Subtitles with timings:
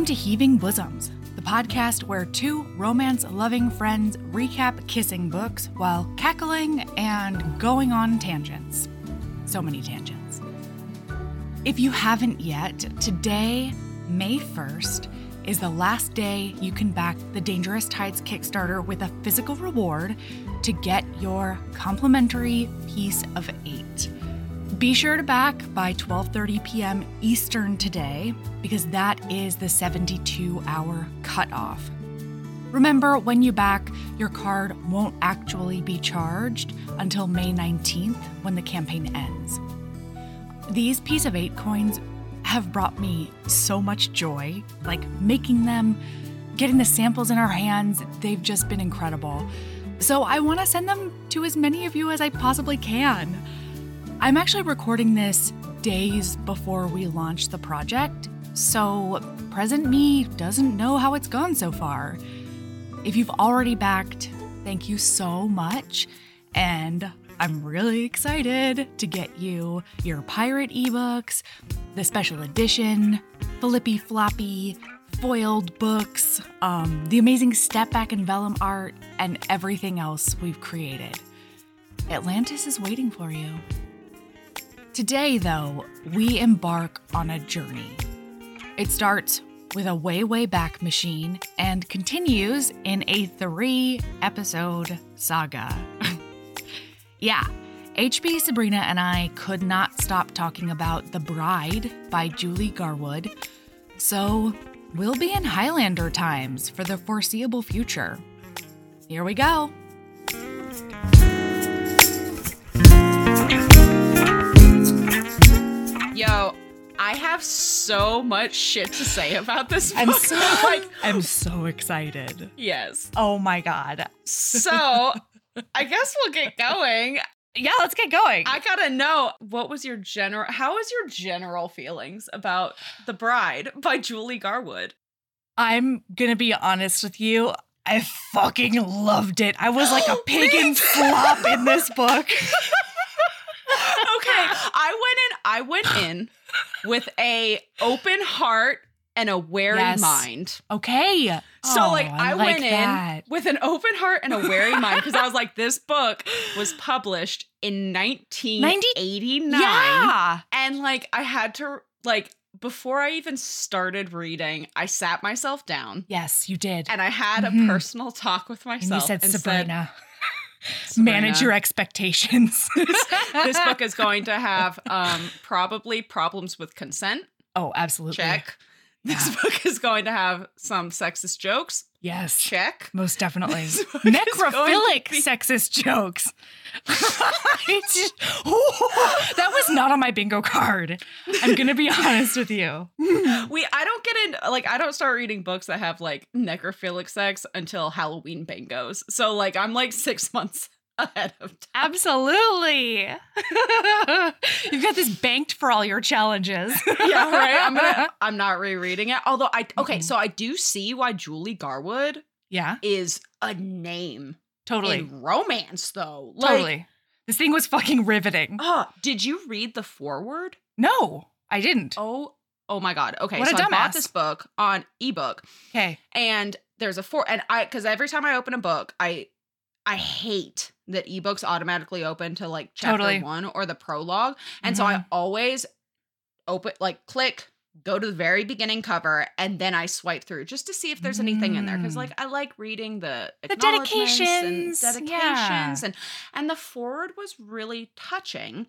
[0.00, 6.10] Welcome to Heaving Bosoms, the podcast where two romance loving friends recap kissing books while
[6.16, 8.88] cackling and going on tangents.
[9.44, 10.40] So many tangents.
[11.66, 13.74] If you haven't yet, today,
[14.08, 15.06] May 1st,
[15.44, 20.16] is the last day you can back the Dangerous Tides Kickstarter with a physical reward
[20.62, 24.08] to get your complimentary piece of eight.
[24.78, 27.04] Be sure to back by 12:30 p.m.
[27.20, 31.90] Eastern today because that is the 72-hour cutoff.
[32.70, 38.62] Remember, when you back, your card won't actually be charged until May 19th when the
[38.62, 39.58] campaign ends.
[40.70, 42.00] These piece of 8 coins
[42.44, 46.00] have brought me so much joy, like making them,
[46.56, 49.46] getting the samples in our hands, they've just been incredible.
[49.98, 53.36] So I want to send them to as many of you as I possibly can.
[54.22, 59.18] I'm actually recording this days before we launch the project, so
[59.50, 62.18] present me doesn't know how it's gone so far.
[63.02, 64.28] If you've already backed,
[64.62, 66.06] thank you so much,
[66.54, 71.42] and I'm really excited to get you your pirate ebooks,
[71.94, 73.20] the special edition,
[73.60, 74.76] Flippy Floppy,
[75.22, 81.18] foiled books, um, the amazing step back and vellum art, and everything else we've created.
[82.10, 83.48] Atlantis is waiting for you.
[84.92, 87.96] Today, though, we embark on a journey.
[88.76, 89.40] It starts
[89.76, 95.72] with a way, way back machine and continues in a three episode saga.
[97.20, 97.44] yeah,
[97.94, 103.30] HB Sabrina and I could not stop talking about The Bride by Julie Garwood,
[103.96, 104.52] so
[104.96, 108.18] we'll be in Highlander times for the foreseeable future.
[109.06, 109.70] Here we go.
[116.20, 116.54] Yo,
[116.98, 120.02] I have so much shit to say about this book.
[120.02, 122.50] I'm so like, I'm so excited.
[122.58, 123.10] yes.
[123.16, 124.06] Oh my god.
[124.26, 125.14] So,
[125.74, 127.20] I guess we'll get going.
[127.56, 128.44] Yeah, let's get going.
[128.46, 132.74] I gotta know what was your general, how was your general feelings about
[133.06, 134.92] The Bride by Julie Garwood?
[135.56, 137.54] I'm gonna be honest with you.
[137.86, 138.00] I
[138.34, 139.56] fucking loved it.
[139.58, 142.28] I was like a pig in slop in this book.
[144.16, 145.38] Okay, I went in.
[145.44, 146.30] I went in
[146.84, 148.80] with a open heart
[149.16, 150.00] and a wary Yes.
[150.00, 150.60] mind.
[150.70, 151.26] Okay.
[151.64, 154.96] So Oh, like I, like went in with an open heart and a wary mind
[155.04, 156.24] because I was like, this book
[156.56, 159.60] was published in 1989.
[159.60, 160.40] Yeah.
[160.52, 166.04] And like I had to like before I even started reading, I sat myself down
[166.08, 166.88] Yes, you did.
[166.90, 167.64] and I had Mhm.
[167.64, 169.90] a personal talk with And myself you said, and Sabrina,
[170.96, 172.68] Manage your expectations.
[172.74, 177.24] this book is going to have um probably problems with consent.
[177.56, 178.16] Oh, absolutely.
[178.16, 178.56] Check.
[179.02, 179.34] This Yeah.
[179.42, 181.84] book is going to have some sexist jokes.
[182.02, 182.40] Yes.
[182.40, 182.90] Check.
[182.92, 183.62] Most definitely.
[183.62, 186.30] This book is going to Necrophilic be- sexist jokes.
[189.36, 191.02] That was not on my bingo card.
[191.42, 192.88] I'm going to be honest with you.
[193.50, 197.08] We I don't get in like I don't start reading books that have like necrophilic
[197.08, 199.02] sex until Halloween bingos.
[199.10, 200.68] So like I'm like six months
[201.02, 201.68] ahead of time.
[201.74, 203.08] Absolutely.
[204.72, 206.72] You've got this banked for all your challenges.
[207.00, 207.58] Yeah, right.
[207.62, 209.18] I'm gonna I'm not rereading it.
[209.26, 210.02] Although I okay, Mhm.
[210.04, 214.98] so I do see why Julie Garwood Yeah, is a name totally.
[215.00, 216.32] in romance though.
[216.36, 216.86] Like, totally.
[217.26, 218.58] This thing was fucking riveting.
[218.60, 220.56] Oh, did you read the foreword?
[220.76, 221.94] No, I didn't.
[221.96, 222.34] Oh,
[222.68, 223.16] oh my god.
[223.20, 223.70] Okay, What a so I dumbass.
[223.70, 225.42] bought this book on ebook
[225.74, 225.98] Okay.
[226.12, 229.28] and there's a for and I because every time I open a book, I
[229.86, 233.20] I hate that ebooks automatically open to like chapter Totally.
[233.22, 234.36] one or the prologue.
[234.62, 235.06] And so I Mhm.
[235.12, 235.66] always
[236.48, 237.48] open like click,
[237.84, 241.00] go to the very beginning cover, and then I swipe through just to see if
[241.00, 241.78] there's anything in there.
[241.78, 241.96] Cause Mm.
[241.96, 245.16] like I like reading the The dedications, and yeah.
[245.16, 245.94] dedications and
[246.34, 248.66] and the forward was really touching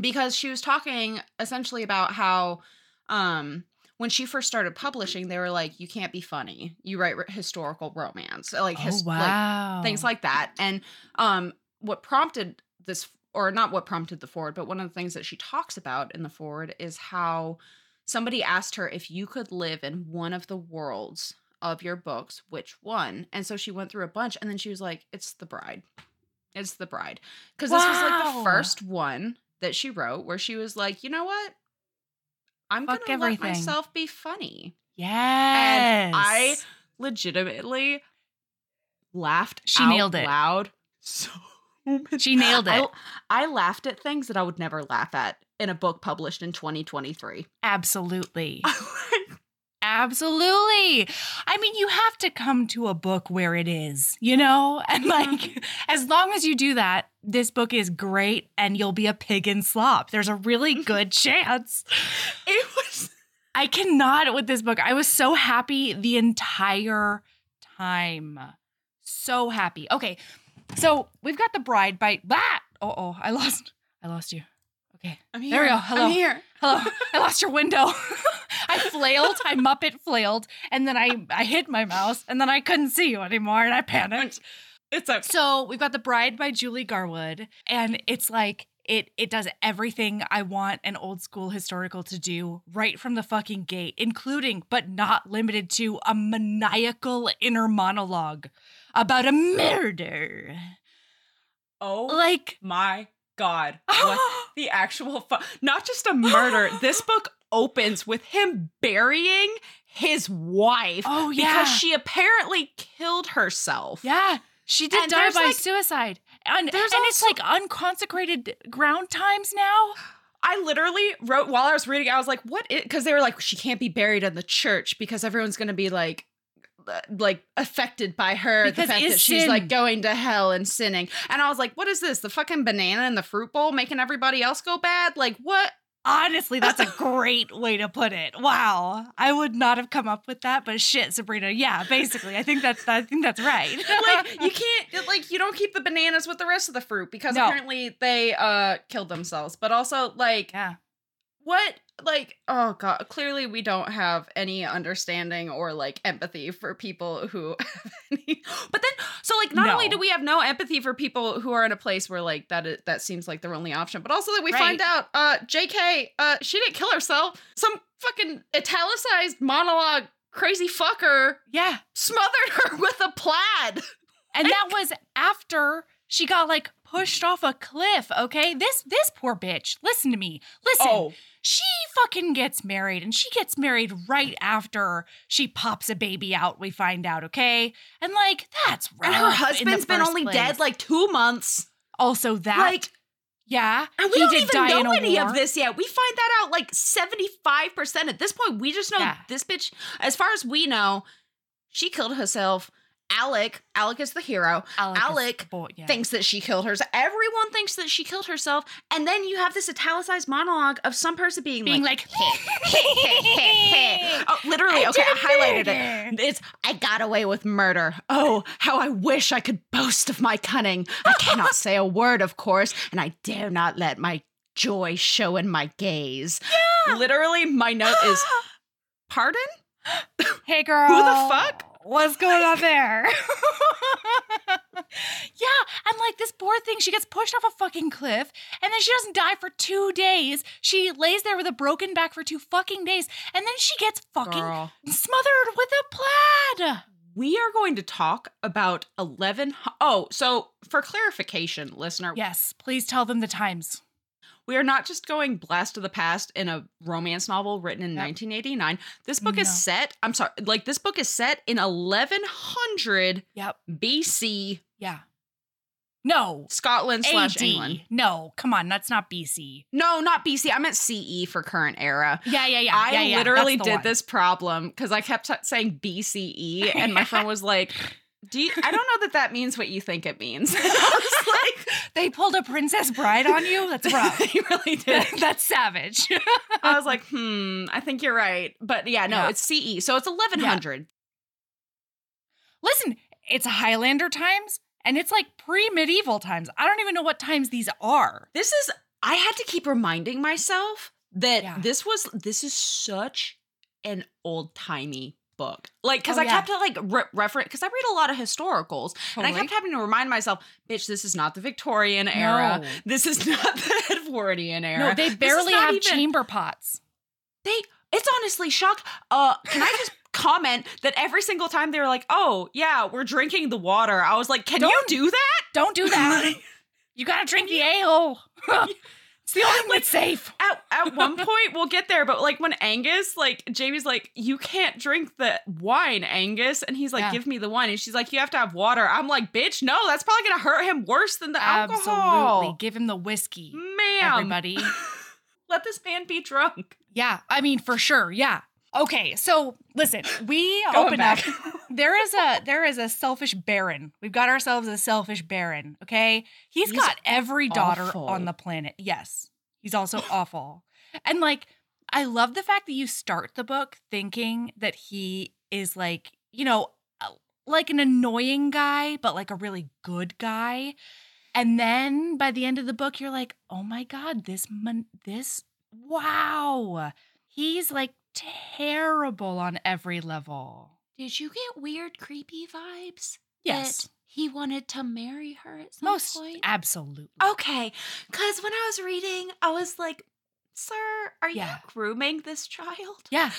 [0.00, 2.60] because she was talking essentially about how
[3.08, 3.64] um
[3.98, 6.76] when she first started publishing, they were like, "You can't be funny.
[6.82, 10.80] You write r- historical romance, like, his, oh like things like that." And
[11.16, 15.14] um, what prompted this, or not what prompted the forward, but one of the things
[15.14, 17.58] that she talks about in the forward is how
[18.06, 22.42] somebody asked her if you could live in one of the worlds of your books,
[22.48, 23.26] which one?
[23.32, 25.82] And so she went through a bunch, and then she was like, "It's the bride.
[26.54, 27.20] It's the bride,"
[27.56, 31.10] because this was like the first one that she wrote where she was like, "You
[31.10, 31.54] know what?"
[32.70, 34.74] I'm Fuck gonna let myself be funny.
[34.96, 35.08] Yes.
[35.08, 36.56] And I
[36.98, 38.02] legitimately
[39.12, 39.62] laughed.
[39.64, 40.26] She nailed it.
[40.26, 40.70] loud.
[41.00, 41.30] So
[42.18, 42.90] She nailed I, it.
[43.30, 46.52] I laughed at things that I would never laugh at in a book published in
[46.52, 47.46] 2023.
[47.62, 48.62] Absolutely.
[49.88, 51.08] Absolutely.
[51.46, 54.82] I mean, you have to come to a book where it is, you know?
[54.88, 55.58] And like, mm-hmm.
[55.88, 59.46] as long as you do that, this book is great and you'll be a pig
[59.46, 60.10] in slop.
[60.10, 61.84] There's a really good chance.
[62.46, 63.10] It was.
[63.54, 64.78] I cannot with this book.
[64.80, 67.22] I was so happy the entire
[67.76, 68.38] time.
[69.02, 69.86] So happy.
[69.90, 70.18] Okay.
[70.76, 72.20] So we've got the bride by.
[72.80, 73.72] Oh, oh, I lost.
[74.02, 74.42] I lost you.
[74.96, 75.18] Okay.
[75.32, 75.52] I'm here.
[75.52, 75.76] There we go.
[75.76, 76.04] Hello.
[76.04, 76.42] I'm here.
[76.60, 76.80] Hello.
[77.14, 77.86] I lost your window.
[78.68, 79.36] I flailed.
[79.44, 83.10] I Muppet flailed, and then I I hit my mouse, and then I couldn't see
[83.10, 84.40] you anymore, and I panicked.
[84.90, 85.20] It's okay.
[85.20, 90.22] So we've got the Bride by Julie Garwood, and it's like it it does everything
[90.30, 94.88] I want an old school historical to do right from the fucking gate, including but
[94.88, 98.48] not limited to a maniacal inner monologue
[98.94, 100.56] about a murder.
[101.82, 103.08] Oh Like my
[103.38, 103.78] god.
[103.88, 104.20] What
[104.56, 106.68] the actual fu- not just a murder.
[106.80, 109.54] this book opens with him burying
[109.86, 111.62] his wife Oh yeah.
[111.62, 114.00] because she apparently killed herself.
[114.04, 116.20] Yeah, she did And die by like- suicide.
[116.44, 119.92] And, there's and it's also- like unconsecrated ground times now.
[120.42, 122.66] I literally wrote while I was reading, I was like, what?
[122.68, 125.74] Because they were like, she can't be buried in the church because everyone's going to
[125.74, 126.26] be like,
[127.10, 129.48] like affected by her Because the fact that she's sin.
[129.48, 132.64] like going to hell and sinning and i was like what is this the fucking
[132.64, 135.72] banana in the fruit bowl making everybody else go bad like what
[136.04, 138.32] Honestly, that's a great way to put it.
[138.40, 139.04] Wow.
[139.18, 141.50] I would not have come up with that, but shit, Sabrina.
[141.50, 142.34] Yeah, basically.
[142.36, 143.76] I think that's I think that's right.
[144.06, 144.50] like you
[144.92, 147.44] can't like you don't keep the bananas with the rest of the fruit because No.
[147.46, 150.76] apparently they uh killed themselves but also like Yeah.
[151.44, 151.74] What
[152.04, 157.56] like oh god clearly we don't have any understanding or like empathy for people who
[157.60, 161.40] have any but then so like not only do we have no empathy for people
[161.40, 164.00] who are in a place where like that is, that seems like their only option
[164.02, 164.58] but also that we Right.
[164.60, 171.36] find out uh jk uh she didn't kill herself some fucking italicized monologue crazy fucker
[171.52, 171.78] Yeah.
[171.94, 173.82] smothered her with a plaid
[174.34, 178.54] And that was after she got like pushed off a cliff, okay?
[178.54, 179.76] This this poor bitch.
[179.82, 180.40] Listen to me.
[180.64, 180.86] Listen.
[180.88, 181.12] Oh.
[181.40, 181.62] She
[181.94, 186.70] fucking gets married and she gets married right after she pops a baby out, we
[186.70, 187.72] find out, okay?
[188.02, 189.14] And like that's rough.
[189.14, 190.34] and her husband's been only place.
[190.34, 191.68] dead like two months
[191.98, 192.90] also that like
[193.46, 193.86] yeah.
[193.98, 195.28] And we don't even know any war.
[195.28, 195.74] of this yet.
[195.76, 198.08] We find that out like 75%.
[198.08, 199.16] At this point, we just know Yeah.
[199.28, 201.04] this bitch, as far as we know,
[201.70, 202.70] she killed herself.
[203.10, 205.86] Alec, Alec is the hero, Alec, Alec yeah.
[205.86, 206.88] thinks that she killed herself.
[206.92, 208.64] Everyone thinks that she killed herself.
[208.92, 212.40] And then you have this italicized monologue of some person being, being like, like,
[214.28, 216.10] oh, literally, I okay, I highlighted murder.
[216.12, 216.20] it.
[216.20, 217.94] It's, I got away with murder.
[218.08, 220.86] Oh, how I wish I could boast of my cunning.
[221.04, 224.22] I cannot say a word, of course, and I dare not let my
[224.54, 226.40] joy show in my gaze.
[226.86, 226.96] Yeah.
[226.96, 228.22] Literally, my note is,
[229.08, 229.40] pardon?
[230.44, 230.88] Hey girl.
[230.88, 231.62] Who the fuck?
[231.88, 233.04] What's going on there?
[234.46, 238.30] yeah, and like this poor thing, she gets pushed off a fucking cliff
[238.62, 240.44] and then she doesn't die for two days.
[240.60, 244.02] She lays there with a broken back for two fucking days and then she gets
[244.12, 244.70] fucking Girl.
[244.86, 246.82] smothered with a plaid.
[247.14, 249.50] We are going to talk about 11.
[249.50, 253.80] hu- Oh, so for clarification, listener, Yes, please tell them the times.
[254.48, 257.90] We are not just going blast to the past in a romance novel written in
[257.90, 258.04] Yep.
[258.06, 258.78] 1989.
[259.04, 263.56] This book is set, I'm sorry, like this book is set in 1100 Yep.
[263.70, 265.00] BC Yeah.
[266.04, 266.46] No.
[266.48, 267.42] Scotland slash AD.
[267.42, 267.80] England.
[267.90, 269.66] No, come on, that's not BC.
[269.72, 270.50] No, not BC.
[270.54, 272.20] I meant CE for current era.
[272.24, 272.76] Yeah, yeah, yeah.
[272.76, 273.82] I yeah, yeah, literally did one.
[273.82, 277.72] this problem because I kept saying BCE, and my friend was like,
[278.30, 281.26] "Do you, I don't know that that means what you think it means." I was
[281.26, 283.68] like, They pulled a Princess Bride on you?
[283.70, 284.18] That's rough.
[284.18, 286.08] "He really did." that's savage.
[286.62, 289.28] I was like, "Hmm, I think you're right." But yeah, no, Yeah.
[289.30, 290.86] it's CE, so it's 1100.
[292.62, 292.96] Listen,
[293.30, 296.48] it's Highlander times and it's like pre medieval times.
[296.56, 298.28] I don't even know what times these are.
[298.34, 298.70] This is.
[299.02, 301.58] I had to keep reminding myself that Yeah.
[301.60, 302.08] this was.
[302.12, 303.38] This is such
[303.84, 305.68] an old timey book.
[305.82, 306.30] Like, because Oh, I yeah.
[306.32, 309.50] kept to like re- reference because I read a lot of historicals, and I kept
[309.50, 312.58] having to remind myself, "Bitch, this is not the Victorian era.
[312.60, 312.68] No.
[312.84, 314.78] This is not the Edwardian era.
[314.80, 316.82] No, they barely have even- chamber pots.
[317.44, 317.54] They.
[317.90, 318.84] It's honestly shock.
[319.10, 323.04] Uh, can I just comment that every single time they were like, "Oh yeah, we're
[323.04, 326.34] drinking the water," I was like, "Can you Don't- do that?" Don't do that.
[326.94, 328.18] you gotta drink the ale.
[329.28, 330.32] It's the only thing that's safe.
[330.40, 334.38] At, at one point we'll get there, but like when Angus, like Jamie's like, you
[334.38, 337.12] can't drink the wine, Angus, and he's like, Yeah.
[337.12, 338.88] give me the wine, and she's like, you have to have water.
[338.88, 341.90] I'm like, bitch, no, that's probably gonna hurt him worse than the Absolutely.
[341.92, 342.36] alcohol.
[342.38, 342.56] Absolutely.
[342.58, 344.56] Give him the whiskey, Ma'am, everybody.
[345.50, 346.76] let this man be drunk.
[346.94, 348.10] yeah, I mean, for sure.
[348.10, 348.40] Yeah.
[348.76, 351.26] Okay, so listen, we open back.
[351.26, 351.34] up.
[351.70, 353.92] There is a there is a selfish baron.
[354.00, 355.76] We've got ourselves a selfish baron.
[355.82, 358.06] Okay, He's got every daughter awful.
[358.06, 358.74] on the planet.
[358.78, 359.28] Yes,
[359.60, 360.64] he's also awful.
[361.04, 361.46] And like,
[361.92, 366.44] I love the fact that you start the book thinking that he is like, you
[366.46, 366.68] know,
[367.02, 367.10] uh,
[367.46, 370.74] like an annoying guy, but like a really good guy.
[371.34, 374.86] And then by the end of the book, you're like, oh my god, this mon-
[375.04, 376.92] this wow,
[377.26, 377.92] he's like
[378.56, 380.70] terrible on every level.
[380.96, 383.18] Did you get weird, creepy vibes?
[383.44, 386.40] Yes, that he wanted to marry her at some most point.
[386.42, 387.08] absolutely.
[387.30, 387.72] Okay,
[388.10, 390.02] because when I was reading, I was like,
[390.54, 390.74] "Sir,
[391.22, 391.50] are Yeah.
[391.56, 392.76] you grooming this child?"
[393.10, 393.30] Yeah.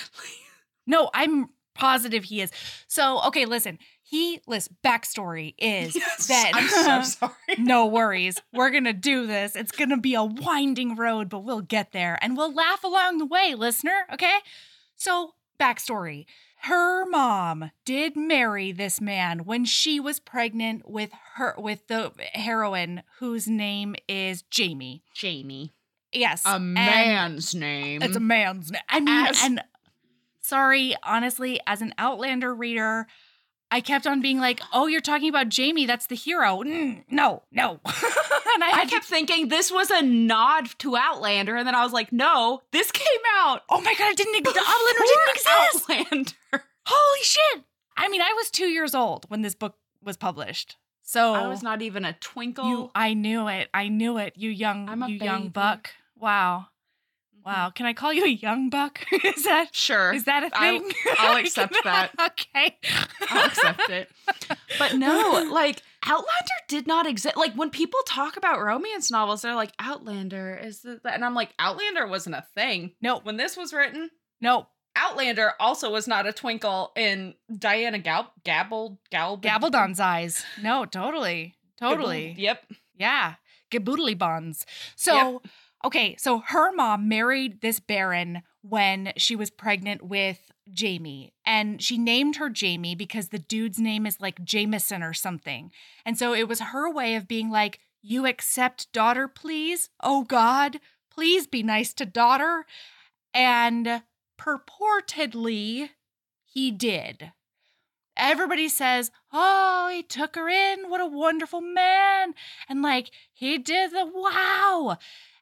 [0.86, 2.50] No, I'm positive he is.
[2.88, 3.78] So, okay, listen.
[4.02, 5.94] He listen, backstory is
[6.26, 7.34] that I'm so sorry.
[7.58, 8.40] no worries.
[8.52, 9.54] We're going to do this.
[9.54, 13.18] It's going to be a winding road, but we'll get there and we'll laugh along
[13.18, 14.38] the way, listener, okay?
[15.00, 16.26] So, backstory.
[16.64, 23.02] Her mom did marry this man when she was pregnant with her with the heroine
[23.18, 25.02] whose name is Jamie.
[25.14, 25.72] Jamie,
[26.12, 26.42] Yes.
[26.44, 28.02] a man's name.
[28.02, 28.82] It's a man's name.
[28.90, 29.62] I mean, As- and
[30.42, 33.06] sorry, honestly, as an Outlander reader,
[33.70, 35.86] I kept on being like, "Oh, you're talking about Jamie?
[35.86, 37.70] That's the hero." Mm, no, no.
[37.84, 41.84] and I, I kept to, thinking this was a nod to Outlander, and then I
[41.84, 43.04] was like, "No, this came
[43.38, 43.62] out.
[43.68, 44.36] oh my god, it didn't.
[44.36, 45.90] ex- Outlander didn't exist.
[45.90, 47.64] Outlander." Holy shit!
[47.96, 51.62] I mean, I was two years old when this book was published, so I was
[51.62, 52.68] not even a twinkle.
[52.68, 53.68] You, I knew it.
[53.72, 54.34] I knew it.
[54.36, 55.90] You young, I'm a you young buck.
[56.18, 56.66] Wow,
[57.44, 57.70] wow.
[57.74, 59.04] Can I call you a young buck?
[59.24, 60.12] is that Sure.
[60.12, 60.90] is that a thing?
[61.18, 62.10] I'll accept that.
[62.20, 62.76] okay.
[63.28, 64.10] I'll accept it.
[64.78, 67.36] But no, like Outlander did not exist.
[67.36, 71.50] Like when people talk about romance novels, they're like Outlander is the, and I'm like
[71.58, 72.92] Outlander wasn't a thing.
[73.00, 74.66] No, When this was written, no.
[74.96, 80.44] Outlander also was not a twinkle in Diana Gal- Gabble Gal Gabaldon's eyes.
[80.60, 81.54] No, totally.
[81.78, 82.34] Totally.
[82.36, 82.64] Yep.
[82.98, 83.34] Yeah.
[83.70, 84.66] Gaboodly bonds.
[84.96, 85.42] So,
[85.84, 91.32] okay, so her mom married this baron when she was pregnant with Jamie.
[91.44, 95.72] And she named her Jamie because the dude's name is like Jameson or something.
[96.04, 99.90] And so it was her way of being like, You accept daughter, please?
[100.02, 102.66] Oh God, please be nice to daughter.
[103.32, 104.02] And
[104.38, 105.90] purportedly,
[106.44, 107.32] he did.
[108.16, 110.90] Everybody says, Oh, he took her in.
[110.90, 112.34] What a wonderful man.
[112.68, 114.98] And like, he did the wow.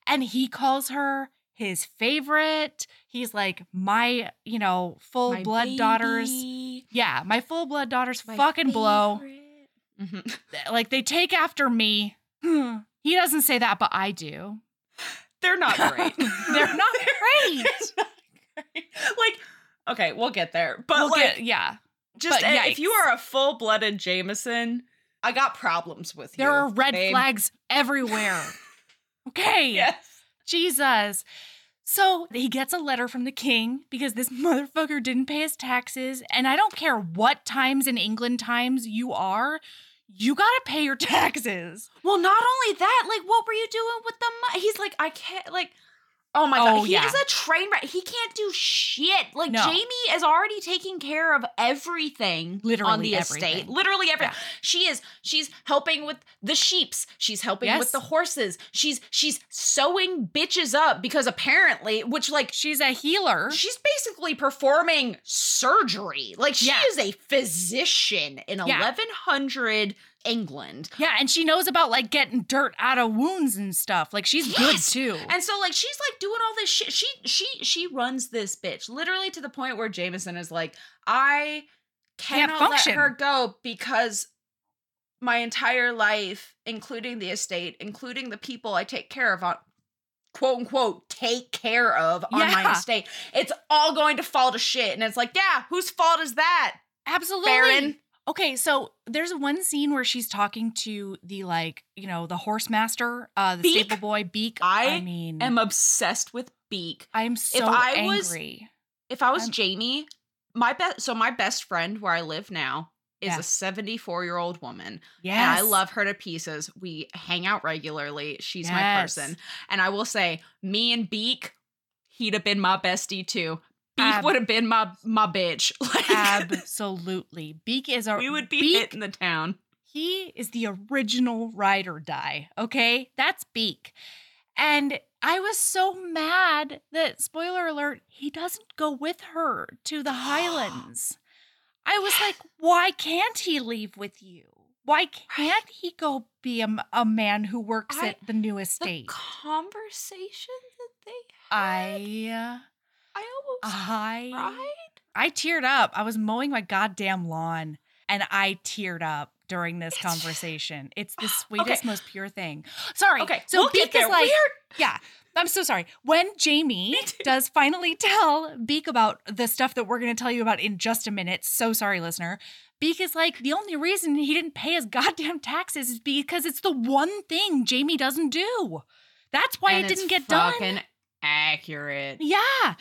[0.09, 2.87] And he calls her his favorite.
[3.07, 6.31] He's like, My, you know, full My blood daughters.
[6.33, 9.19] Yeah, my full blood daughters my fucking blow.
[9.19, 9.35] favorite.
[10.01, 10.39] Mhm.
[10.73, 12.17] Like, they take after me.
[13.05, 14.59] He doesn't say that, but I do.
[15.41, 16.15] They're not great.
[16.17, 17.65] They're not great.
[17.67, 18.07] It's not
[18.57, 18.85] great.
[19.17, 19.39] Like,
[19.89, 20.85] okay, we'll get there.
[20.87, 21.77] But We'll like, get- yeah.
[22.19, 24.83] just but uh, if you are a full-blooded Jameson,
[25.23, 26.45] I got problems with you.
[26.45, 27.13] There are red babe.
[27.13, 28.43] flags everywhere.
[29.29, 29.73] Okay.
[29.75, 29.95] Yes.
[30.47, 31.25] Jesus.
[31.85, 36.23] So he gets a letter from the king because this motherfucker didn't pay his taxes.
[36.31, 39.61] And I don't care what times in England times you are,
[40.15, 41.91] you gotta pay your taxes.
[42.03, 44.61] Well, not only that, like, what were you doing with the money?
[44.61, 45.71] He's like, I can't, like,
[46.39, 47.07] oh my Oh, god, he yeah.
[47.07, 47.85] is a train wreck.
[47.85, 49.27] He can't do shit.
[49.35, 49.63] Like, No.
[49.65, 53.53] Jamie is already taking care of everything Literally on the everything.
[53.57, 53.69] estate.
[53.69, 54.35] Literally everything.
[54.35, 54.43] Yeah.
[54.61, 55.03] She is.
[55.23, 57.07] She's helping with the sheeps.
[57.19, 57.79] She's helping Yes.
[57.81, 58.57] with the horses.
[58.73, 63.51] She's she's sewing bitches up because apparently, which like She's a healer.
[63.51, 66.35] She's basically performing surgery.
[66.39, 66.81] Like she Yeah.
[66.91, 68.79] is a physician in Yeah.
[68.81, 69.95] 1100
[70.25, 70.91] England.
[70.99, 74.13] Yeah, and she knows about like getting dirt out of wounds and stuff.
[74.13, 75.17] Like she's good too.
[75.29, 76.93] And so like she's like doing all this shit.
[76.93, 80.75] She she she runs this bitch literally to the point where Jameson is like,
[81.07, 81.65] I
[82.19, 84.29] Can't cannot let her go because
[85.21, 89.57] my entire life, including the estate, including the people I take care of on
[90.35, 94.95] quote unquote take care of on my estate, it's all going to fall to shit.
[94.95, 96.77] And it's like, yeah, whose fault is that?
[97.07, 97.51] Absolutely.
[97.51, 97.97] Baron.
[98.29, 102.69] Okay, so there's one scene where she's talking to the like, you know, the horse
[102.69, 103.87] master, uh, the Beak.
[103.87, 104.59] stable boy Beak.
[104.61, 107.09] I mean, am obsessed with Beak.
[107.15, 108.69] I'm so I was- angry.
[109.09, 110.07] If I was I'm- Jamie,
[110.55, 112.91] my best so my best friend where I live now
[113.23, 113.39] is Yeah.
[113.39, 115.01] a 74 year old woman.
[115.23, 116.71] yes, And I love her to pieces.
[116.79, 118.37] We hang out regularly.
[118.41, 119.37] She's my person.
[119.71, 121.55] And I will say, me and Beak,
[122.09, 123.61] he'd have been my bestie too.
[123.99, 125.73] Beak Ab- would have been my my bitch.
[125.95, 128.19] Like Absolutely, Beak is our.
[128.19, 128.77] we would be Beak.
[128.79, 129.57] hitting the town.
[129.85, 132.49] He is the original ride or die.
[132.59, 133.93] Okay, that's Beak,
[134.57, 140.13] And I was so mad that, spoiler alert, he doesn't go with her to the
[140.29, 141.19] Highlands.
[141.87, 144.45] I was like, why can't he leave with you?
[144.85, 148.61] Why can't he go be a, a man who works I- at the new The
[148.63, 149.07] estate?
[149.09, 151.13] conversation that they
[151.51, 152.61] had, I,
[153.19, 153.27] I
[153.65, 155.27] almost I, cried.
[155.27, 155.91] I teared up.
[155.95, 160.91] I was mowing my goddamn lawn and I teared up during this It's conversation.
[160.97, 161.33] It's the Okay.
[161.49, 162.65] sweetest, most pure thing.
[162.95, 163.21] Sorry.
[163.23, 164.33] Okay, So we'll Beak is like, We're-
[164.79, 164.99] yeah,
[165.35, 165.87] I'm so sorry.
[166.05, 170.43] When Jamie does finally tell Beak about the stuff that we're going to tell you
[170.43, 172.39] about in just a minute, so sorry, listener.
[172.81, 176.61] Beak is like, the only reason he didn't pay his goddamn taxes is because it's
[176.61, 178.83] the one thing Jamie doesn't do.
[179.33, 180.53] That's why And it didn't get done.
[180.53, 180.81] fucking
[181.23, 182.19] accurate.
[182.21, 182.75] Yeah.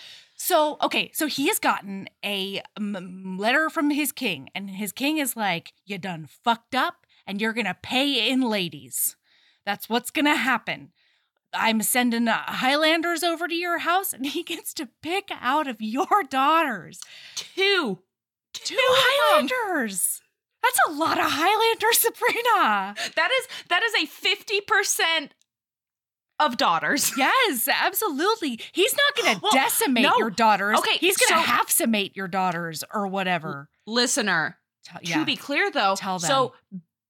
[0.47, 5.35] So, okay, so he has gotten a letter from his king, and his king is
[5.35, 9.17] like, You done fucked up, and you're gonna pay in ladies.
[9.65, 10.93] That's what's gonna happen.
[11.53, 15.81] I'm sending uh, Highlanders over to your house, and he gets to pick out of
[15.81, 17.01] your daughters
[17.35, 17.99] Two.
[18.53, 18.77] two.
[18.79, 20.21] Highlanders.
[20.63, 22.95] That's a lot of Highlander, Sabrina.
[23.17, 25.33] That is that is a fifty percent
[26.39, 27.11] of daughters.
[27.17, 28.59] Yes, absolutely.
[28.71, 30.17] He's not going to Well, decimate no.
[30.17, 30.77] your daughters.
[30.79, 33.69] Okay, he's going to so- half summate your daughters or whatever.
[33.85, 36.53] Listener, Tell- to be clear though, Tell so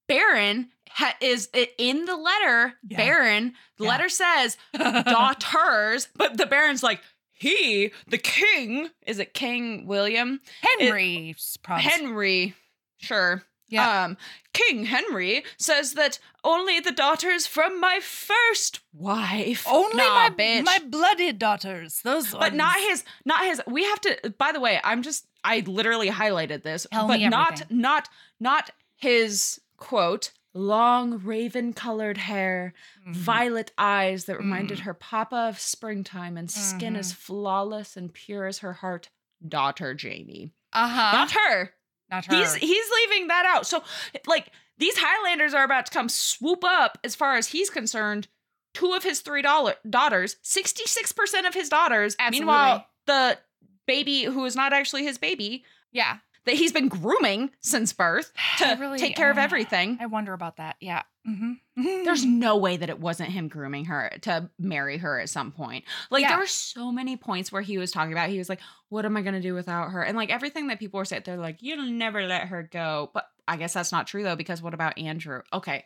[0.08, 2.74] Baron ha- is in the letter.
[2.88, 2.96] Yeah.
[2.96, 3.90] Baron, the Yeah.
[3.90, 7.00] letter says daughters, but the Baron's like
[7.32, 8.88] he, the king.
[9.06, 10.40] Is it King William?
[10.78, 11.84] Henry, probably.
[11.84, 12.54] Henry,
[12.98, 13.44] sure.
[13.68, 14.04] Yeah.
[14.04, 14.16] Um,
[14.54, 19.66] King Henry says that only the daughters from my first wife.
[19.68, 20.64] Only Nah, my bitch.
[20.64, 22.00] my blooded daughters.
[22.02, 25.60] Those, but not his not his we have to by the way i'm just i
[25.66, 27.80] literally highlighted this Tell but me not everything.
[27.80, 28.08] not
[28.40, 32.72] not his quote long raven colored hair
[33.06, 33.14] Mhm.
[33.14, 34.82] violet eyes that reminded Mm.
[34.82, 36.98] her papa of springtime and skin Mhm.
[36.98, 39.10] as flawless and pure as her heart
[39.46, 41.12] daughter jamie Uh-huh.
[41.12, 41.74] not her
[42.10, 42.36] Not her.
[42.36, 43.82] he's he's leaving that out so
[44.26, 48.28] like these highlanders are about to come swoop up as far as he's concerned
[48.74, 52.40] two of his three dollar daughters 66% of his daughters Absolutely.
[52.40, 53.38] meanwhile the
[53.86, 56.18] baby who is not actually his baby yeah.
[56.46, 60.32] That he's been grooming since birth to really- take care of uh, everything I wonder
[60.32, 60.76] about that.
[60.80, 61.02] Yeah.
[61.26, 65.52] hmm there's no way that it wasn't him grooming her to marry her at some
[65.52, 65.84] point.
[66.10, 66.30] Like Yeah.
[66.30, 69.16] there were so many points where he was talking about he was like, "What am
[69.16, 71.58] I going to do without her?" And like everything that people were saying, they're like,
[71.62, 74.98] "You'll never let her go." But I guess that's not true though because what about
[74.98, 75.42] Andrew?
[75.52, 75.84] Okay,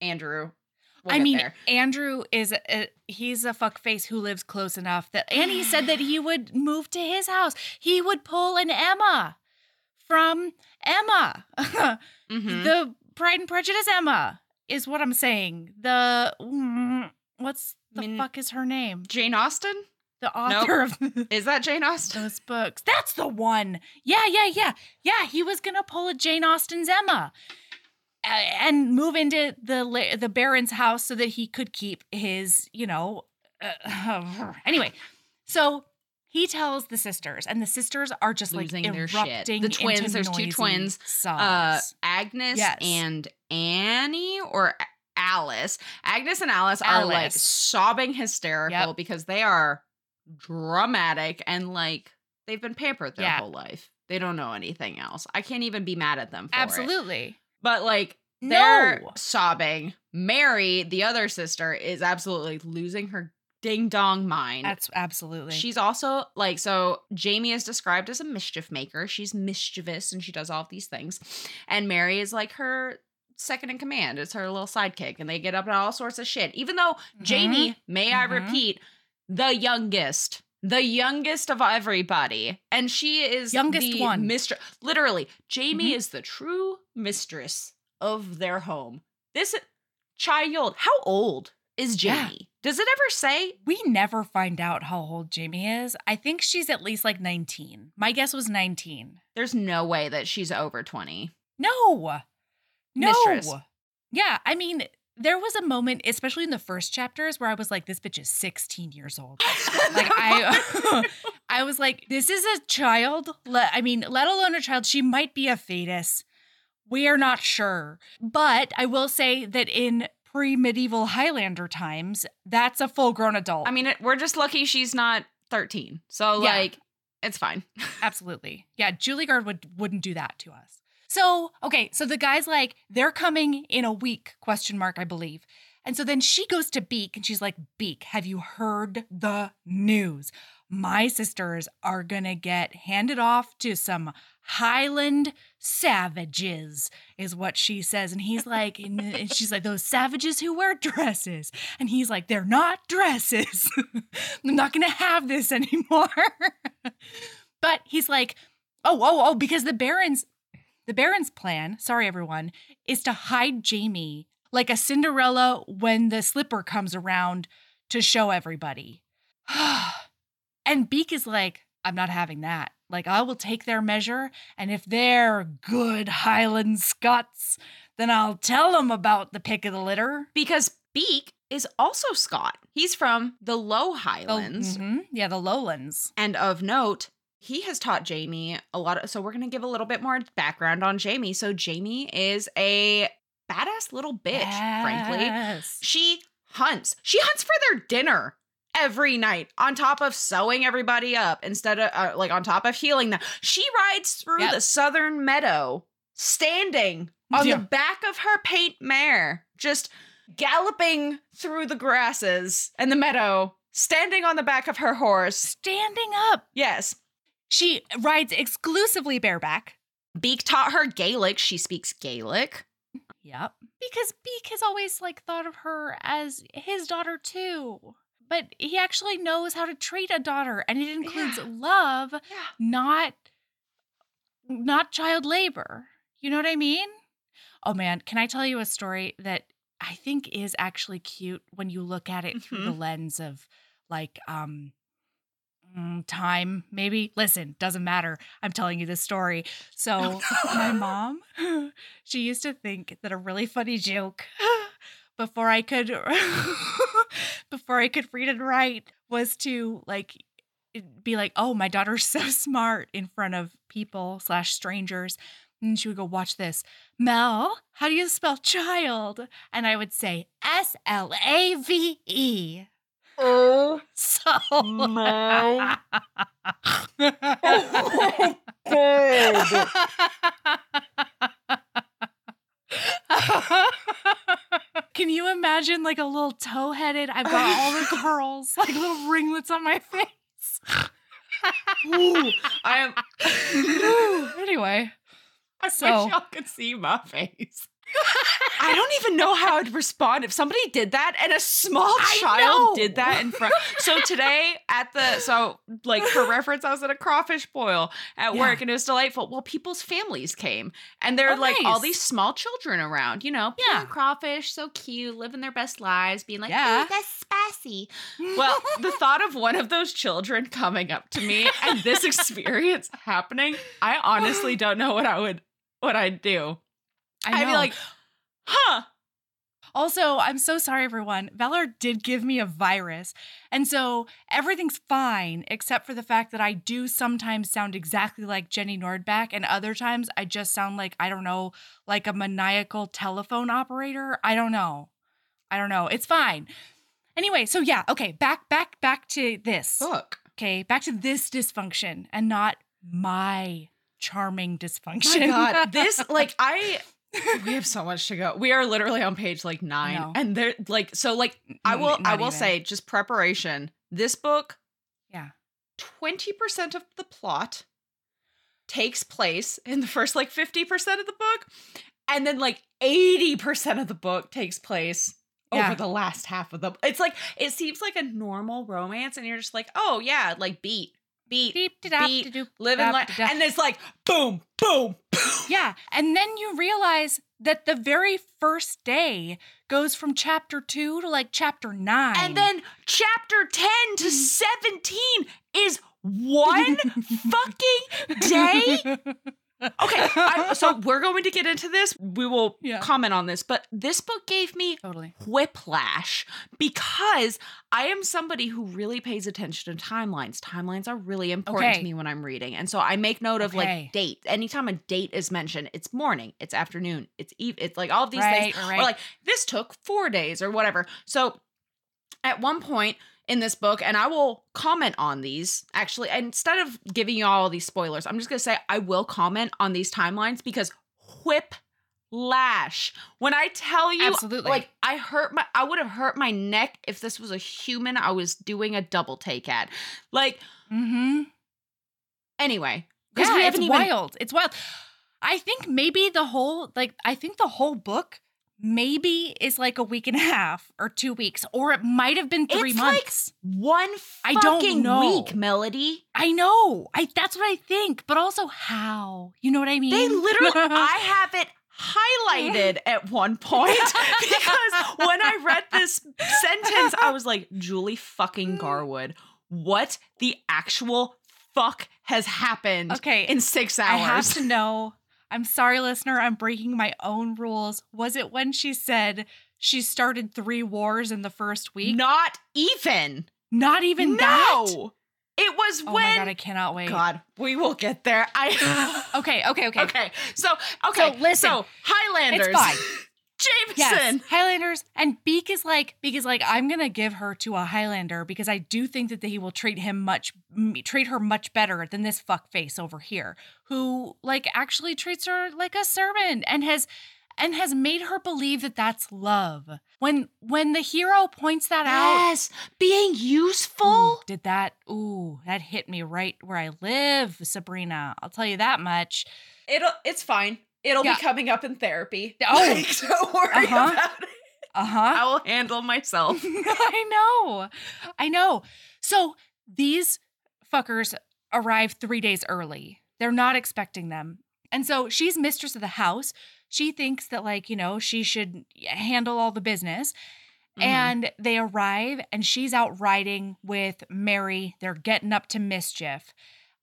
[0.00, 0.50] Andrew.
[1.04, 1.54] we'll I mean, there.
[1.68, 5.86] Andrew is a, he's a fuck face who lives close enough that, and he said
[5.86, 7.54] that he would move to his house.
[7.80, 9.36] He would pull an Emma
[10.06, 10.52] from
[10.84, 11.44] Emma,
[12.30, 12.64] Mhm.
[12.64, 15.72] the Pride and Prejudice Emma is what I'm saying.
[15.80, 19.04] The mm, what's the Min- fuck is her name?
[19.08, 19.74] Jane Austen
[20.20, 20.98] The author of
[21.30, 22.22] is that Jane Austen?
[22.22, 22.82] those books.
[22.82, 23.80] That's the one.
[24.04, 24.72] Yeah, yeah, yeah.
[25.02, 27.32] Yeah, he was going to pull a Jane Austen's Emma
[28.24, 28.28] uh,
[28.60, 33.22] and move into the the Baron's house so that he could keep his, you know,
[33.62, 34.92] uh, anyway.
[35.46, 35.84] So
[36.36, 39.26] he tells the sisters and the sisters are just Losing like their shit.
[39.28, 40.98] erupting The twins, there's two twins.
[41.24, 42.78] Uh, Agnes Yes.
[42.82, 44.74] and Annie or
[45.16, 45.78] Alice.
[46.04, 48.96] Agnes and Alice, are like sobbing hysterical Yep.
[48.96, 49.82] because they are
[50.36, 52.10] dramatic and like
[52.46, 53.38] they've been pampered their Yeah.
[53.38, 53.90] whole life.
[54.08, 55.26] They don't know anything else.
[55.34, 56.62] I can't even be mad at them for it.
[56.62, 57.36] Absolutely.
[57.62, 59.12] But like they're No.
[59.16, 59.94] sobbing.
[60.12, 63.32] Mary, the other sister, is absolutely losing her
[63.66, 64.64] ding dong mind.
[64.64, 65.52] That's absolutely.
[65.54, 69.08] She's also like so Jamie is described as a mischief maker.
[69.08, 71.18] She's mischievous and she does all of these things.
[71.66, 73.00] And Mary is like her
[73.36, 74.18] second in command.
[74.20, 76.54] It's her little sidekick and they get up at all sorts of shit.
[76.54, 77.22] Even though Mhm.
[77.22, 78.30] Jamie, may I Mhm.
[78.30, 78.80] repeat,
[79.28, 82.60] the youngest, the youngest of everybody.
[82.70, 84.26] And she is Youngest one.
[84.28, 84.60] mistress.
[84.80, 85.96] Literally, Jamie Mhm.
[85.96, 89.02] is the true mistress of their home.
[89.34, 89.54] This
[90.18, 92.28] child, how old is Yeah.
[92.28, 92.48] Jamie?
[92.62, 93.52] Does it ever say?
[93.64, 95.96] we never find out how old Jamie is.
[96.06, 97.92] I think she's at least like 19.
[97.96, 99.20] My guess was 19.
[99.36, 101.30] There's no way that she's over 20.
[101.58, 102.20] No.
[102.94, 103.12] No.
[103.26, 103.52] Mistress.
[104.10, 104.82] Yeah, I mean,
[105.16, 108.18] there was a moment, especially in the first chapters, where I was like, this bitch
[108.18, 109.40] is 16 years old.
[109.94, 111.04] Like I
[111.48, 113.30] I was like, this is a child.
[113.46, 114.84] I mean, let alone a child.
[114.84, 116.24] She might be a fetus.
[116.90, 117.98] We are not sure.
[118.20, 123.66] But I will say that in pre-medieval Highlander times, that's a full-grown adult.
[123.66, 126.00] I mean, it, we're just lucky she's not 13.
[126.08, 126.56] So, Yeah.
[126.56, 126.78] like,
[127.22, 127.62] it's fine.
[128.02, 128.66] Absolutely.
[128.76, 130.82] Yeah, Julie Garwood wouldn't do that to us.
[131.08, 135.46] So, okay, so the guy's like, they're coming in a week, question mark, I believe.
[135.86, 139.52] And so then she goes to Beak and she's like, Beak, have you heard the
[139.64, 140.32] news?
[140.68, 144.12] My sisters are gonna get handed off to some
[144.46, 148.12] Highland savages, is what she says.
[148.12, 151.50] And he's like, and she's like, those savages who wear dresses.
[151.80, 153.70] And he's like, they're not dresses.
[154.44, 156.08] I'm not gonna have this anymore.
[157.62, 158.36] but he's like,
[158.84, 160.24] oh, oh, oh, because the Barons,
[160.86, 162.52] the Baron's plan, sorry everyone,
[162.86, 167.48] is to hide Jamie like a Cinderella when the slipper comes around
[167.90, 169.02] to show everybody.
[170.64, 172.72] and Beak is like, I'm not having that.
[172.88, 177.58] Like, I will take their measure, and if they're good Highland Scots,
[177.98, 180.26] then I'll tell them about the pick of the litter.
[180.34, 182.58] Because Beak is also Scot.
[182.72, 184.78] He's from the Low The- Highlands.
[184.78, 186.12] mhm, Yeah, the lowlands.
[186.16, 189.62] And of note, he has taught Jamie a lot of, so we're going to give
[189.62, 191.32] a little bit more background on Jamie.
[191.32, 193.08] So Jamie is a
[193.50, 195.62] badass little bitch, frankly.
[195.80, 196.22] She
[196.52, 196.96] hunts.
[197.02, 198.34] She hunts for their dinner
[198.78, 202.74] every night on top of sewing everybody up instead of uh, like on top of
[202.74, 203.20] healing them.
[203.40, 204.52] She rides through Yep.
[204.54, 205.84] the southern meadow
[206.14, 207.56] standing on Yeah.
[207.56, 209.88] the back of her paint mare, just
[210.34, 215.36] galloping through the grasses and the meadow, standing on the back of her horse.
[215.36, 216.46] Standing up.
[216.54, 216.94] Yes.
[217.48, 219.74] She rides exclusively bareback.
[220.18, 221.38] Beak taught her Gaelic.
[221.38, 222.64] She speaks Gaelic.
[223.22, 223.52] Yep.
[223.80, 227.94] Because Beak has always like thought of her as his daughter too.
[228.28, 231.44] But he actually knows how to treat a daughter and it includes Yeah.
[231.46, 232.20] love, Yeah.
[232.58, 233.14] not
[234.48, 235.86] not child labor.
[236.20, 236.88] You know what I mean?
[237.64, 239.44] Oh man, can I tell you a story that
[239.80, 243.46] I think is actually cute when you look at it through the lens of
[243.90, 244.72] like um
[245.76, 250.20] mm, time maybe listen doesn't matter i'm telling you this story so
[250.56, 251.20] my mom
[252.04, 254.24] she used to think that a really funny joke
[255.18, 255.88] before i could
[257.50, 260.16] before i could read and write was to like
[261.02, 265.16] be like oh my daughter's so smart in front of people slash strangers.
[265.62, 266.62] And she would go watch this.
[266.98, 269.26] Mel how do you spell child?
[269.52, 271.96] And i would say s-l-a-v-e
[273.18, 275.78] Oh so my
[283.08, 284.56] oh
[284.96, 287.10] Can you imagine like a little toe headed?
[287.10, 290.60] I've got all the curls, like little ringlets on my face.
[291.86, 292.30] Ooh,
[292.64, 292.94] I am.
[293.54, 294.90] Ooh, anyway,
[295.60, 297.68] I So- wish y'all could see my face.
[298.60, 302.18] I don't even know how I'd respond if somebody did that and a small I
[302.20, 302.74] child know.
[302.74, 303.54] did that in front.
[303.78, 308.34] So today at the so like for reference, I was at a crawfish boil at
[308.34, 308.40] Yeah.
[308.40, 309.28] work and it was delightful.
[309.28, 313.30] Well, people's families came and there are Oh, like all these small children around, you
[313.30, 313.84] know, Yeah.
[313.84, 316.84] crawfish, so cute, living their best lives, being like, Yeah.
[316.84, 317.88] "Oh, that's spicy."
[318.36, 322.90] Well, the thought of one of those children coming up to me and this experience
[323.04, 325.42] happening, I honestly don't know what I would
[325.80, 326.58] what I'd do.
[327.26, 327.74] I I'd be like,
[328.46, 328.82] huh.
[329.74, 331.28] Also, I'm so sorry, everyone.
[331.34, 333.12] Valor did give me a virus.
[333.52, 338.48] And so everything's fine, except for the fact that I do sometimes sound exactly like
[338.48, 341.52] Jenny Nordback, and other times I just sound like, I don't know,
[341.86, 344.18] like a maniacal telephone operator.
[344.24, 344.88] I don't know.
[345.50, 345.88] I don't know.
[345.88, 346.46] It's fine.
[347.16, 349.78] Anyway, so yeah, okay, back, back, back to this.
[349.78, 350.20] Book.
[350.38, 352.56] Okay, back to this dysfunction and not
[352.90, 355.20] my charming dysfunction.
[355.20, 355.52] My.
[355.52, 356.80] God, this like I.
[357.44, 358.34] We have so much to go.
[358.36, 360.12] We are literally on page like nine, know.
[360.14, 362.38] and there like so like I will I will even.
[362.38, 363.70] say just preparation.
[363.90, 364.58] This book,
[365.12, 365.28] Yeah.
[365.78, 367.64] twenty percent of the plot
[368.68, 371.46] takes place in the first like fifty percent of the book,
[372.08, 375.14] and then like eighty percent of the book takes place
[375.52, 375.66] Yeah.
[375.66, 376.72] over the last half of the.
[376.82, 380.62] It's like it seems like a normal romance, and you're just like, oh yeah, like
[380.62, 380.95] beat,
[381.28, 385.20] beat, Beep, beat, live and let, and it's like boom, boom, boom.
[385.48, 385.74] Yeah.
[385.92, 391.28] And then you realize that the very first day goes from chapter two to like
[391.32, 392.16] chapter nine.
[392.18, 394.08] And then chapter 10 to mm-hmm.
[394.08, 394.98] 17
[395.56, 396.76] is one
[397.30, 398.96] fucking day.
[399.62, 399.72] Okay,
[400.16, 401.96] I, so we're going to get into this.
[401.98, 402.80] We will Yeah.
[402.80, 405.14] comment on this, but this book gave me totally.
[405.26, 406.26] whiplash
[406.58, 407.38] because
[407.72, 410.40] I am somebody who really pays attention to timelines.
[410.40, 411.78] Timelines are really important Okay.
[411.78, 412.54] to me when I'm reading.
[412.54, 413.84] And so I make note of Okay.
[413.84, 414.18] like date.
[414.26, 418.10] Anytime a date is mentioned, it's morning, it's afternoon, it's eve, it's like all of
[418.10, 418.56] these Right, things.
[418.68, 418.78] right.
[418.78, 420.86] Or like this took 4 days or whatever.
[421.06, 421.40] So
[422.24, 422.96] at one point
[423.28, 427.50] in this book, and I will comment on these actually, instead of giving you all
[427.50, 430.70] these spoilers, I'm just gonna say I will comment on these timelines because
[431.24, 431.54] whip
[432.12, 432.94] lash.
[433.18, 434.48] When I tell you, Absolutely.
[434.48, 437.96] like I hurt my, I would have hurt my neck if this was a human
[437.96, 439.70] I was doing a double take at.
[440.12, 440.38] Like
[440.72, 441.22] Mm-hmm.
[442.38, 443.76] anyway, because Yeah, we it's haven't even.
[443.88, 444.16] wild.
[444.20, 444.50] It's wild.
[445.22, 448.20] I think maybe the whole like I think the whole book
[448.60, 452.30] maybe is like a week and a half or two weeks, or it might have
[452.30, 453.32] been three It's like- months.
[453.42, 453.90] One
[454.24, 455.00] I don't know.
[455.00, 456.06] week, Melody.
[456.14, 456.88] I know.
[456.94, 459.32] I that's what I think, but also how?
[459.40, 459.90] You know what I mean?
[459.90, 463.78] They literally, I have it highlighted at one point
[464.20, 466.00] because when I read this
[466.40, 468.58] sentence, I was like, Julie fucking mm.
[468.58, 469.14] Garwood,
[469.48, 471.16] what the actual
[471.54, 473.24] fuck has happened okay.
[473.24, 473.90] in six hours?
[473.90, 474.94] I have to know.
[475.30, 476.18] I'm sorry, listener.
[476.20, 477.82] I'm breaking my own rules.
[477.92, 479.26] Was it when she said
[479.58, 481.96] she started three wars in the first week?
[481.96, 483.26] Not even.
[483.50, 484.16] Not even no.
[484.16, 484.66] that.
[485.38, 486.04] It was Oh when.
[486.04, 486.88] Oh my god, I cannot wait.
[486.88, 488.26] God, we will get there.
[488.34, 489.02] I.
[489.16, 489.82] Okay, okay, okay.
[489.82, 490.10] okay.
[490.34, 490.48] So,
[490.88, 491.12] okay.
[491.12, 491.50] So, listen.
[491.50, 492.48] So, Highlanders.
[492.48, 492.76] It's fine.
[493.38, 493.76] Jameson.
[493.76, 497.64] Yes, Highlanders, and Beak is like Beak is like I'm gonna give her to a
[497.64, 500.32] Highlander because I do think that he will treat him much
[500.84, 505.50] treat her much better than this fuck face over here, who like actually treats her
[505.56, 506.86] like a servant and has
[507.38, 509.68] and has made her believe that that's love.
[509.98, 512.48] When when the hero points that out, Yes.
[512.78, 513.86] Being useful.
[513.86, 514.72] ooh, did that?
[514.90, 518.14] Ooh, that hit me right where I live, Sabrina.
[518.22, 519.26] I'll tell you that much.
[519.68, 520.58] It'll it's fine.
[520.86, 521.14] It'll Yeah.
[521.16, 522.36] be coming up in therapy.
[522.46, 522.54] Oh.
[522.74, 523.66] Like, don't worry Uh-huh.
[523.92, 524.28] about it.
[524.74, 525.00] Uh huh.
[525.16, 526.40] I will handle myself.
[526.44, 527.68] I know.
[528.18, 528.62] I know.
[529.00, 529.34] So
[529.66, 530.18] these
[530.72, 531.14] fuckers
[531.52, 533.00] arrive three days early.
[533.18, 534.38] They're not expecting them.
[534.70, 536.32] And so she's mistress of the house.
[536.68, 540.12] She thinks that, like, you know, she should handle all the business.
[540.78, 540.82] Mm-hmm.
[540.82, 544.74] And they arrive, and she's out riding with Mary.
[544.80, 546.34] They're getting up to mischief.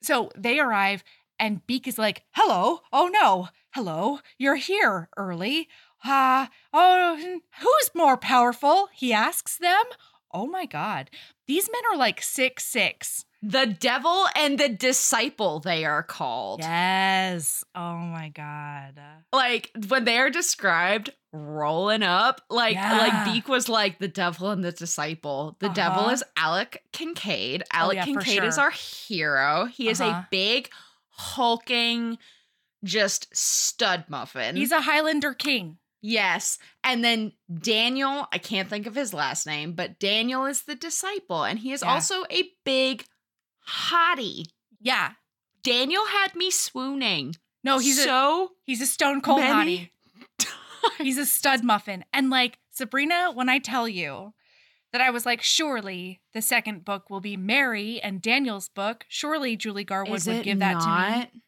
[0.02, 1.04] So they arrive,
[1.38, 2.80] and Beak is like, Hello.
[2.92, 3.50] Oh, no.
[3.74, 4.20] Hello.
[4.38, 5.68] You're here early.
[6.06, 8.90] Ah, oh, who's more powerful?
[8.94, 9.84] He asks them.
[10.32, 11.10] Oh my God.
[11.48, 13.26] These men are like six six.
[13.46, 16.62] the devil and the disciple, they are called.
[16.62, 17.64] Yes.
[17.76, 18.98] Oh my God.
[19.34, 22.98] Like when they are described rolling up, like Yeah.
[22.98, 25.58] like Beak was like the devil and the disciple.
[25.60, 26.12] The devil Uh-huh.
[26.14, 27.64] is Alec Kincaid.
[27.74, 29.66] Oh, Alec yeah, for Kincaid is our hero.
[29.66, 30.20] He is Uh-huh.
[30.20, 30.70] a big,
[31.10, 32.18] hulking,
[32.84, 34.56] just stud muffin.
[34.56, 35.78] He's a Highlander king.
[36.02, 36.58] Yes.
[36.84, 41.44] And then Daniel, I can't think of his last name, but Daniel is the disciple,
[41.46, 41.94] and he is Yeah.
[41.94, 43.06] also a big
[43.68, 44.46] hottie.
[44.82, 45.14] Yeah.
[45.64, 47.36] Daniel had me swooning.
[47.64, 49.90] No, he's a so he's a stone cold hottie.
[50.98, 52.04] He's a stud muffin.
[52.12, 54.34] And like Sabrina, when I tell you
[54.92, 59.06] that I was like, surely the second book will be Mary and Daniel's book.
[59.08, 61.42] Surely Julie Garwood is would give that to me.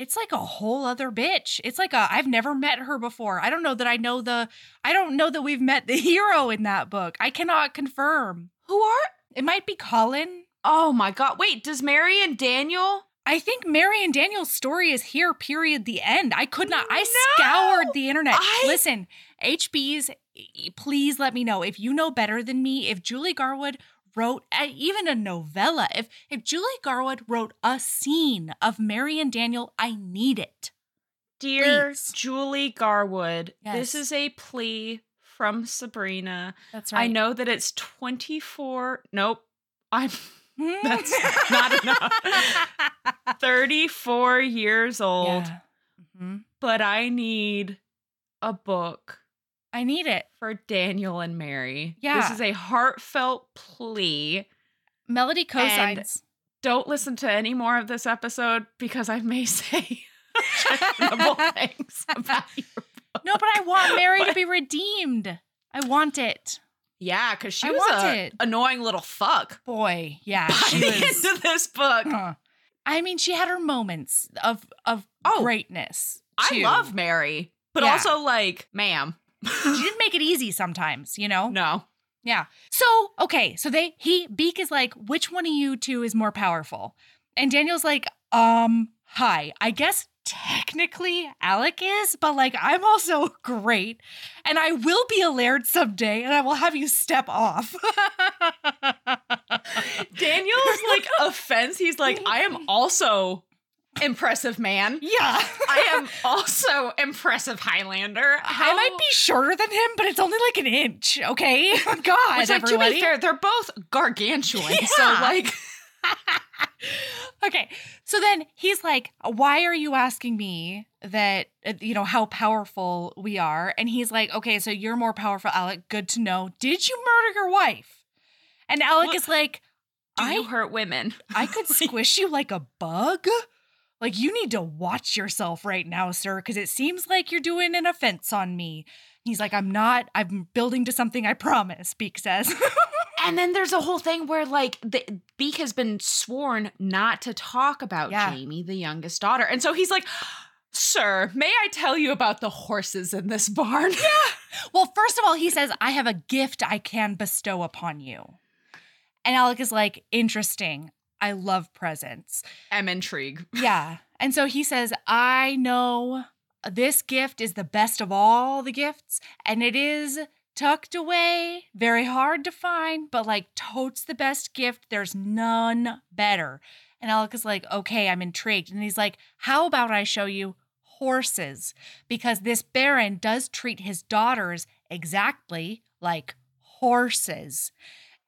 [0.00, 1.60] It's like a whole other bitch.
[1.62, 3.38] It's like a I've never met her before.
[3.40, 4.48] I don't know that I know the
[4.82, 7.16] I don't know that we've met the hero in that book.
[7.20, 8.50] I cannot confirm.
[8.68, 9.08] Who are?
[9.36, 10.44] It might be Colin.
[10.64, 11.38] Oh my god!
[11.38, 13.02] Wait, does Mary and Daniel?
[13.26, 16.32] I think Mary and Daniel's story is here, period, the end.
[16.34, 17.44] I could not, I No!
[17.44, 18.34] scoured the internet.
[18.38, 19.06] I- Listen,
[19.44, 20.10] HBs,
[20.76, 22.88] please let me know if you know better than me.
[22.88, 23.78] If Julie Garwood
[24.16, 29.32] wrote a, even a novella, if, if Julie Garwood wrote a scene of Mary and
[29.32, 30.70] Daniel, I need it.
[31.38, 32.12] Dear Please.
[32.14, 36.54] Julie Garwood, this is a plea from Sabrina.
[36.72, 37.04] That's right.
[37.04, 39.04] I know that it's 24.
[39.12, 39.42] Nope.
[39.90, 40.10] I'm
[40.82, 42.12] That's not enough.
[43.40, 45.58] 34 years old, Yeah.
[46.20, 46.44] Mhm.
[46.60, 47.78] but I need
[48.42, 49.19] a book
[49.72, 50.24] I need it.
[50.38, 51.96] for Daniel and Mary.
[52.00, 52.20] Yeah.
[52.22, 54.46] This is a heartfelt plea.
[55.08, 56.22] Melody cosigns.
[56.62, 60.02] Don't listen to any more of this episode because I may say
[60.34, 62.66] questionable things about your
[63.14, 63.22] book.
[63.24, 65.38] No, but I want Mary to be redeemed.
[65.72, 66.60] I want it.
[66.98, 70.48] Yeah, because she I was want a annoying little fuck Boy, yeah.
[70.48, 72.06] by She the was, end of this book.
[72.06, 72.34] Huh.
[72.84, 76.20] I mean, she had her moments of of Oh, greatness.
[76.36, 77.92] I love Mary, but Yeah.
[77.92, 79.14] also like, ma'am.
[79.44, 81.48] She didn't make it easy sometimes, you know.
[81.48, 81.84] no.
[82.22, 82.46] Yeah.
[82.70, 82.84] So
[83.18, 86.94] okay, so they he Beak is like, which one of you two is more powerful?
[87.36, 89.52] And Daniel's like, um, hi.
[89.60, 94.00] I guess technically Alec is, but like I'm also great,
[94.44, 97.74] and I will be a laird someday, and I will have you step off.
[100.16, 101.78] Daniel's like offense.
[101.78, 103.44] He's like, I am also
[104.02, 104.98] impressive man.
[105.02, 105.42] yeah.
[105.68, 108.38] I am also impressive Highlander.
[108.42, 111.74] I might be shorter than him, but it's only like an inch, okay?
[111.84, 114.72] God, Which, like, to be fair, they're both gargantuan.
[114.86, 115.52] So, like,
[117.44, 117.68] Okay.
[118.04, 123.14] So then he's like, Why are you asking me that, uh, you know, how powerful
[123.16, 123.74] we are?
[123.78, 125.88] And he's like, Okay, so you're more powerful, Alec.
[125.88, 126.50] Good to know.
[126.58, 128.04] Did you murder your wife?
[128.68, 129.62] And Alec What- is like,
[130.18, 131.14] Do I, hurt women?
[131.34, 133.26] I could squish you like a bug.
[134.00, 137.74] Like, you need to watch yourself right now, sir, because it seems like you're doing
[137.74, 138.86] an offense on me.
[139.24, 140.08] He's like, I'm not.
[140.14, 142.54] I'm building to something, I promise, Beak says.
[143.22, 147.34] And then there's a whole thing where like the Beak has been sworn not to
[147.34, 148.34] talk about Yeah.
[148.34, 149.44] Jamie, the youngest daughter.
[149.44, 150.06] And so he's like,
[150.72, 153.92] Sir, may I tell you about the horses in this barn?
[154.00, 154.60] Yeah.
[154.72, 158.24] Well, first of all, he says, I have a gift I can bestow upon you.
[159.24, 160.90] And Alec is like, interesting.
[161.20, 162.42] I love presents.
[162.70, 163.46] I'm intrigued.
[163.54, 163.98] Yeah.
[164.18, 166.24] And so he says, I know
[166.70, 170.18] this gift is the best of all the gifts, and it is
[170.54, 174.86] tucked away, very hard to find, but like totes the best gift.
[174.90, 176.60] There's none better.
[177.00, 178.70] And Alec is like, okay, I'm intrigued.
[178.70, 181.72] And he's like, how about I show you horses?
[182.08, 187.72] Because this Baron does treat his daughters exactly like horses.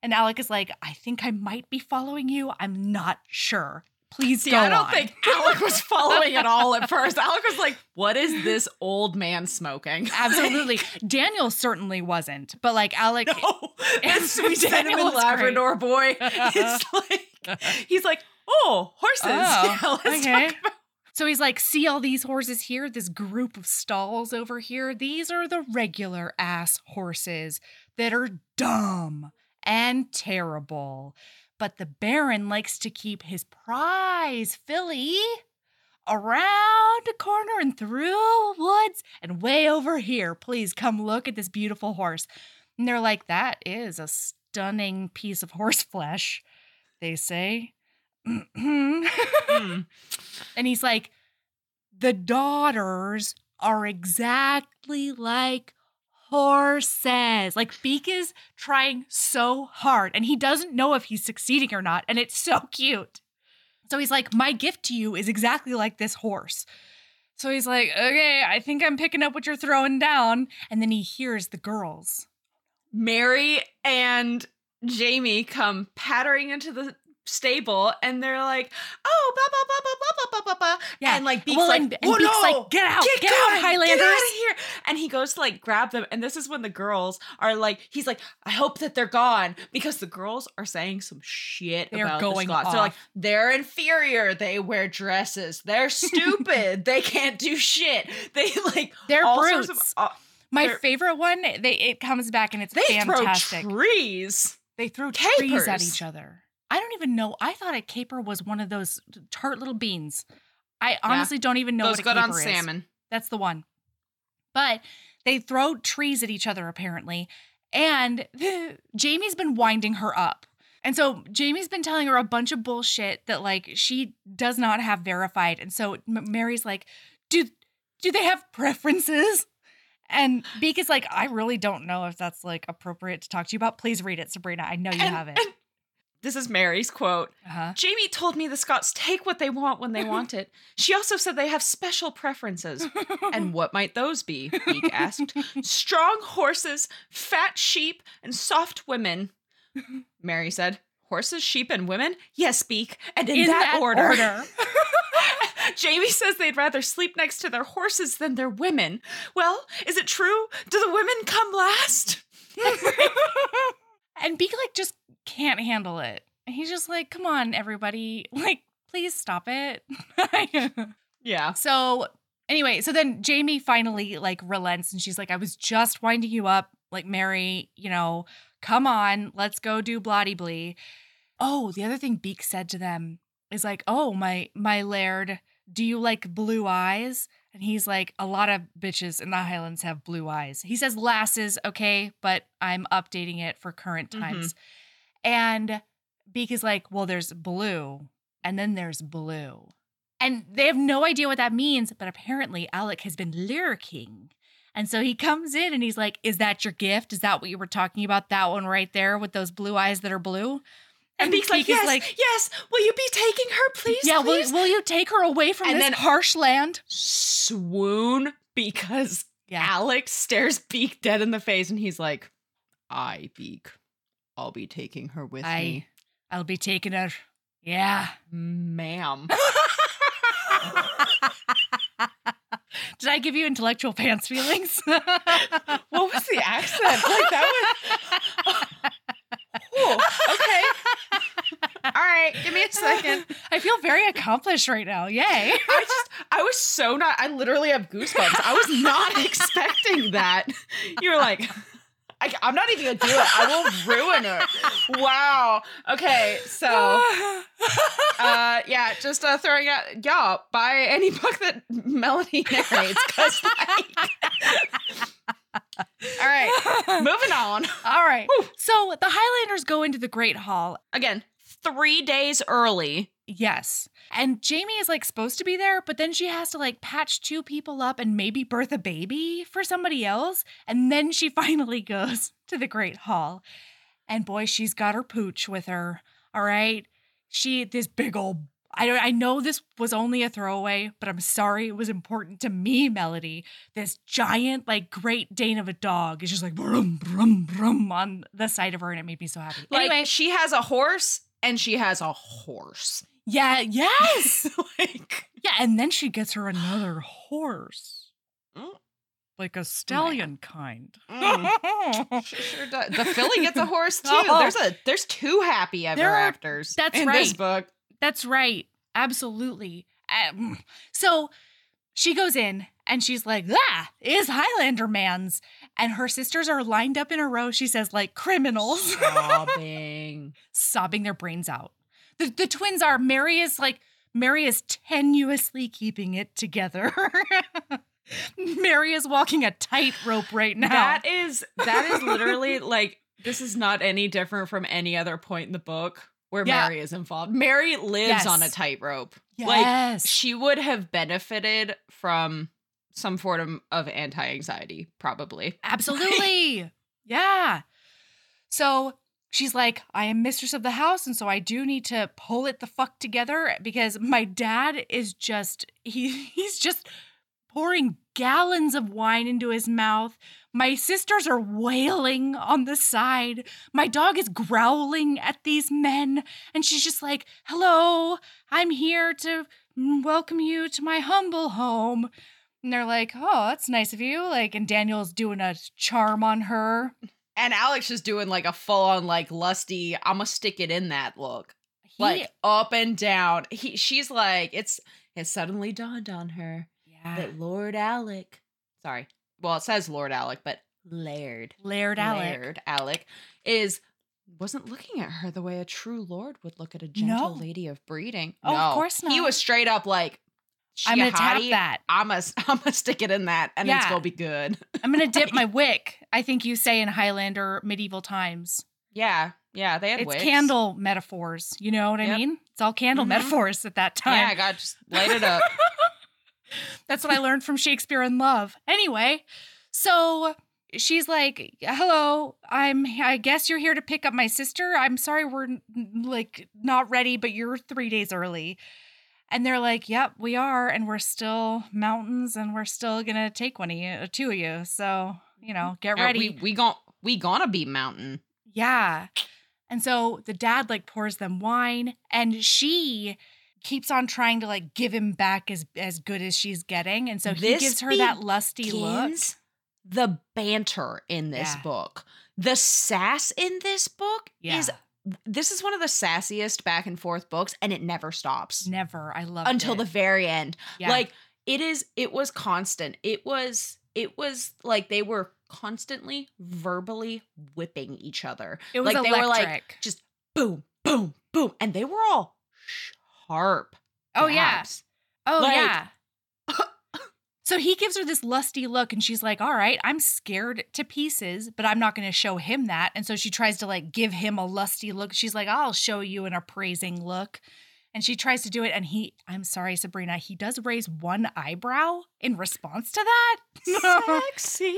[0.03, 2.51] And Alec is like, I think I might be following you.
[2.59, 3.85] I'm not sure.
[4.11, 4.91] Please See, go I don't on.
[4.91, 7.17] think Alec was following at all at first.
[7.17, 10.07] Alec was like, What is this old man smoking?
[10.13, 10.79] Absolutely.
[11.07, 15.23] Daniel certainly wasn't, but like Alec, No, And sweet Daniel was great.
[15.23, 16.15] Labrador boy.
[16.19, 19.23] It's like he's like, oh, horses.
[19.25, 20.45] Oh, yeah, okay.
[20.49, 20.73] about.
[21.13, 24.93] so he's like, see all these horses here, this group of stalls over here?
[24.93, 27.59] These are the regular ass horses
[27.97, 29.31] that are dumb
[29.65, 31.15] and terrible.
[31.59, 35.17] But the Baron likes to keep his prize filly
[36.07, 40.35] around a corner and through woods and way over here.
[40.35, 42.27] Please come look at this beautiful horse.
[42.77, 46.43] And they're like, that is a stunning piece of horse flesh,
[47.01, 47.73] they say.
[48.27, 49.05] Mm.
[50.55, 51.11] And he's like,
[51.97, 55.73] the daughters are exactly like
[56.33, 57.55] horses.
[57.55, 62.05] Like Beak is trying so hard and he doesn't know if he's succeeding or not.
[62.07, 63.21] And it's so cute.
[63.91, 66.65] So he's like, my gift to you is exactly like this horse.
[67.35, 70.47] So he's like, okay, I think I'm picking up what you're throwing down.
[70.71, 72.25] And then he hears the girls.
[72.91, 74.43] Mary and
[74.83, 78.71] Jamie come pattering into the stable and they're like,
[79.05, 80.85] oh, blah, blah, blah, blah, blah, blah, blah, blah.
[80.99, 81.15] Yeah.
[81.15, 83.33] And like Beak's Well, like, and- and oh, Beak's no, like, "Get out, get going,
[83.79, 84.55] out, Get out of here.
[84.87, 86.05] And he goes to like grab them.
[86.11, 89.55] And this is when the girls are like, he's like, I hope that they're gone
[89.71, 92.71] because the girls are saying some shit They're about going the Scots.
[92.71, 94.33] They're like, they're inferior.
[94.33, 95.61] They wear dresses.
[95.63, 96.85] They're stupid.
[96.85, 98.09] they can't do shit.
[98.33, 99.69] They like, They're brutes.
[99.69, 100.09] of, uh,
[100.51, 103.61] My They're- favorite one, they it comes back and it's they fantastic.
[103.61, 104.57] throw trees.
[104.77, 106.42] They throw trees at each other.
[106.69, 107.35] I don't even know.
[107.39, 108.99] I thought a caper was one of those
[109.31, 110.25] tart little beans.
[110.81, 112.43] I honestly don't even know Goes what a good caper on is.
[112.43, 112.85] salmon.
[113.11, 113.63] That's the one.
[114.53, 114.81] But
[115.25, 117.27] they throw trees at each other apparently,
[117.71, 118.27] and
[118.95, 120.45] Jamie's been winding her up.
[120.83, 124.81] And so Jamie's been telling her a bunch of bullshit that like she does not
[124.81, 125.59] have verified.
[125.61, 126.85] And so M- Mary's like,
[127.29, 127.47] "Do
[128.01, 129.45] do they have preferences?"
[130.09, 133.53] And Beak is like, "I really don't know if that's like appropriate to talk to
[133.53, 133.77] you about.
[133.77, 134.63] Please read it, Sabrina.
[134.63, 135.53] I know you And- have it." and
[136.23, 137.31] this is Mary's quote.
[137.45, 137.73] Uh-huh.
[137.75, 140.49] Jamie told me the Scots take what they want when they want it.
[140.75, 142.87] She also said they have special preferences.
[143.33, 144.49] And what might those be?
[144.67, 145.33] Beak asked.
[145.63, 149.31] Strong horses, fat sheep, and soft women.
[150.21, 152.15] Mary said, Horses, sheep, and women?
[152.35, 152.97] Yes, Beak.
[153.15, 154.13] And in, that, order.
[155.75, 159.01] Jamie says they'd rather sleep next to their horses than their women.
[159.35, 160.47] Well, is it true?
[160.69, 162.21] Do the women come last?
[164.21, 164.93] And Beak like just
[165.25, 166.23] can't handle it.
[166.45, 168.25] He's just like, come on, everybody.
[168.33, 169.83] Like, please stop it.
[171.25, 171.53] Yeah.
[171.53, 172.07] so
[172.49, 176.47] anyway, so then Jamie finally like relents and she's like, I was just winding you
[176.47, 176.69] up.
[176.91, 178.25] Like, Mary, you know,
[178.61, 180.75] come on, let's go do bloody blee.
[181.39, 185.39] Oh, the other thing Beak said to them is like, Oh, my my laird,
[185.71, 187.27] do you like blue eyes?
[187.53, 190.61] And he's like, a lot of bitches in the Highlands have blue eyes.
[190.63, 194.19] He says lasses, okay, but I'm updating it for current Mhm.
[194.19, 194.55] times.
[195.23, 195.81] And
[196.31, 198.07] Beak is like, well, there's blue,
[198.43, 199.69] and then there's blue.
[200.19, 204.31] And they have no idea what that means, but apparently Alec has been lurking.
[204.75, 207.13] And so he comes in and he's like, Is that your gift?
[207.13, 208.29] Is that what you were talking about?
[208.29, 210.61] That one right there with those blue eyes that are blue?
[211.19, 212.49] And Beak's like, Beak is yes, yes.
[212.71, 213.99] Will you be taking her, please?
[214.03, 214.51] Yeah, will, please?
[214.51, 216.81] will you take her away from And this then- harsh land?
[216.87, 219.65] swoon because Yeah.
[219.69, 222.29] Alex stares Beak dead in the face and he's like,
[222.89, 223.69] I, Beak,
[224.37, 225.87] I'll be taking her with I- me.
[226.31, 227.09] I'll be taking her
[227.61, 228.07] Yeah.
[228.31, 229.27] Ma'am.
[232.99, 234.81] Did I give you intellectual pants feelings?
[234.85, 235.03] what
[235.91, 236.81] was the accent?
[237.03, 237.51] Like that
[238.45, 238.55] was
[239.79, 239.93] Ooh,
[240.33, 240.61] okay.
[241.83, 243.25] All right, give me a second.
[243.51, 245.07] I feel very accomplished right now.
[245.07, 245.21] Yay.
[245.23, 248.39] I just I was so not I literally have goosebumps.
[248.43, 250.45] I was not expecting that.
[251.01, 251.49] You're like
[252.21, 253.39] I, am not even gonna do it.
[253.39, 255.01] I will ruin it.
[255.01, 255.61] Wow.
[255.91, 256.69] Okay, so
[258.19, 264.09] uh yeah, just uh throwing out y'all buy any book that Melody narrates because like
[266.21, 267.65] all right, moving on.
[267.85, 268.27] All right.
[268.57, 270.77] So the Highlanders go into the Great Hall.
[270.93, 271.23] Again,
[271.63, 273.11] three days early.
[273.25, 273.87] Yes.
[274.11, 277.21] And Jamie is like supposed to be there, but then she has to like patch
[277.21, 280.43] two people up and maybe birth a baby for somebody else.
[280.67, 283.43] And then she finally goes to the Great Hall.
[284.07, 286.01] And boy, she's got her pooch with her.
[286.33, 286.85] All right.
[287.29, 288.43] She, this big old
[288.75, 292.49] I I know this was only a throwaway, but I'm sorry it was important to
[292.49, 293.45] me, Melody.
[293.75, 298.23] This giant, like Great Dane of a dog is just like brum brum brum on
[298.33, 299.61] the side of her, and it made me so happy.
[299.69, 303.05] Like anyway, she has a horse and she has a horse.
[303.27, 304.47] yeah, yes.
[304.79, 308.11] like Yeah, and then she gets her another horse.
[308.57, 308.69] Mm.
[309.37, 310.95] Like a stallion kind.
[311.09, 312.89] mm, she sure does.
[312.95, 314.09] The filly gets a horse too.
[314.11, 314.39] Oh.
[314.39, 316.73] There's a there's two happy ever are- afters.
[316.75, 317.37] that's in this right.
[317.37, 317.67] book.
[318.01, 318.65] That's right.
[318.95, 319.85] Absolutely.
[320.29, 320.57] Um,
[320.91, 321.29] so
[321.93, 325.41] she goes in and she's like, ah, is Highlander man's.
[325.77, 330.33] And her sisters are lined up in a row, she says, like criminals, Sobbing.
[330.51, 331.71] sobbing their brains out.
[332.19, 333.79] The, the twins are, Mary is like,
[334.13, 336.93] Mary is tenuously keeping it together.
[338.37, 340.69] Mary is walking a tightrope right now.
[340.69, 345.47] That is that is literally like this is not any different from any other point
[345.47, 346.67] in the book where Yeah.
[346.67, 347.31] Mary is involved.
[347.33, 348.27] Mary lives Yes.
[348.27, 349.15] on a tightrope.
[349.37, 349.47] yes.
[349.47, 352.49] Like she would have benefited from
[352.93, 355.59] some form of anti-anxiety, probably.
[355.63, 356.71] Absolutely.
[357.05, 357.61] yeah.
[358.49, 358.93] So
[359.31, 362.45] she's like, I am mistress of the house, and so I do need to pull
[362.45, 366.87] it the fuck together because my dad is just he he's just
[367.53, 370.17] pouring gallons of wine into his mouth.
[370.53, 373.47] My sisters are wailing on the side.
[373.73, 376.23] My dog is growling at these men,
[376.53, 378.17] and she's just like, Hello,
[378.51, 382.09] I'm here to welcome you to my humble home.
[382.63, 384.23] And they're like, oh, that's nice of you.
[384.23, 386.93] Like, and Daniel's doing a charm on her.
[387.35, 391.55] And Alex is doing like a full-on like lusty, I'ma stick it in that look.
[391.83, 393.45] He, like up and down.
[393.51, 394.79] He she's like, it's
[395.15, 397.15] it suddenly dawned on her yeah.
[397.17, 398.41] that Lord Alec,
[398.83, 399.07] sorry,
[399.41, 400.59] well it says Lord Alec, but
[400.89, 402.19] Laird, Laird Alec.
[402.21, 403.05] Laird Alec
[403.45, 403.81] is
[404.39, 407.35] wasn't looking at her the way a true lord would look at a gentle No.
[407.35, 408.33] lady of breeding.
[408.43, 409.11] Oh, of course not.
[409.11, 410.19] He was straight up like,
[410.87, 411.77] I'm gonna tap that.
[411.87, 414.57] I'm gonna I'm gonna stick it in that, and it's gonna be good.
[414.83, 415.97] I'm gonna dip my wick.
[416.11, 418.65] I think you say in Highlander medieval times.
[418.93, 420.07] yeah, yeah, they had wicks.
[420.15, 420.23] It's wicks.
[420.23, 421.53] candle metaphors.
[421.59, 422.37] You know what I mean?
[422.53, 423.09] It's all candle Mhm.
[423.09, 424.17] metaphors at that time.
[424.17, 425.41] Yeah, I got just light it up.
[426.87, 428.55] That's what I learned from Shakespeare in Love.
[428.67, 429.23] Anyway,
[429.71, 430.35] so
[430.77, 432.85] she's like, "Hello, I'm.
[433.01, 434.73] I guess you're here to pick up my sister.
[434.77, 435.47] I'm sorry, we're
[436.03, 438.57] like not ready, but you're three days early."
[439.33, 443.57] And they're like, "Yep, we are, and we're still mountains, and we're still gonna take
[443.57, 444.63] one of you, two of you.
[444.63, 445.53] So you mm-hmm.
[445.53, 448.21] know, get ready." We we gon' we gonna be mountain.
[448.53, 449.07] Yeah.
[449.69, 453.17] And so the dad like pours them wine and she
[453.63, 457.09] keeps on trying to like give him back as as good as she's getting.
[457.09, 459.15] And so he This gives her that lusty look.
[459.85, 461.61] The banter in this Yeah.
[461.61, 462.05] book,
[462.37, 464.59] the sass in this book Yeah.
[464.59, 464.71] is
[465.25, 469.11] this is one of the sassiest back and forth books, and it never stops Never.
[469.15, 469.77] I love until it.
[469.77, 470.55] the very end.
[470.79, 470.89] yeah.
[470.89, 471.11] Like
[471.45, 472.95] it is, it was constant.
[473.03, 477.21] It was, it was like they were constantly verbally
[477.55, 478.59] whipping each other.
[478.73, 479.13] it was like electric.
[479.15, 480.01] they were like just
[480.35, 482.37] boom, boom, boom, and they were all
[483.27, 483.75] sharp.
[484.15, 484.63] oh yeah.
[485.25, 485.87] Oh Like- yeah.
[487.43, 490.83] So he gives her this lusty look and she's like, "All right, I'm scared to
[490.83, 493.91] pieces, but I'm not going to show him that." And so she tries to like
[493.91, 495.13] give him a lusty look.
[495.13, 497.41] She's like, "I'll show you an appraising look."
[497.93, 501.29] And she tries to do it and he I'm sorry Sabrina, he does raise one
[501.35, 503.37] eyebrow in response to that.
[504.35, 504.75] Sexy.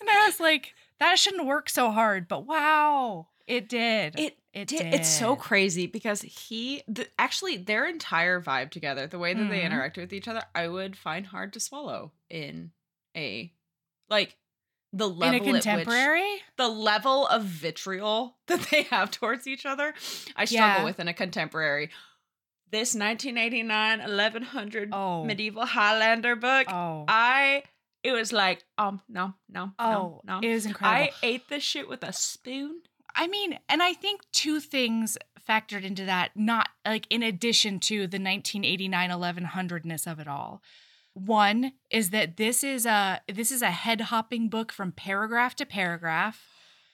[0.00, 4.18] and I was like, that shouldn't work so hard, but wow, it did.
[4.18, 4.94] It it Di- did.
[4.94, 9.60] It's so crazy because he, the, actually, their entire vibe together, the way that they
[9.60, 9.64] Mhm.
[9.66, 12.72] interact with each other, I would find hard to swallow in
[13.16, 13.52] a,
[14.08, 14.36] like,
[14.92, 16.42] the In level a at which contemporary?
[16.56, 19.92] the level of vitriol that they have towards each other,
[20.34, 20.84] I struggle Yeah.
[20.84, 21.90] with in a contemporary.
[22.70, 25.24] This 1989 1100 Oh.
[25.24, 27.04] medieval Highlander book, Oh.
[27.08, 27.64] I
[28.02, 30.40] it was like um no no oh, no no.
[30.48, 31.12] it was incredible.
[31.12, 32.80] I ate this shit with a spoon.
[33.20, 38.06] I mean, and I think two things factored into that, not like in addition to
[38.06, 40.62] the 1989 1100ness of it all.
[41.14, 45.66] One is that this is a this is a head hopping book from paragraph to
[45.66, 46.46] paragraph.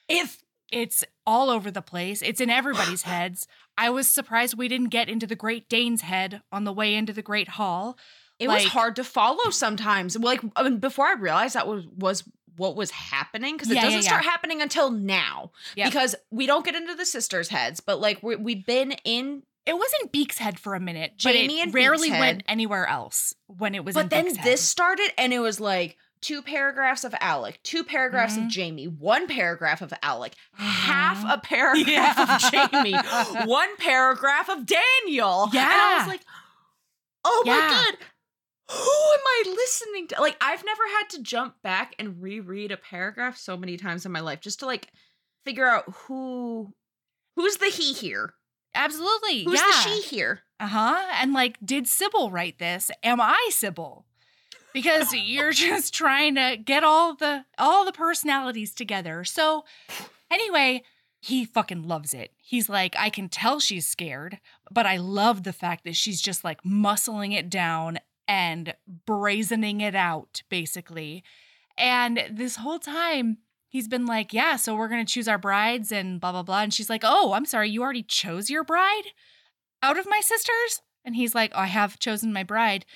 [0.09, 2.23] If It's all over the place.
[2.23, 3.47] It's in everybody's heads.
[3.79, 7.13] I was surprised we didn't get into the Great Dane's head on the way into
[7.13, 7.99] the Great Hall.
[8.39, 10.17] It was hard to follow sometimes.
[10.19, 12.25] Like I mean, before I realized that was was
[12.57, 14.09] what was happening because it Yeah, yeah, doesn't yeah.
[14.09, 15.89] start happening until now Yep.
[15.89, 19.75] because we don't get into the sisters' heads, but like we we've been in It
[19.75, 22.45] was in Beak's head for a minute, Jamie but it and rarely Beak's went head.
[22.49, 26.43] anywhere else when it was in But then this started, and it was like two
[26.43, 28.45] paragraphs of Alec, two paragraphs Mhm.
[28.45, 31.33] of Jamie, one paragraph of Alec, half Mhm.
[31.35, 31.87] a paragraph
[32.19, 32.35] Yeah.
[32.37, 32.93] of Jamie,
[33.47, 35.45] one paragraph of Daniel.
[35.51, 36.23] And I was like,
[37.25, 37.69] oh my Yeah.
[37.85, 37.97] God.
[38.71, 40.21] Who am I listening to?
[40.21, 44.13] Like, I've never had to jump back and reread a paragraph so many times in
[44.13, 44.89] my life just to like
[45.45, 46.73] figure out who
[47.37, 48.35] who's the he here?
[48.75, 49.45] Absolutely.
[49.45, 49.67] Who's yeah.
[49.67, 50.41] the she here?
[50.59, 51.13] Uh huh.
[51.21, 52.91] And like, did Sybil write this?
[53.03, 54.07] Am I Sybil?
[54.73, 59.25] Because you're just trying to get all the all the personalities together.
[59.25, 59.65] So
[60.31, 60.83] anyway,
[61.21, 62.33] he fucking loves it.
[62.37, 64.41] He's like, I can tell she's scared,
[64.71, 68.75] but I love the fact that she's just like muscling it down and
[69.07, 71.23] brazening it out, basically.
[71.77, 76.21] And this whole time, he's been like, Yeah, so we're gonna choose our brides and
[76.21, 76.63] blah blah blah.
[76.63, 79.05] And she's like, Oh, I'm sorry, you already chose your bride?
[79.85, 80.81] out of my sisters?
[81.05, 82.87] And he's like, oh, I have chosen my bride.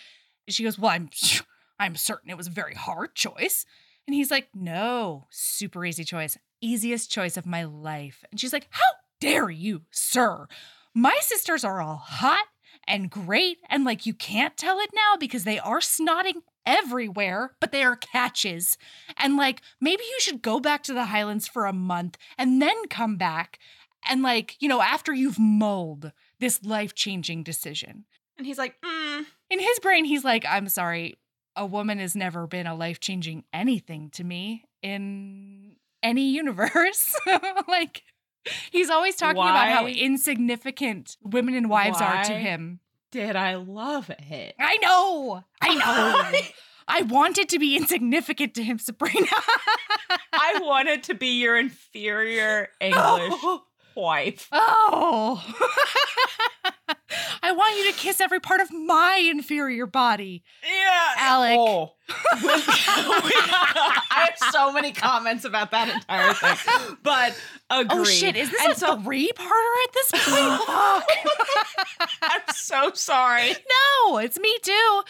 [0.46, 1.10] And she goes, Well, I'm
[1.78, 3.64] I'm certain it was a very hard choice.
[4.06, 6.38] And he's like, No, super easy choice.
[6.60, 8.24] Easiest choice of my life.
[8.30, 10.48] And she's like, How dare you, sir?
[10.94, 12.46] My sisters are all hot
[12.88, 17.70] and great, and like you can't tell it now because they are snotting everywhere, but
[17.70, 18.76] they are catches.
[19.16, 22.88] And like maybe you should go back to the Highlands for a month and then
[22.88, 23.58] come back.
[24.08, 28.04] And like, you know, after you've mulled this life changing decision.
[28.36, 31.18] And he's like, mm, In his brain, he's like, I'm sorry,
[31.56, 37.14] a woman has never been a life changing anything to me in any universe.
[37.68, 38.04] like,
[38.70, 42.80] he's always talking about how insignificant women and wives are to him.
[43.10, 44.54] did I love it?
[44.58, 45.44] I know.
[45.60, 46.38] I know.
[46.88, 49.26] I wanted to be insignificant to him, Sabrina.
[50.32, 53.20] I wanted to be your inferior oh.
[53.20, 53.60] English
[53.94, 54.48] wife.
[54.52, 55.44] Oh.
[57.48, 60.44] I want you to kiss every part of my inferior body.
[60.62, 61.56] Yeah, Alec.
[61.58, 61.92] Oh.
[62.30, 67.34] I have so many comments about that entire thing, but
[67.70, 68.00] agree.
[68.00, 72.04] Oh shit, is this And a so, three-parter at this point?
[72.20, 73.52] I'm so sorry.
[74.04, 75.02] no, it's me too.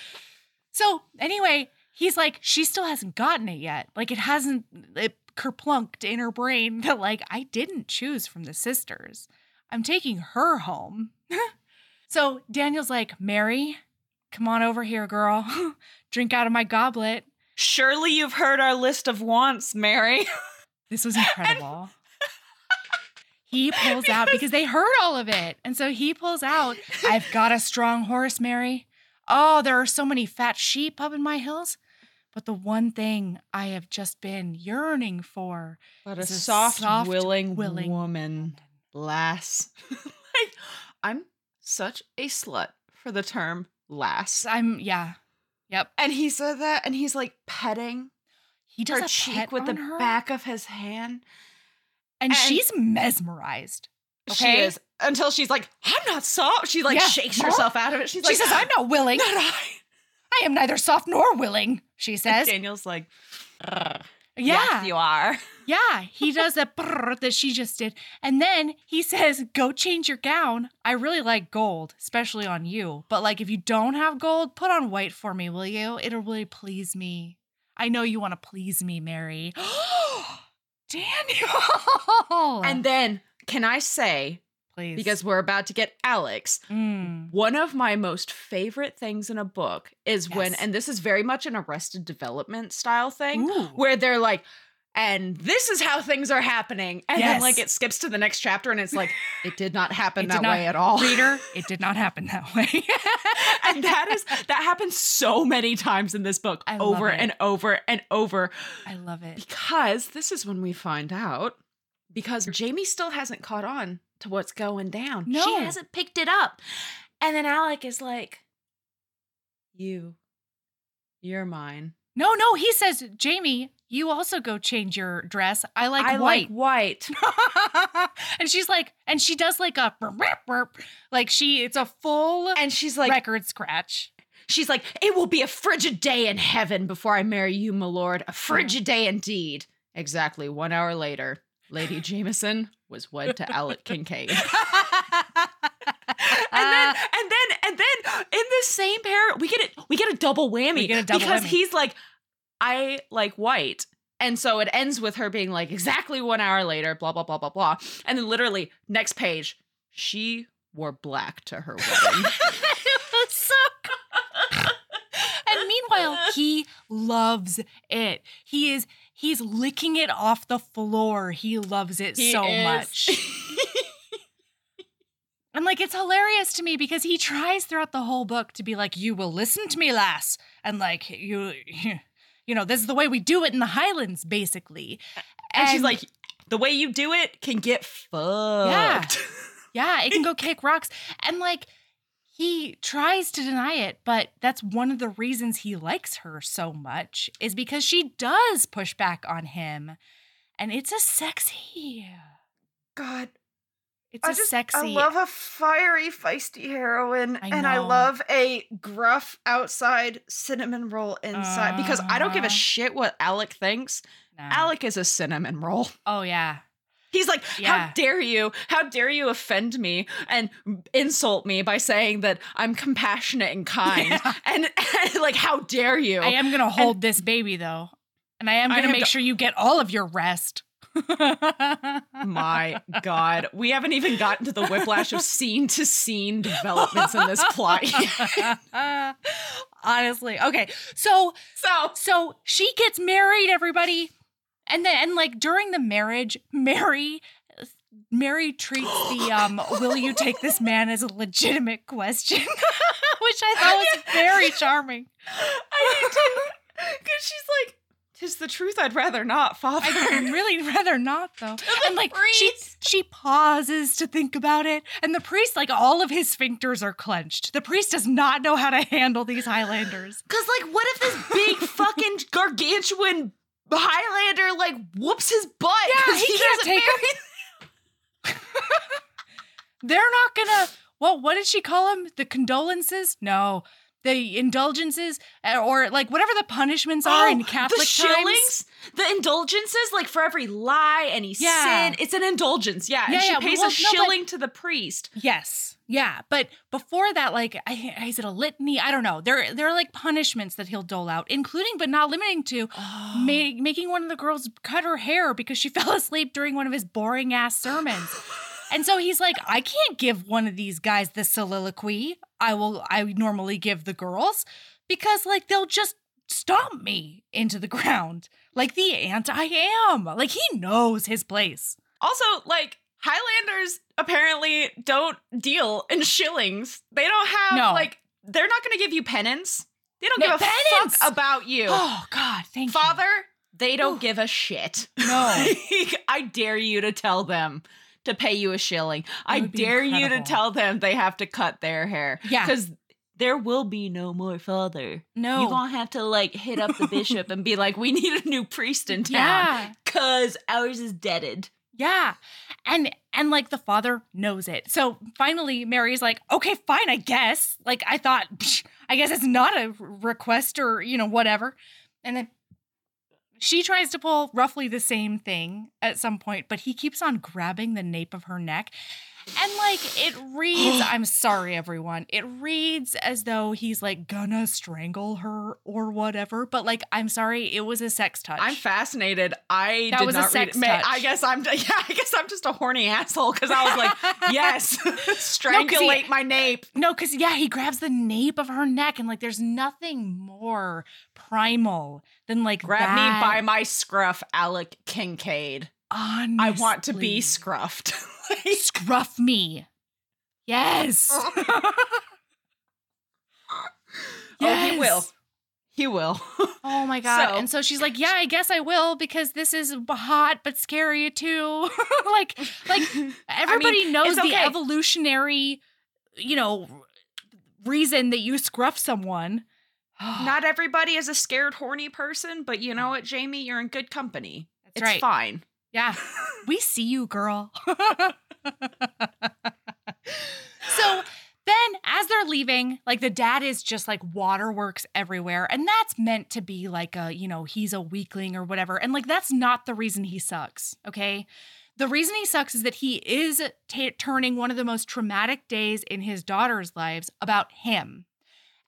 [0.70, 3.88] So anyway, he's like, she still hasn't gotten it yet.
[3.96, 4.64] Like it hasn't
[4.94, 9.26] it kerplunked in her brain that like I didn't choose from the sisters.
[9.72, 11.10] I'm taking her home.
[12.08, 13.76] So Daniel's like, Mary,
[14.32, 15.46] come on over here, girl.
[16.10, 17.24] Drink out of my goblet.
[17.54, 20.26] Surely you've heard our list of wants, Mary.
[20.90, 21.90] This was incredible.
[23.44, 25.58] he pulls out because they heard all of it.
[25.62, 28.86] And so he pulls out, I've got a strong horse, Mary.
[29.28, 31.76] Oh, there are so many fat sheep up in my hills.
[32.34, 36.78] But the one thing I have just been yearning for But a is a soft,
[36.78, 38.58] soft, willing, willing woman,
[38.94, 39.68] lass.
[39.90, 40.54] like,
[41.02, 41.24] I'm
[41.68, 44.46] such a slut for the term lass.
[44.46, 45.14] I'm yeah.
[45.70, 45.90] Yep.
[45.98, 48.10] And he said that, and he's like petting
[48.66, 51.22] He does her cheek with the her, back of his hand.
[52.20, 53.88] and, and- she's mesmerized.
[54.32, 56.68] She is until she's like, I'm not soft.
[56.68, 57.06] She like Yeah.
[57.06, 58.10] shakes herself out of it.
[58.10, 59.16] She's She like, says, I'm not willing.
[59.16, 59.52] not I.
[60.42, 62.46] I am neither soft nor willing, she And says.
[62.46, 63.06] Daniel's like,
[63.64, 64.02] "Ugh,
[64.38, 64.64] Yeah.
[64.70, 65.36] yes, you are.
[65.68, 67.92] Yeah, he does that that she just did.
[68.22, 70.70] And then he says, Go change your gown.
[70.82, 73.04] I really like gold, especially on you.
[73.10, 75.98] But like, if you don't have gold, put on white for me, will you?
[76.02, 77.36] It'll really please me.
[77.76, 79.52] I know you want to please me, Mary.
[80.88, 82.62] Daniel!
[82.64, 84.40] And then, can I say,
[84.78, 84.96] please.
[84.96, 87.30] because we're about to get Alex, Mm.
[87.32, 91.22] one of my most favorite things in a book is when, and this is very
[91.22, 93.64] much an arrested development style thing, Ooh.
[93.74, 94.44] where they're like,
[94.94, 97.02] and this is how things are happening.
[97.08, 97.34] And Yes.
[97.34, 99.10] then like it skips to the next chapter and it's like,
[99.44, 100.98] it did not happen that not- way at all.
[100.98, 102.68] Reader, it did not happen that way.
[103.68, 107.78] and that is that happens so many times in this book I over and over
[107.86, 108.50] and over
[108.86, 109.36] I love it.
[109.48, 111.54] because this is when we find out
[112.18, 115.26] because Jamie still hasn't caught on to what's going down.
[115.28, 115.40] No.
[115.44, 116.60] She hasn't picked it up.
[117.20, 118.40] And then Alec is like,
[119.72, 120.14] You,
[121.20, 121.92] you're mine.
[122.16, 125.64] No, no, he says, Jamie, you also go change your dress.
[125.76, 126.50] I like I white.
[126.50, 127.08] like white.
[128.40, 130.78] and she's like, and she does like a burp, burp, burp.
[131.12, 134.12] like she, it's a full And she's like, record scratch.
[134.48, 137.86] She's like, It will be a frigid day in heaven before I marry you, my
[137.86, 138.24] lord.
[138.26, 139.66] A frigid day indeed.
[139.94, 141.38] Exactly one hour later,
[141.70, 144.30] Lady Jameson was wed to Alec Kincaid.
[144.30, 144.38] and
[146.52, 150.16] then and then and then in the same pair we get it we get a
[150.16, 151.48] double whammy We get a double because whammy.
[151.48, 151.94] he's like
[152.60, 153.86] i like white
[154.18, 157.38] and so it ends with her being like exactly one hour later blah blah blah
[157.38, 159.58] blah blah and then literally next page
[159.90, 162.22] she wore black to her wedding
[163.20, 163.54] That's so
[165.50, 167.58] and meanwhile, he loves
[167.88, 168.22] it.
[168.44, 168.86] He is
[169.18, 171.32] he's licking it off the floor.
[171.32, 173.10] He loves it He so is- much.
[175.54, 178.76] And like it's hilarious to me because he tries throughout the whole book to be
[178.76, 181.52] like, "You will listen to me, lass," and like you,
[182.46, 185.00] you know, this is the way we do it in the Highlands, basically.
[185.52, 186.04] and, she's like
[186.48, 189.04] the way you do it can get fucked Yeah.
[189.74, 190.90] Yeah, it can go kick rocks.
[191.26, 191.66] And like
[192.38, 196.72] he tries to deny it, but that's one of the reasons he likes her so
[196.72, 199.96] much is because she does push back on him.
[200.58, 202.08] And it's a sexy.
[202.94, 203.28] God,
[204.12, 204.78] It's I a just sexy.
[204.78, 211.16] I love a fiery, feisty heroine, I and I love a gruff outside, cinnamon roll
[211.24, 211.76] inside.
[211.76, 212.54] because i don't give a Uh-huh.
[212.54, 214.00] shit what alec thinks
[214.38, 214.44] No.
[214.50, 216.58] alec is a cinnamon roll Oh yeah.
[217.10, 217.86] He's like, Yeah.
[217.88, 218.52] how dare you?
[218.68, 220.50] How dare you offend me and
[220.92, 224.08] insult me by saying that I'm compassionate and kind?
[224.10, 224.32] Yeah.
[224.44, 226.20] And, and, like, how dare you?
[226.20, 227.88] I am gonna hold this baby though.
[228.40, 230.62] And I am gonna make sure you get all of your rest.
[232.24, 237.26] My God, we haven't even gotten to the whiplash of scene to scene developments in
[237.26, 237.82] this plot.
[237.84, 239.16] yet.
[239.84, 240.40] Honestly.
[240.40, 240.68] Okay.
[240.94, 244.10] So So, So she gets married, everybody.
[244.68, 247.20] And then and like during the marriage, Mary
[248.10, 252.38] Mary treats the um will you take this man as a legitimate question,
[253.20, 255.06] which I thought was very charming.
[255.26, 256.42] I did too.
[256.76, 257.78] Because she's like,
[258.18, 259.88] tis the truth, I'd rather not, father.
[259.90, 261.56] I'd really rather not though.
[261.86, 266.10] And like she she pauses to think about it, and the priest, like all of
[266.10, 267.52] his sphincters are clenched.
[267.52, 270.22] The priest does not know how to handle these Highlanders.
[270.22, 273.32] Because, like, what if this big fucking gargantuan
[273.76, 275.72] Highlander, like, whoops his butt?
[275.88, 276.82] Yeah, 'cause he can't take
[278.24, 278.34] marry-
[279.82, 280.68] They're not gonna.
[281.00, 282.08] Well, what did she call him?
[282.16, 283.16] The condolences?
[283.20, 283.62] No,
[284.02, 288.16] the indulgences, or like whatever the punishments are oh, in Catholic Oh, the times.
[288.16, 288.64] shillings,
[288.96, 291.90] the indulgences, like for every lie, any Yeah.
[291.90, 292.88] sin, it's an indulgence.
[292.90, 295.10] Yeah, Yeah, and she yeah, pays well, a no, but- shilling to the priest.
[295.14, 298.78] Yes, yeah, but before that, like, I, is it a litany?
[298.78, 299.20] I don't know.
[299.22, 303.14] There, there are like punishments that he'll dole out, including but not limiting to Oh.
[303.16, 306.66] ma- making one of the girls cut her hair because she fell asleep during one
[306.66, 308.14] of his boring ass sermons.
[308.70, 312.16] And so he's like, I can't give one of these guys the soliloquy.
[312.38, 314.44] I will I normally give the girls
[314.88, 315.94] because like they'll just
[316.28, 318.28] stomp me into the ground.
[318.54, 319.44] Like the ant I
[319.90, 320.04] am.
[320.04, 321.76] Like he knows his place.
[322.02, 326.80] Also, like Highlanders apparently don't deal in shillings.
[326.92, 327.72] They don't have No.
[327.74, 329.66] like they're not going to give you penance.
[330.00, 330.96] They don't No, give a penance!
[330.98, 332.72] fuck about you, Oh God, thank you.
[332.72, 333.08] father.
[333.56, 334.00] They don't Ooh.
[334.00, 334.88] give a shit.
[334.98, 335.44] No.
[336.08, 337.62] I dare you to tell them
[338.04, 339.04] to pay you a shilling.
[339.26, 342.20] I dare you to tell them they have to cut their hair.
[342.30, 342.46] Yeah.
[342.46, 342.70] Because
[343.16, 345.02] there will be no more father.
[345.16, 345.40] No.
[345.40, 348.28] You're gonna have to like hit up the bishop and be like, we need a
[348.28, 349.14] new priest in town.
[349.14, 349.72] yeah.
[349.84, 351.48] Cause ours is deaded.
[351.78, 352.14] Yeah.
[352.66, 354.70] And and like the father knows it.
[354.70, 358.26] So finally Mary's like, "Okay, fine, I guess." Like I thought,
[358.88, 361.56] I guess it's not a request or, you know, whatever.
[362.04, 362.28] And then
[363.38, 367.18] she tries to pull roughly the same thing at some point, but he keeps on
[367.18, 368.70] grabbing the nape of her neck.
[369.42, 372.06] And like it reads, I'm sorry, everyone.
[372.08, 376.46] It reads as though he's like gonna strangle her or whatever.
[376.46, 378.38] But like, I'm sorry, it was a sex touch.
[378.40, 379.34] I'm fascinated.
[379.50, 380.60] I That did was a not read sex it.
[380.60, 380.84] Touch.
[380.86, 381.44] I guess I'm.
[381.58, 384.76] Yeah, I guess I'm just a horny asshole because I was like, yes,
[385.16, 386.66] strangulate my nape.
[386.74, 390.84] no, because yeah, he grabs the nape of her neck, and like, there's nothing more
[391.14, 392.94] primal than like Grab that.
[392.94, 395.70] me by my scruff, Alec Kincaid.
[395.90, 396.36] Honestly.
[396.38, 397.92] I want to be scruffed.
[398.54, 399.66] scruff me.
[400.46, 401.08] Yes.
[401.12, 401.32] Oh,
[404.40, 405.04] oh he will.
[405.70, 406.20] He will.
[406.64, 407.30] Oh my god.
[407.30, 410.56] So- and so she's like, "Yeah, I guess I will because this is hot but
[410.56, 411.68] scary too."
[412.06, 412.82] like like
[413.28, 414.44] everybody knows it's the okay.
[414.44, 415.60] evolutionary,
[416.16, 416.66] you know,
[417.64, 419.44] reason that you scruff someone.
[420.00, 423.42] Not everybody is a scared, horny person, but you know what, Jamie?
[423.42, 424.48] You're in good company.
[424.64, 425.00] That's it's right.
[425.00, 425.44] fine.
[425.78, 425.94] Yeah.
[426.48, 427.52] We see you, girl.
[427.64, 427.72] so
[431.46, 435.46] then, as they're leaving, like the dad is just like waterworks everywhere.
[435.48, 438.76] And that's meant to be like a, you know, he's a weakling or whatever.
[438.76, 440.74] And like, that's not the reason he sucks.
[440.84, 441.26] Okay.
[441.76, 445.46] The reason he sucks is that he is ta turning one of the most traumatic
[445.46, 448.04] days in his daughter's lives about him.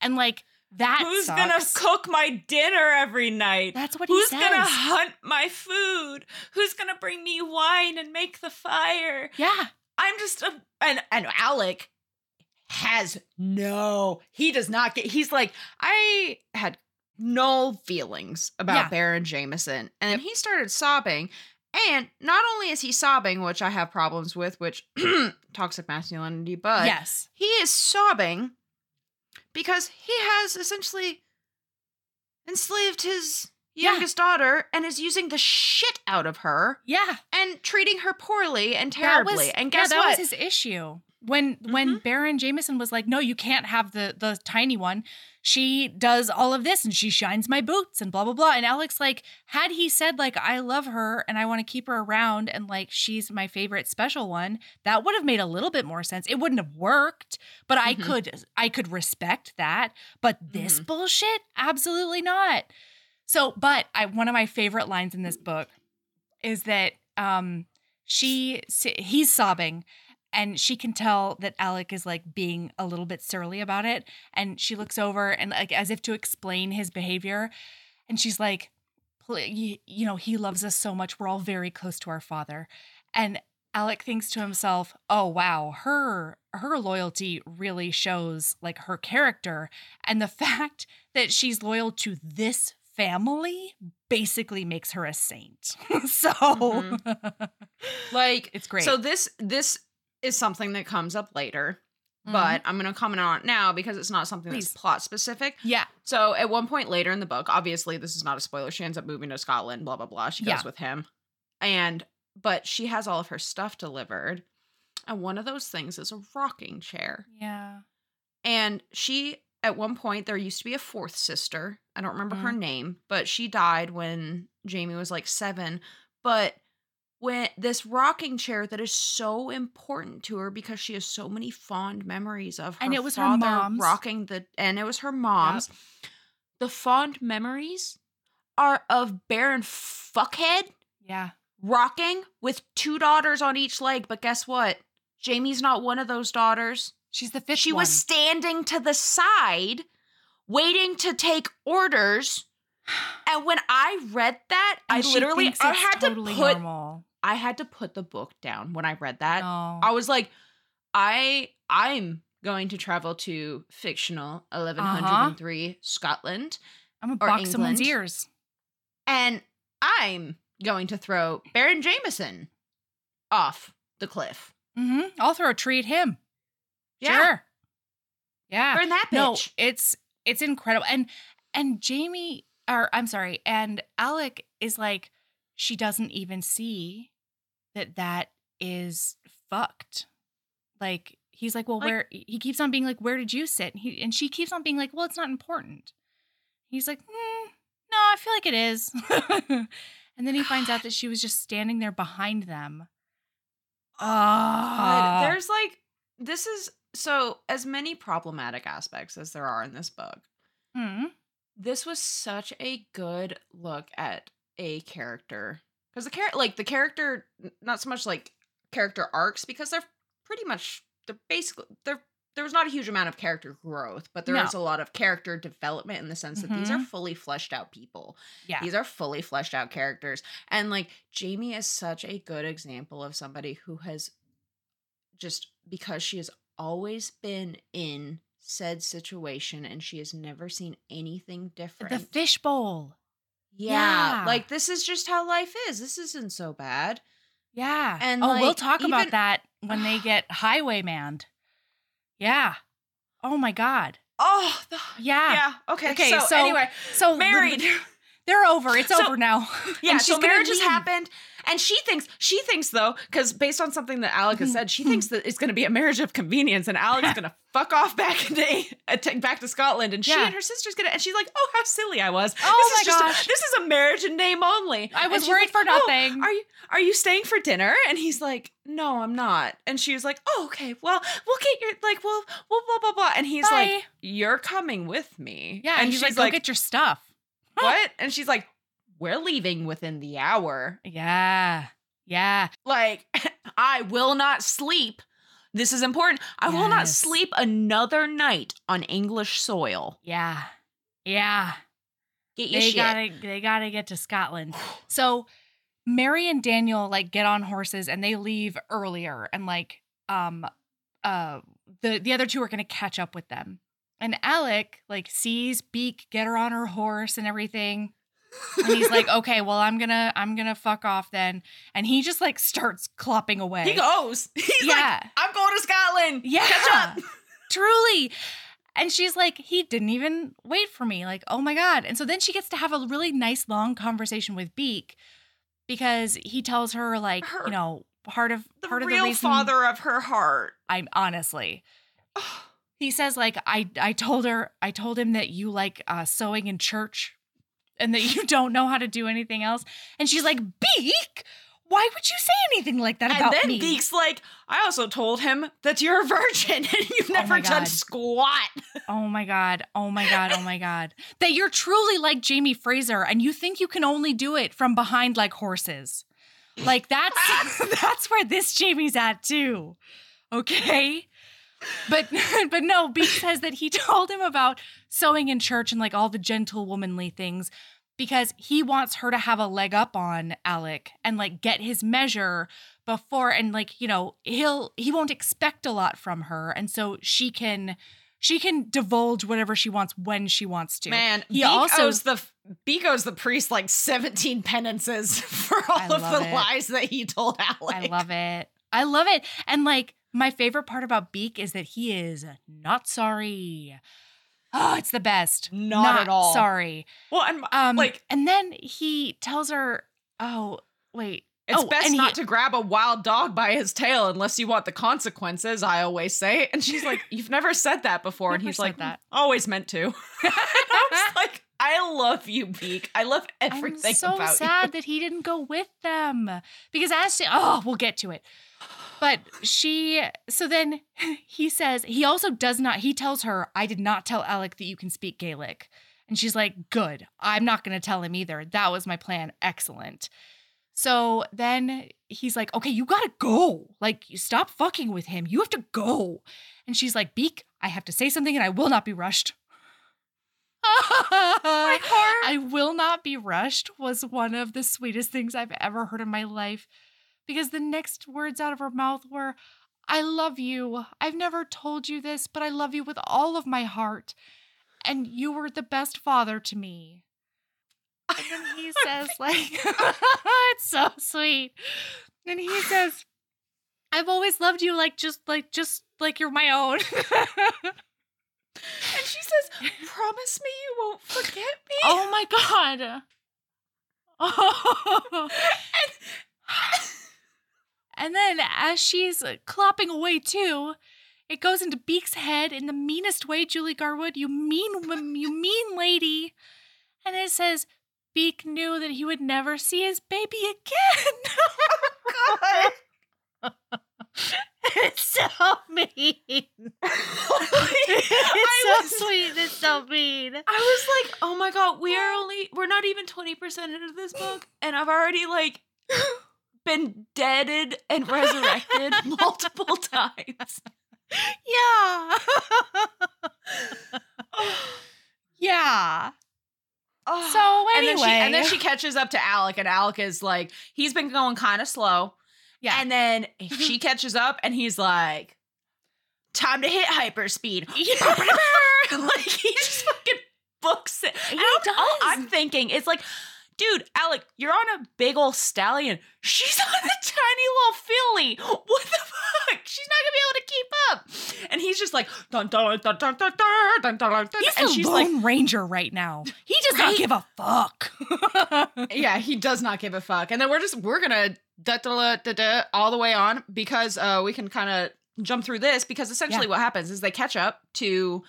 [0.00, 0.44] And like,
[0.76, 3.74] that Who's gonna cook my dinner every night?
[3.74, 6.26] That's what he Who's gonna hunt my food?
[6.54, 9.30] Who's gonna bring me wine and make the fire?
[9.36, 9.66] yeah.
[9.98, 11.90] I'm just a And and Alec
[12.70, 14.20] has no.
[14.30, 15.06] He does not get.
[15.06, 16.78] He's like I had
[17.18, 18.88] no feelings about Yeah.
[18.88, 21.30] Baron Jameson, and then he started sobbing.
[21.88, 24.88] And not only is he sobbing, which I have problems with, which
[25.52, 27.28] toxic masculinity, but yes.
[27.34, 28.52] he is sobbing
[29.52, 31.22] because he has essentially
[32.48, 33.50] enslaved his
[33.80, 33.92] Yeah.
[33.92, 37.16] youngest daughter and is using the shit out of her Yeah.
[37.32, 39.34] and treating her poorly and terribly.
[39.34, 40.18] was- and yeah, guess that what?
[40.18, 41.00] was his issue.
[41.22, 45.04] When when Baron Jameson was like, "No, you can't have the the tiny one.
[45.42, 48.64] She does all of this and she shines my boots and blah blah blah." And
[48.64, 51.98] Alex like, had he said like, "I love her and I want to keep her
[51.98, 55.84] around and like she's my favorite special one," that would have made a little bit
[55.84, 56.24] more sense.
[56.26, 58.02] It wouldn't have worked, but I Mhm.
[58.02, 59.92] could I could respect that.
[60.22, 62.64] But this bullshit, absolutely not.
[63.30, 65.68] So, but I one of my favorite lines in this book
[66.42, 67.66] is that um
[68.04, 69.84] she he's sobbing
[70.32, 74.02] and she can tell that Alec is like being a little bit surly about it.
[74.34, 77.50] And she looks over and like as if to explain his behavior.
[78.08, 78.72] And she's like
[79.28, 81.20] you, know he loves us so much.
[81.20, 82.66] We're all very close to our father.
[83.14, 83.40] And
[83.72, 85.72] Alec thinks to himself oh wow.
[85.84, 89.70] Her her loyalty really shows like her character
[90.02, 92.74] and the fact that she's loyal to this
[93.04, 93.74] family
[94.08, 95.76] basically makes her a saint
[96.06, 96.30] so
[98.12, 99.78] like it's great So this this
[100.22, 101.80] is something that comes up later,
[102.28, 102.32] Mhm.
[102.32, 104.66] but I'm going to comment on it now because it's not something Please.
[104.70, 105.56] that's plot specific.
[105.64, 108.70] yeah So at one point later in the book, obviously this is not a spoiler.
[108.70, 109.84] She ends up moving to Scotland.
[109.86, 110.28] Blah blah blah.
[110.30, 110.62] She goes Yeah.
[110.64, 111.06] with him,
[111.60, 112.04] and
[112.40, 114.42] but she has all of her stuff delivered,
[115.06, 117.26] and one of those things is a rocking chair.
[117.40, 117.80] yeah
[118.44, 121.78] And she, at one point, there used to be a fourth sister.
[121.94, 122.44] I don't remember Mm-hmm.
[122.46, 125.80] her name, but she died when Jamie was like seven.
[126.24, 126.54] But
[127.18, 131.50] when this rocking chair that is so important to her because she has so many
[131.50, 133.78] fond memories of her And it was her mom's.
[133.78, 135.68] rocking the and it was her mom's.
[136.60, 137.98] The fond memories
[138.56, 140.62] are of Baron Fuckhead
[141.06, 141.30] yeah
[141.62, 144.06] rocking with two daughters on each leg.
[144.08, 144.78] But guess what?
[145.20, 146.94] Jamie's not one of those daughters.
[147.10, 147.82] She's the fifth She one.
[147.82, 149.82] was standing to the side,
[150.46, 152.44] waiting to take orders.
[153.28, 157.04] And when I read that, I And she literally I had totally to put normal.
[157.22, 159.42] I had to put the book down when I read that.
[159.44, 159.78] Oh.
[159.82, 160.30] I was like,
[160.94, 166.58] I I'm going to travel to fictional 1103 Scotland
[167.02, 168.28] I'm or box someone's ears.
[169.06, 169.42] and
[169.80, 172.48] I'm going to throw Baron Jameson
[173.30, 174.52] off the cliff.
[174.76, 176.16] hmm I'll throw a tree at him.
[177.00, 177.16] Yeah.
[177.16, 177.42] Sure.
[178.48, 178.76] Yeah.
[178.76, 179.14] Burn that bitch.
[179.14, 180.86] No, it's it's incredible.
[180.90, 181.06] And
[181.54, 185.10] and Jamie or I'm sorry, and Alec is like
[185.56, 187.10] she doesn't even see
[187.74, 188.30] that that
[188.60, 189.16] is
[189.50, 190.06] fucked.
[190.80, 193.74] Like he's like, "Well, Like- where he keeps on being like, "Where did you sit?"
[193.74, 195.92] And he and she keeps on being like, "Well, it's not important."
[196.68, 197.46] He's like, mm,
[197.90, 198.90] "No, I feel like it is."
[200.16, 202.86] and then he finds out that she was just standing there behind them.
[203.98, 205.20] Ah.
[205.22, 205.80] God, there's like
[206.18, 210.20] this is so as many problematic aspects as there are in this book.
[210.76, 211.04] Hmm.
[211.56, 215.60] This was such a good look at a character
[215.92, 217.26] because the character, like the character,
[217.60, 218.32] not so much like
[218.72, 219.84] character arcs because they're
[220.24, 222.02] pretty much they're basically they're
[222.36, 224.44] there was not a huge amount of character growth, but there No.
[224.44, 226.86] is a lot of character development in the sense that these are Mhm.
[226.86, 228.16] fully fleshed out people.
[228.46, 228.60] Yeah.
[228.62, 230.22] These are fully fleshed out characters.
[230.48, 234.12] And like Jamie is such a good example of somebody who has
[235.18, 236.30] just because she has
[236.60, 241.90] always been in said situation and she has never seen anything different.
[241.92, 242.96] the fishbowl.
[243.56, 244.24] yeah, Yeah.
[244.26, 245.80] Like this is just how life is.
[245.80, 247.00] This isn't so bad.
[247.52, 247.98] Yeah.
[248.00, 251.22] And, oh, we'll talk even- about that when they get highwaymanned.
[252.18, 252.54] Yeah.
[253.24, 253.98] Oh my god.
[254.18, 255.32] Oh, the, Yeah.
[255.32, 255.52] yeah.
[255.74, 255.92] Okay.
[255.92, 257.62] Okay, so, so- anyway, So married.
[258.26, 258.76] They're over.
[258.76, 259.48] It's So- over now.
[259.82, 261.08] Yeah, so marriage has happened,
[261.46, 264.84] and she thinks she thinks though, because based on something that Alec has said, she
[264.84, 267.72] thinks that it's going to be a marriage of convenience, and Alec's going to fuck
[267.72, 268.44] off back into
[268.88, 270.26] uh, back to Scotland, and she Yeah.
[270.26, 272.34] and her sister's gonna, and she's like, oh, how silly I was.
[272.44, 273.26] Oh this is my just a- gosh.
[273.26, 274.90] this is a marriage in name only.
[274.94, 276.22] I was worried like, for "Oh, nothing.
[276.22, 277.74] are you are you staying for dinner?
[277.88, 279.56] And he's like, no, I'm not.
[279.66, 282.92] And she was like, oh, okay, well, we'll get your like, we'll, we'll blah blah
[282.92, 283.10] blah.
[283.16, 283.72] And he's Bye.
[283.74, 285.60] like, you're coming with me.
[285.64, 285.76] yeah.
[285.80, 287.00] and he's she's like, go get your stuff.
[287.54, 287.90] what?
[287.98, 288.46] And she's like,
[289.00, 290.78] we're leaving within the hour.
[290.84, 291.66] Yeah.
[292.06, 292.48] Yeah.
[292.64, 293.06] Like,
[293.56, 295.02] I will not sleep.
[295.52, 296.20] This is important.
[296.38, 299.98] I will not sleep another night on English soil.
[300.04, 300.40] Yeah.
[301.04, 301.52] Yeah.
[302.36, 302.76] Get your They shit.
[302.76, 304.54] gotta they gotta get to Scotland.
[304.88, 305.26] So
[305.86, 310.46] Mary and Daniel like get on horses and they leave earlier and like um
[311.02, 311.40] uh
[311.82, 313.58] the the other two are gonna catch up with them.
[314.00, 317.92] And Alec like sees Beak get her on her horse and everything.
[318.58, 321.42] And he's like, okay, well, I'm gonna I'm gonna fuck off then.
[321.74, 323.64] And he just like starts clopping away.
[323.64, 324.28] he goes.
[324.34, 325.00] He's Yeah.
[325.02, 326.20] like, I'm going to Scotland.
[326.24, 326.46] Yeah.
[326.46, 327.04] Catch up.
[327.50, 328.12] Truly.
[328.76, 331.04] And she's like, he didn't even wait for me.
[331.04, 331.84] Like, oh my God.
[331.84, 334.94] And so then she gets to have a really nice long conversation with Beak
[335.66, 339.10] because he tells her, like, Her- you know, part of the part of real the
[339.10, 340.52] reason father of her heart.
[340.68, 341.64] I'm honestly.
[342.78, 346.46] He says, like, I I told her, I told him that you like uh sewing
[346.46, 347.14] in church
[347.80, 349.64] and that you don't know how to do anything else.
[349.98, 351.24] And she's like, Beak,
[351.68, 353.38] why would you say anything like that about me?
[353.42, 353.58] And then me?
[353.60, 357.40] Beak's like, I also told him that you're a virgin and you've Oh never my
[357.40, 358.48] done squat.
[358.88, 359.62] Oh my god.
[359.74, 360.32] Oh my god.
[360.34, 360.94] Oh my god.
[361.20, 364.74] That you're truly like Jamie Fraser and you think you can only do it from
[364.74, 366.04] behind like horses.
[366.58, 367.16] Like that's
[367.80, 369.76] that's where this Jamie's at too.
[370.32, 371.06] Okay?
[371.88, 372.08] But
[372.50, 376.08] but no, Beak says that he told him about sewing in church and like all
[376.08, 377.50] the gentle womanly things
[377.96, 381.82] because he wants her to have a leg up on Alec and like get his
[381.84, 382.48] measure
[382.86, 386.96] before and like, you know, he'll he won't expect a lot from her and so
[387.02, 387.76] she can
[388.22, 390.90] she can divulge whatever she wants when she wants to.
[390.90, 392.20] Man, He Beak also- owes the
[392.64, 396.34] Beak owes the priest like 17 penances for all of the it.
[396.34, 397.76] lies that he told Alec.
[397.76, 398.48] I love it.
[398.72, 399.24] I love it.
[399.46, 403.78] And like my favorite part about Beak is that he is not sorry.
[404.52, 405.52] Oh, it's the best.
[405.52, 406.32] Not at all.
[406.34, 406.86] Sorry.
[407.12, 409.84] Well, and Um like and then he tells her,
[410.18, 410.58] "Oh,
[410.92, 411.24] wait.
[411.46, 414.38] it's oh, best and he- not to grab a wild dog by his tail unless
[414.40, 416.48] you want the consequences, I always say.
[416.52, 418.34] And she's like, You've never said that before.
[418.34, 418.98] and he's like, that.
[419.12, 419.94] Always meant to.
[420.24, 422.90] I was like, I love you, Beak.
[422.94, 424.70] I love everything I'm so sad you.
[424.72, 426.28] that he didn't go with them
[426.72, 428.22] because as she, oh, we'll get to it.
[429.00, 430.80] But she, so then
[431.26, 434.64] he says, he also does not, he tells her, I did not tell Alec that
[434.64, 435.68] you can speak Gaelic.
[436.08, 437.06] And she's like, good.
[437.20, 438.44] I'm not going to tell him either.
[438.44, 439.32] That was my plan.
[439.40, 440.10] Excellent.
[440.74, 443.70] So then he's like, okay, you got to go.
[443.80, 445.26] Like, you stop fucking with him.
[445.28, 446.22] You have to go.
[446.66, 449.34] And she's like, Beak, I have to say something and I will not be rushed.
[450.62, 452.24] My heart.
[452.24, 456.08] I will not be rushed was one of the sweetest things I've ever heard in
[456.08, 456.66] my life
[457.26, 459.34] because the next words out of her mouth were,
[459.88, 460.84] I love you.
[461.00, 464.14] I've never told you this, but I love you with all of my heart.
[464.84, 467.02] And you were the best father to me.
[468.08, 469.36] And then he says, like,
[470.52, 471.52] it's so sweet.
[472.26, 473.04] And he says,
[473.92, 476.74] I've always loved you like just like just like you're my own.
[476.78, 476.84] and
[479.04, 479.50] she says,
[479.84, 483.02] "Promise me you won't forget me." Oh my god.
[484.20, 485.28] Oh.
[485.32, 485.92] and
[488.14, 490.74] then as she's uh, clopping away too,
[491.28, 494.16] it goes into Beak's head in the meanest way, Julie Garwood.
[494.16, 494.72] You mean
[495.14, 496.34] you mean lady.
[497.06, 497.66] And it says
[498.14, 501.14] Beak knew that he would never see his baby again.
[502.32, 502.70] Oh,
[503.42, 503.52] god.
[504.76, 505.26] it's so
[505.70, 505.86] mean.
[505.96, 506.48] it's
[506.82, 509.32] I was- so sweet.
[509.36, 510.34] It's so mean.
[510.36, 513.34] I was like, oh my god, we are only we're not even 20%
[513.64, 515.62] into this book, and I've already like
[516.64, 520.60] been deaded and resurrected multiple times.
[521.46, 522.18] Yeah.
[525.38, 526.10] yeah.
[527.06, 527.30] Oh.
[527.32, 530.52] So and then she and then she catches up to Alec, and Alec is like,
[530.74, 532.14] he's been going kind of slow.
[532.60, 532.76] Yeah.
[532.80, 533.26] And then
[533.58, 535.36] she catches up, and he's like,
[536.34, 537.68] time to hit hyperspeed.
[537.68, 540.14] like he just fucking
[540.62, 541.16] books it.
[541.16, 542.02] He And I'm- all does.
[542.02, 543.00] I'm thinking is like,
[543.56, 545.98] dude, Alec, you're on a big old stallion.
[546.22, 548.36] She's on a tiny little filly.
[548.66, 549.60] What the fuck?
[549.64, 551.50] She's not gonna be able to keep up.
[551.52, 553.32] And he's just like, dun dun dun dun dun dun
[553.82, 554.26] dun dun dun.
[554.26, 554.42] dun.
[554.42, 556.24] He's and the she's Lone like, Ranger right now.
[556.44, 557.92] He does not give a fuck.
[558.90, 560.30] yeah, he does not give a fuck.
[560.30, 563.96] And then we're just we're gonna da da da da all the way on because
[563.98, 564.90] uh we can kind of
[565.24, 566.50] jump through this because essentially Yeah.
[566.50, 568.22] what happens is they catch up to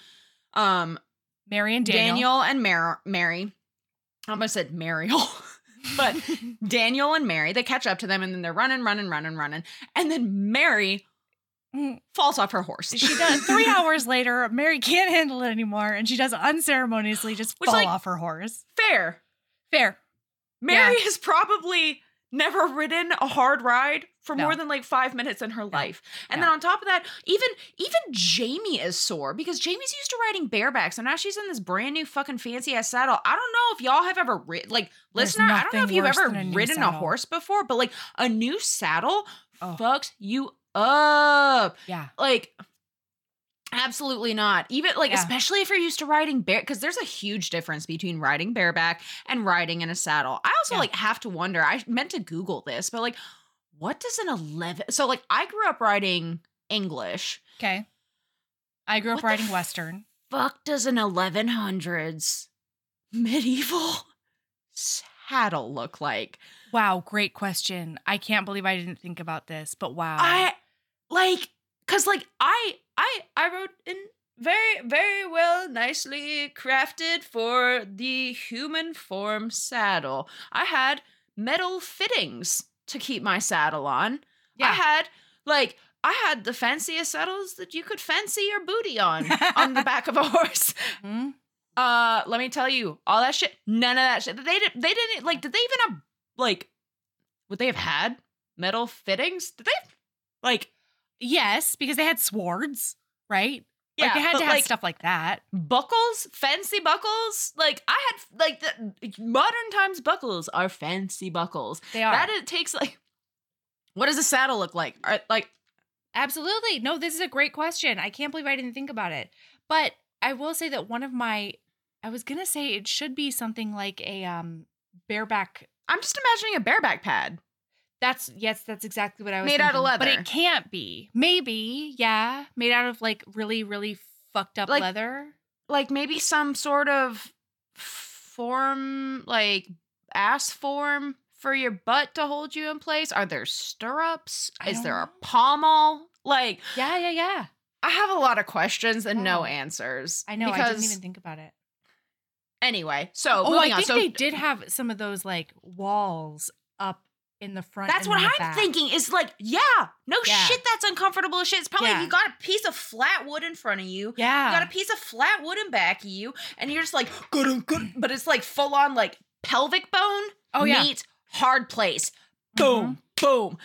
[0.54, 1.00] um
[1.50, 2.42] Mary and Daniel, Daniel.
[2.42, 3.52] and Mar- Mary.
[4.28, 5.22] I almost said Mariel.
[5.98, 6.16] but
[6.68, 9.64] Daniel and Mary, they catch up to them and then they're running, running, running, running.
[9.96, 11.06] And then Mary
[11.74, 12.02] Mm.
[12.16, 12.90] falls off her horse.
[12.94, 13.42] She does.
[13.46, 17.76] Three hours later, Mary can't handle it anymore, and she does unceremoniously just Which, fall
[17.80, 18.66] like- off her horse.
[18.76, 19.22] Fair.
[19.72, 19.98] Fair.
[20.62, 24.44] Mary has probably never ridden a hard ride for No.
[24.44, 26.02] more than like five minutes in her life.
[26.30, 27.48] And then on top of that, even
[27.78, 30.94] even Jamie is sore because Jamie's used to riding bareback.
[30.94, 33.18] So now she's in this brand new fucking fancy ass saddle.
[33.26, 35.92] I don't know if y'all have ever ridden like There's listener, I don't know if
[35.92, 39.26] you've ever a ridden a horse before, but like a new saddle
[39.62, 39.76] Oh.
[39.80, 41.78] fucks you up.
[41.88, 42.10] Yeah.
[42.18, 42.54] Like
[43.74, 44.66] absolutely not.
[44.70, 45.20] Even like Yeah.
[45.20, 49.02] especially if you're used to riding bare because there's a huge difference between riding bareback
[49.28, 50.42] and riding in a saddle.
[50.44, 50.80] I also Yeah.
[50.80, 51.64] like have to wonder.
[51.64, 53.16] I meant to google this, but like
[53.82, 57.42] what does an 11 So like I grew up writing English.
[57.60, 57.88] Okay.
[58.88, 60.06] I grew up What the Western.
[60.30, 62.48] Fuck does an 1100s
[63.12, 63.94] medieval
[64.72, 66.38] saddle look like?
[66.72, 67.98] Wow, great question.
[68.06, 70.18] I can't believe I didn't think about this, but wow.
[70.20, 70.54] I
[71.10, 71.50] like
[71.88, 73.98] cuz like I I I wrote in
[74.38, 80.30] very very well nicely crafted for the human form saddle.
[80.52, 81.02] I had
[81.36, 84.20] metal fittings to keep my saddle on.
[84.56, 84.70] Yeah.
[84.70, 85.10] I had
[85.46, 89.84] like I had the fanciest saddles that you could fancy your booty on on the
[89.84, 90.74] back of a horse.
[91.04, 91.30] Hmm?
[91.78, 94.36] Uh, let me tell you, all that shit, none of that shit.
[94.36, 94.72] They did.
[94.76, 95.42] They didn't like.
[95.42, 96.02] Did they even have
[96.38, 96.70] like?
[97.50, 98.18] Would they have had
[98.58, 99.52] metal fittings?
[99.52, 99.72] Did they?
[100.44, 100.72] Like,
[101.20, 102.96] Yes, because they had swords,
[103.30, 103.64] right?
[104.02, 105.42] Yeah, like they had to have like, stuff like that.
[105.54, 107.54] buckles, fancy buckles.
[107.58, 111.82] Like I had like the modern times buckles are fancy buckles.
[111.94, 112.12] They are.
[112.12, 112.98] That it takes like.
[113.94, 114.96] What does a saddle look like?
[115.04, 115.50] Are, like
[116.14, 116.80] Absolutely.
[116.80, 117.98] No, this is a great question.
[118.00, 119.30] I can't believe I didn't think about it.
[119.68, 121.54] But I will say that one of my
[122.04, 124.66] I was going to say it should be something like a um
[125.08, 127.40] bareback I'm just imagining a bareback pad.
[128.02, 130.00] That's yes, that's exactly what I was Made out of thinking.
[130.00, 131.12] But it can't be.
[131.14, 132.46] Maybe, yeah.
[132.58, 133.98] Made out of like really, really
[134.34, 135.28] fucked up Like- leather.
[135.70, 137.32] like maybe some sort of
[137.76, 139.68] form like
[140.14, 144.84] ass form for your butt to hold you in place are there stirrups I is
[144.84, 147.46] there a pommel like Yeah, yeah, yeah.
[147.84, 149.46] i have a lot of questions and no oh.
[149.46, 150.50] answers I know.
[150.50, 151.52] I because didn't even think about it.
[152.62, 157.02] anyway so Oh, I think so they did have some of those like walls up
[157.42, 157.92] in the front.
[157.92, 158.56] that's what i'm back.
[158.56, 159.60] thinking is like yeah
[160.08, 160.46] no Yeah.
[160.46, 162.04] shit that's uncomfortable as shit it's probably Yeah.
[162.04, 164.48] you got a piece of flat wood in front of you Yeah.
[164.52, 167.08] You got a piece of flat wood in back of you, and you're just like,
[167.32, 170.24] good, good, but it's like full on like pelvic bone.
[170.54, 170.84] Oh, yeah.
[170.84, 172.12] meat, hard place.
[172.58, 172.64] Mm-hmm.
[172.86, 173.58] Boom, boom.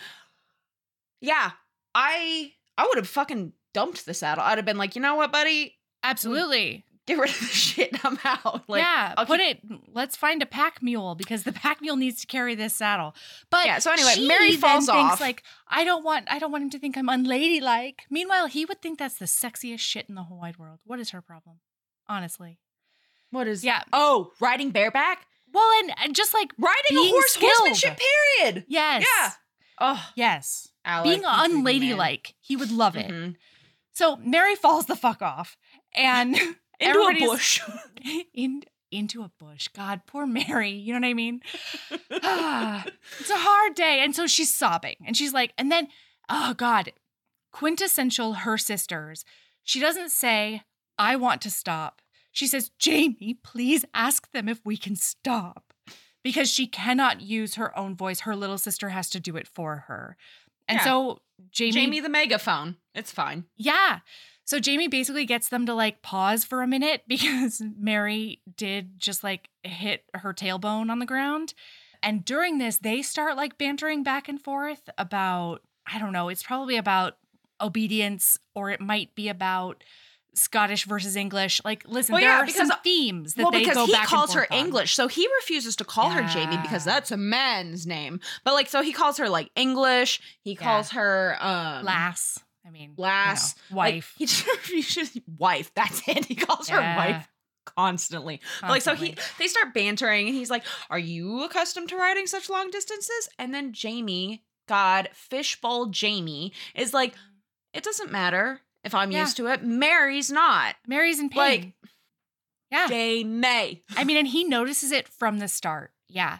[1.21, 1.51] Yeah,
[1.93, 4.43] I I would have fucking dumped the saddle.
[4.43, 6.85] I'd have been like, you know what, buddy, Absolutely.
[7.07, 8.05] Get rid of the shit.
[8.05, 8.69] I'm out.
[8.69, 9.13] Like, yeah.
[9.17, 9.79] I'll Put keep- it.
[9.93, 13.15] Let's find a pack mule because the pack mule needs to carry this saddle.
[13.49, 15.19] But Yeah, so anyway, Mary falls thinks, off.
[15.21, 16.25] Like I don't want.
[16.29, 18.03] I don't want him to think I'm unladylike.
[18.11, 20.79] Meanwhile, he would think that's the sexiest shit in the whole wide world.
[20.85, 21.57] What is her problem?
[22.07, 22.59] Honestly.
[23.31, 23.63] What is?
[23.63, 23.81] Yeah.
[23.91, 27.51] Oh, riding bareback, Well, and, and just like riding a horse, skilled.
[27.57, 27.99] horsemanship.
[28.39, 28.65] Period.
[28.69, 29.31] yes, Yeah.
[29.79, 31.51] Oh, yes, Alec, being man.
[31.51, 33.11] unladylike, he would love it.
[33.11, 33.35] Mhm.
[33.93, 35.57] So Mary falls the fuck off,
[35.93, 36.35] and
[36.79, 37.61] Into a bush.
[38.33, 39.67] in into a bush.
[39.69, 40.69] God, poor Mary.
[40.71, 41.41] You know what I mean?
[42.23, 42.85] Ah,
[43.19, 44.01] it's a hard day.
[44.03, 44.95] And so she's sobbing.
[45.05, 45.89] And she's like, and then,
[46.29, 46.93] oh God,
[47.51, 49.25] quintessential her sisters.
[49.63, 50.61] She doesn't say,
[50.97, 52.01] I want to stop.
[52.31, 55.73] She says, Jamie, please ask them if we can stop.
[56.23, 58.21] Because she cannot use her own voice.
[58.21, 60.17] Her little sister has to do it for her.
[60.67, 60.83] And Yeah.
[60.83, 61.19] so
[61.51, 62.77] Jamie, Jamie the megaphone.
[62.95, 63.45] It's fine.
[63.57, 63.99] yeah.
[64.47, 69.23] So Jamie basically gets them to like pause for a minute because Mary did just
[69.23, 71.53] like hit her tailbone on the ground.
[72.01, 76.43] And during this, they start like bantering back and forth about, I don't know, it's
[76.43, 77.17] probably about
[77.59, 79.83] obedience or it might be about
[80.33, 81.59] Scottish versus English.
[81.65, 84.01] Like, listen, Well, there yeah, are some themes that well, they because go he back
[84.03, 84.59] and calls her on.
[84.59, 88.19] English, so he refuses to call her Jamie because that's a man's name.
[88.45, 90.21] But like, so he calls her like English.
[90.43, 90.57] He Yeah.
[90.59, 92.39] calls her um Lass.
[92.67, 94.13] I mean, you know, Lass, Like, wife.
[94.17, 94.25] he
[94.81, 95.71] just wife.
[95.75, 96.25] That's it.
[96.25, 97.27] He calls her wife
[97.65, 98.41] constantly.
[98.61, 102.27] But, Like so he they start bantering and he's like, "Are you accustomed to riding
[102.27, 107.13] such long distances?" And then Jamie, God, fishbowl Jamie is like,
[107.73, 109.21] "It doesn't matter if I'm Yeah.
[109.21, 109.63] used to it.
[109.63, 111.37] Mary's not." Mary's in pain.
[111.39, 111.73] Like-
[112.71, 112.87] yeah.
[112.87, 113.83] Jamie.
[113.95, 115.91] I mean, and he notices it from the start.
[116.09, 116.39] Yeah.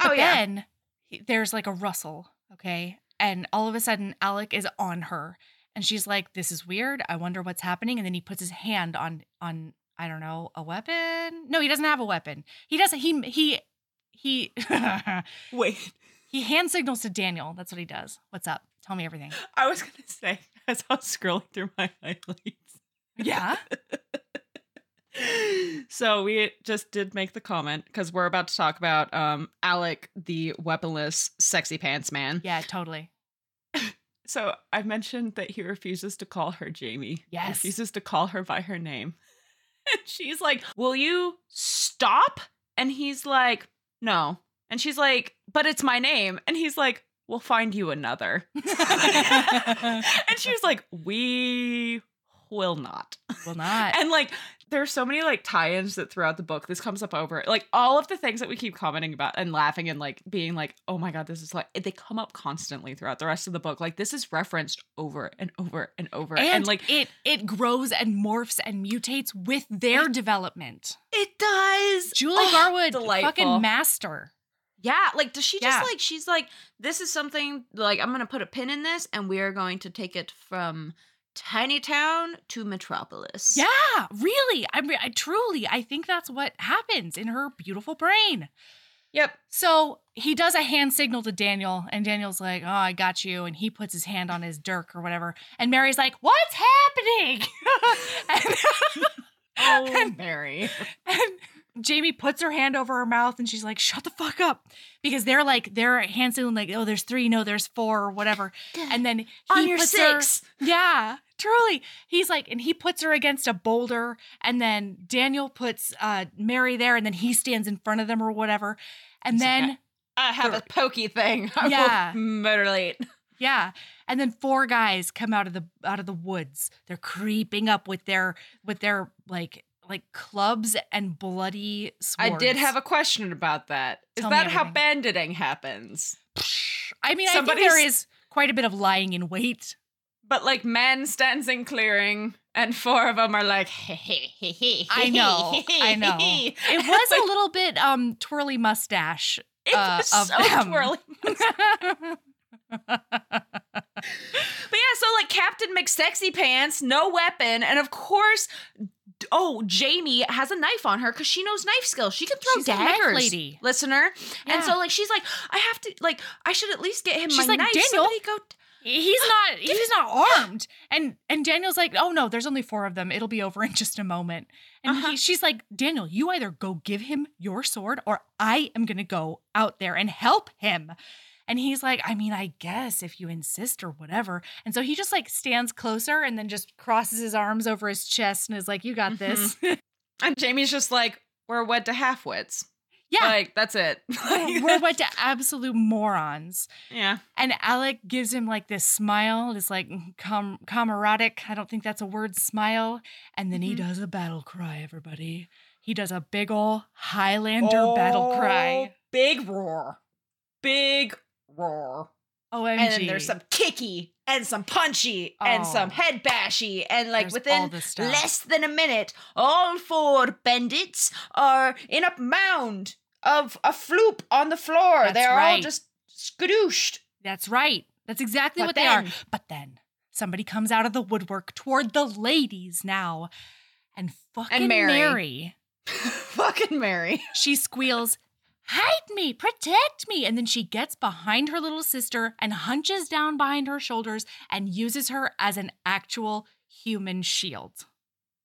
[0.00, 0.34] Oh But yeah.
[0.34, 0.64] then
[1.08, 2.98] he- there's like a rustle, okay?
[3.18, 5.38] And all of a sudden, Alec is on her.
[5.76, 7.02] And she's like, This is weird.
[7.08, 7.98] I wonder what's happening.
[7.98, 11.44] And then he puts his hand on on, I don't know, a weapon.
[11.48, 12.44] No, he doesn't have a weapon.
[12.66, 13.60] He doesn't, he he
[14.10, 14.54] he
[15.52, 15.92] Wait.
[16.26, 17.52] he hand signals to Daniel.
[17.54, 18.18] That's what he does.
[18.30, 18.62] What's up?
[18.82, 19.32] Tell me everything.
[19.54, 22.80] I was gonna say as I was scrolling through my highlights.
[23.18, 23.56] Yeah.
[25.88, 30.08] so we just did make the comment because we're about to talk about um Alec,
[30.16, 32.40] the weaponless sexy pants man.
[32.44, 33.10] Yeah, totally.
[34.28, 37.24] So I mentioned that he refuses to call her Jamie.
[37.30, 37.48] Yes.
[37.48, 39.14] Refuses to call her by her name.
[39.92, 42.40] And she's like, Will you stop?
[42.76, 43.68] And he's like,
[44.02, 44.38] No.
[44.68, 46.40] And she's like, But it's my name.
[46.48, 48.44] And he's like, We'll find you another.
[48.56, 50.04] and
[50.38, 52.02] she was like, We
[52.50, 53.16] will not.
[53.46, 53.96] Will not.
[53.96, 54.32] And like,
[54.68, 57.98] there's so many like tie-ins that throughout the book this comes up over like all
[57.98, 60.98] of the things that we keep commenting about and laughing and like being like, oh
[60.98, 63.80] my god, this is like they come up constantly throughout the rest of the book.
[63.80, 67.92] Like this is referenced over and over and over, and, and, like it it grows
[67.92, 70.96] and morphs and mutates with their development.
[71.12, 72.10] it does.
[72.12, 73.28] Julie Oh, Garwood, delightful.
[73.28, 74.32] fucking master.
[74.82, 75.84] Yeah, like does she just Yeah.
[75.84, 76.48] like she's like
[76.78, 79.78] this is something like I'm gonna put a pin in this and we are going
[79.80, 80.92] to take it from
[81.36, 83.54] tiny town to metropolis.
[83.56, 84.66] Yeah, really.
[84.72, 88.48] I, re- I truly, I think that's what happens in her beautiful brain.
[89.12, 89.30] Yep.
[89.48, 93.44] So he does a hand signal to Daniel, and Daniel's like, "Oh, I got you,"
[93.44, 97.42] and he puts his hand on his dirk or whatever, and Mary's like, "What's happening?"
[98.28, 98.56] and,
[99.58, 100.68] Oh, Mary.
[101.06, 101.32] and
[101.80, 104.66] Jamie puts her hand over her mouth, and she's like, "Shut the fuck up,"
[105.08, 109.04] because they're like, they're signaling like, "Oh, there's three, no, there's four, or whatever," and
[109.04, 110.42] then he On your puts her- six.
[110.60, 111.82] Yeah, truly.
[112.06, 116.76] He's like, and he puts her against a boulder, and then Daniel puts uh Mary
[116.76, 118.76] there, and then he stands in front of them or whatever.
[119.22, 119.78] And He's like, then,
[120.16, 121.50] I have a pokey thing.
[121.56, 122.12] I Yeah.
[122.14, 122.96] will mutilate.
[123.38, 123.72] yeah.
[124.08, 126.70] And then four guys come out of the out of the woods.
[126.86, 128.34] They're creeping up with their
[128.64, 132.34] with their like like clubs and bloody swords.
[132.34, 134.00] I did have a question about that.
[134.16, 136.16] Is Tell that how banditing happens?
[137.02, 139.76] I mean, I think there Somebody's- is quite a bit of lying in wait.
[140.28, 145.62] But like men stands in clearing, and four of them are like, I know.
[145.80, 146.16] I know.
[146.18, 146.56] It
[146.86, 149.38] was a little bit um twirly mustache.
[149.64, 150.68] It uh, was so them.
[150.68, 150.98] twirly.
[152.68, 158.48] But yeah, so like Captain McSexy Pants, no weapon, and of course,
[159.32, 162.14] oh, Jamie has a knife on her because she knows knife skills.
[162.14, 163.58] She can throw She's daggers, lady.
[163.62, 164.10] listener.
[164.46, 167.30] And so like she's like, I have to like, I should at least get him
[167.30, 167.72] She's my like, knife.
[167.72, 168.36] "Daniel." Somebody go.
[168.82, 172.94] he's not he's not armed and and daniel's like oh no there's only four of
[172.94, 174.46] them it'll be over in just a moment
[174.84, 175.10] and Uh-huh.
[175.10, 179.02] he, she's like daniel you either go give him your sword or i am gonna
[179.02, 180.92] go out there and help him
[181.48, 184.94] and he's like i mean i guess if you insist or whatever and so he
[184.94, 188.68] just like stands closer and then just crosses his arms over his chest and is
[188.68, 189.56] like you got this
[190.22, 192.64] And Jamie's just like, we're wed to half wits.
[193.10, 194.00] yeah Like that's it.
[194.30, 197.18] we're wed to absolute morons yeah.
[197.36, 201.40] And Alec gives him like this smile, this like com- camaratic.
[201.50, 203.00] I don't think that's a word, smile.
[203.34, 203.78] And then he Mhm.
[203.88, 205.48] does a battle cry, everybody.
[205.82, 208.88] He does a big ol' Highlander battle cry.
[208.90, 209.98] Oh, Big roar.
[210.62, 211.14] Big
[211.54, 212.10] roar.
[212.52, 212.78] OMG.
[212.78, 215.72] And then there's some kicky and some punchy and Oh.
[215.72, 216.84] some head bashy.
[216.88, 218.10] And like There's within all the stuff.
[218.12, 224.48] less than a minute, all four bandits are in a mound of a floop on
[224.48, 225.02] the floor.
[225.04, 225.86] That's They're all just
[226.16, 227.00] skadooshed.
[227.22, 227.84] That's right.
[228.06, 229.04] That's exactly But what they are.
[229.30, 229.80] But then
[230.12, 233.28] somebody comes out of the woodwork toward the ladies now.
[233.96, 234.92] And fucking Mary.
[234.92, 235.56] Mary
[235.86, 237.22] Fucking Mary.
[237.34, 238.18] She squeals,
[238.68, 240.24] Hide me, protect me.
[240.26, 244.68] And then she gets behind her little sister and hunches down behind her shoulders and
[244.68, 247.72] uses her as an actual human shield.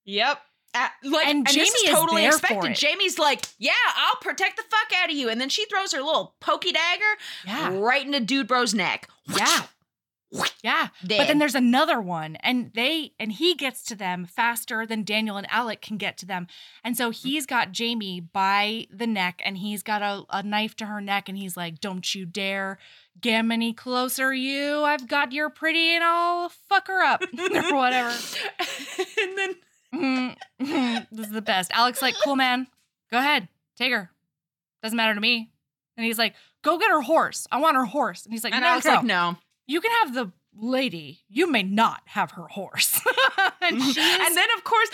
[0.06, 0.39] Yep.
[0.73, 2.76] Uh, like, And and, Jamie is is totally for expected.
[2.76, 6.02] Jamie's like, "Yeah, I'll protect the fuck out of you," and then she throws her
[6.02, 7.76] little pokey dagger Yeah.
[7.77, 9.10] right into Dude Bro's neck.
[9.35, 9.64] Yeah.
[10.64, 10.88] Yeah.
[11.06, 11.18] Dead.
[11.18, 15.38] But then there's another one, and they and he gets to them faster than Daniel
[15.38, 16.48] and Alec can get to them.
[16.84, 20.86] And so he's got Jamie by the neck, and he's got a, a knife to
[20.86, 22.78] her neck, and he's like, Don't you dare
[23.20, 24.84] get any closer, you.
[24.84, 27.22] I've got your pretty and I'll fuck her up.
[27.38, 28.10] or whatever.
[29.22, 29.56] and then
[29.94, 31.08] Mhm, mhm.
[31.12, 31.72] this is the best.
[31.74, 32.68] Alex like, cool man,
[33.12, 33.48] go ahead,
[33.78, 34.10] take her.
[34.82, 35.52] Doesn't matter to me.
[35.98, 36.34] And he's like,
[36.64, 37.45] go get her horse.
[37.52, 38.24] I want her horse.
[38.24, 38.91] And he's like, and no, no.
[38.95, 39.38] like, "No."
[39.68, 41.22] You can have the lady.
[41.30, 43.00] You may not have her horse.
[43.62, 44.90] and is, And then, of course,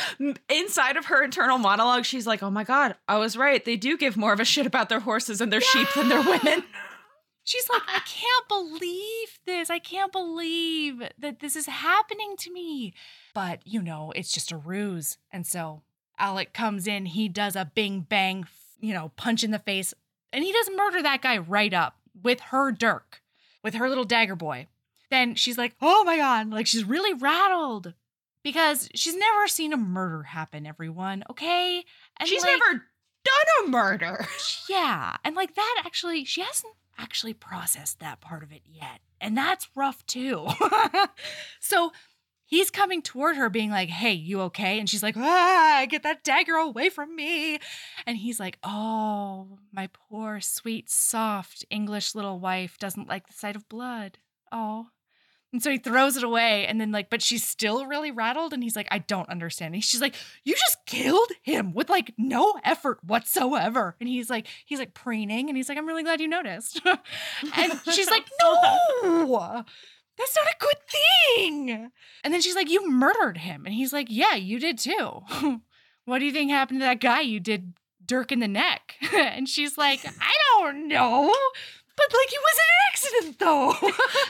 [0.49, 3.63] inside of her internal monologue, she's like, "Oh my god, I was right.
[3.63, 6.21] They do give more of a shit about their horses and their sheep than their
[6.21, 6.63] women."
[7.47, 9.69] she's like, I can't believe this.
[9.69, 12.93] I can't believe that this is happening to me.
[13.33, 15.17] But you know, it's just a ruse.
[15.31, 15.81] And so
[16.19, 17.05] Alec comes in.
[17.05, 18.45] He does a bing bang,
[18.79, 19.93] you know, punch in the face,
[20.31, 23.21] and he does murder that guy right up with her dirk,
[23.63, 24.67] with her little dagger boy.
[25.09, 27.93] Then she's like, oh my God, like she's really rattled
[28.43, 31.83] because she's never seen a murder happen, everyone, okay?
[32.19, 32.83] And she's like, never
[33.23, 34.25] done a murder.
[34.69, 35.17] yeah.
[35.23, 38.99] And like that actually, she hasn't actually processed that part of it yet.
[39.21, 40.47] And that's rough too.
[41.59, 41.91] so
[42.47, 44.79] he's coming toward her, being like, Hey, you okay?
[44.79, 47.59] And she's like, Ah, get that dagger away from me.
[48.07, 53.55] And he's like, Oh, my poor, sweet, soft English little wife doesn't like the sight
[53.55, 54.17] of blood.
[54.51, 54.87] Oh.
[55.53, 58.51] And so he throws it away and then like, but she's still really rattled.
[58.53, 59.73] And he's like, I don't understand.
[59.73, 63.95] And she's like, You just killed him with like no effort whatsoever.
[63.99, 66.81] And he's like, he's like preening and he's like, I'm really glad you noticed.
[67.55, 69.65] and she's like, No,
[70.17, 71.91] that's not a good thing.
[72.23, 73.65] And then she's like, You murdered him.
[73.65, 75.21] And he's like, Yeah, you did too.
[76.05, 77.73] what do you think happened to that guy you did
[78.05, 78.95] Dirk in the neck?
[79.13, 81.33] and she's like, I don't know.
[81.97, 83.71] But like it was an accident though.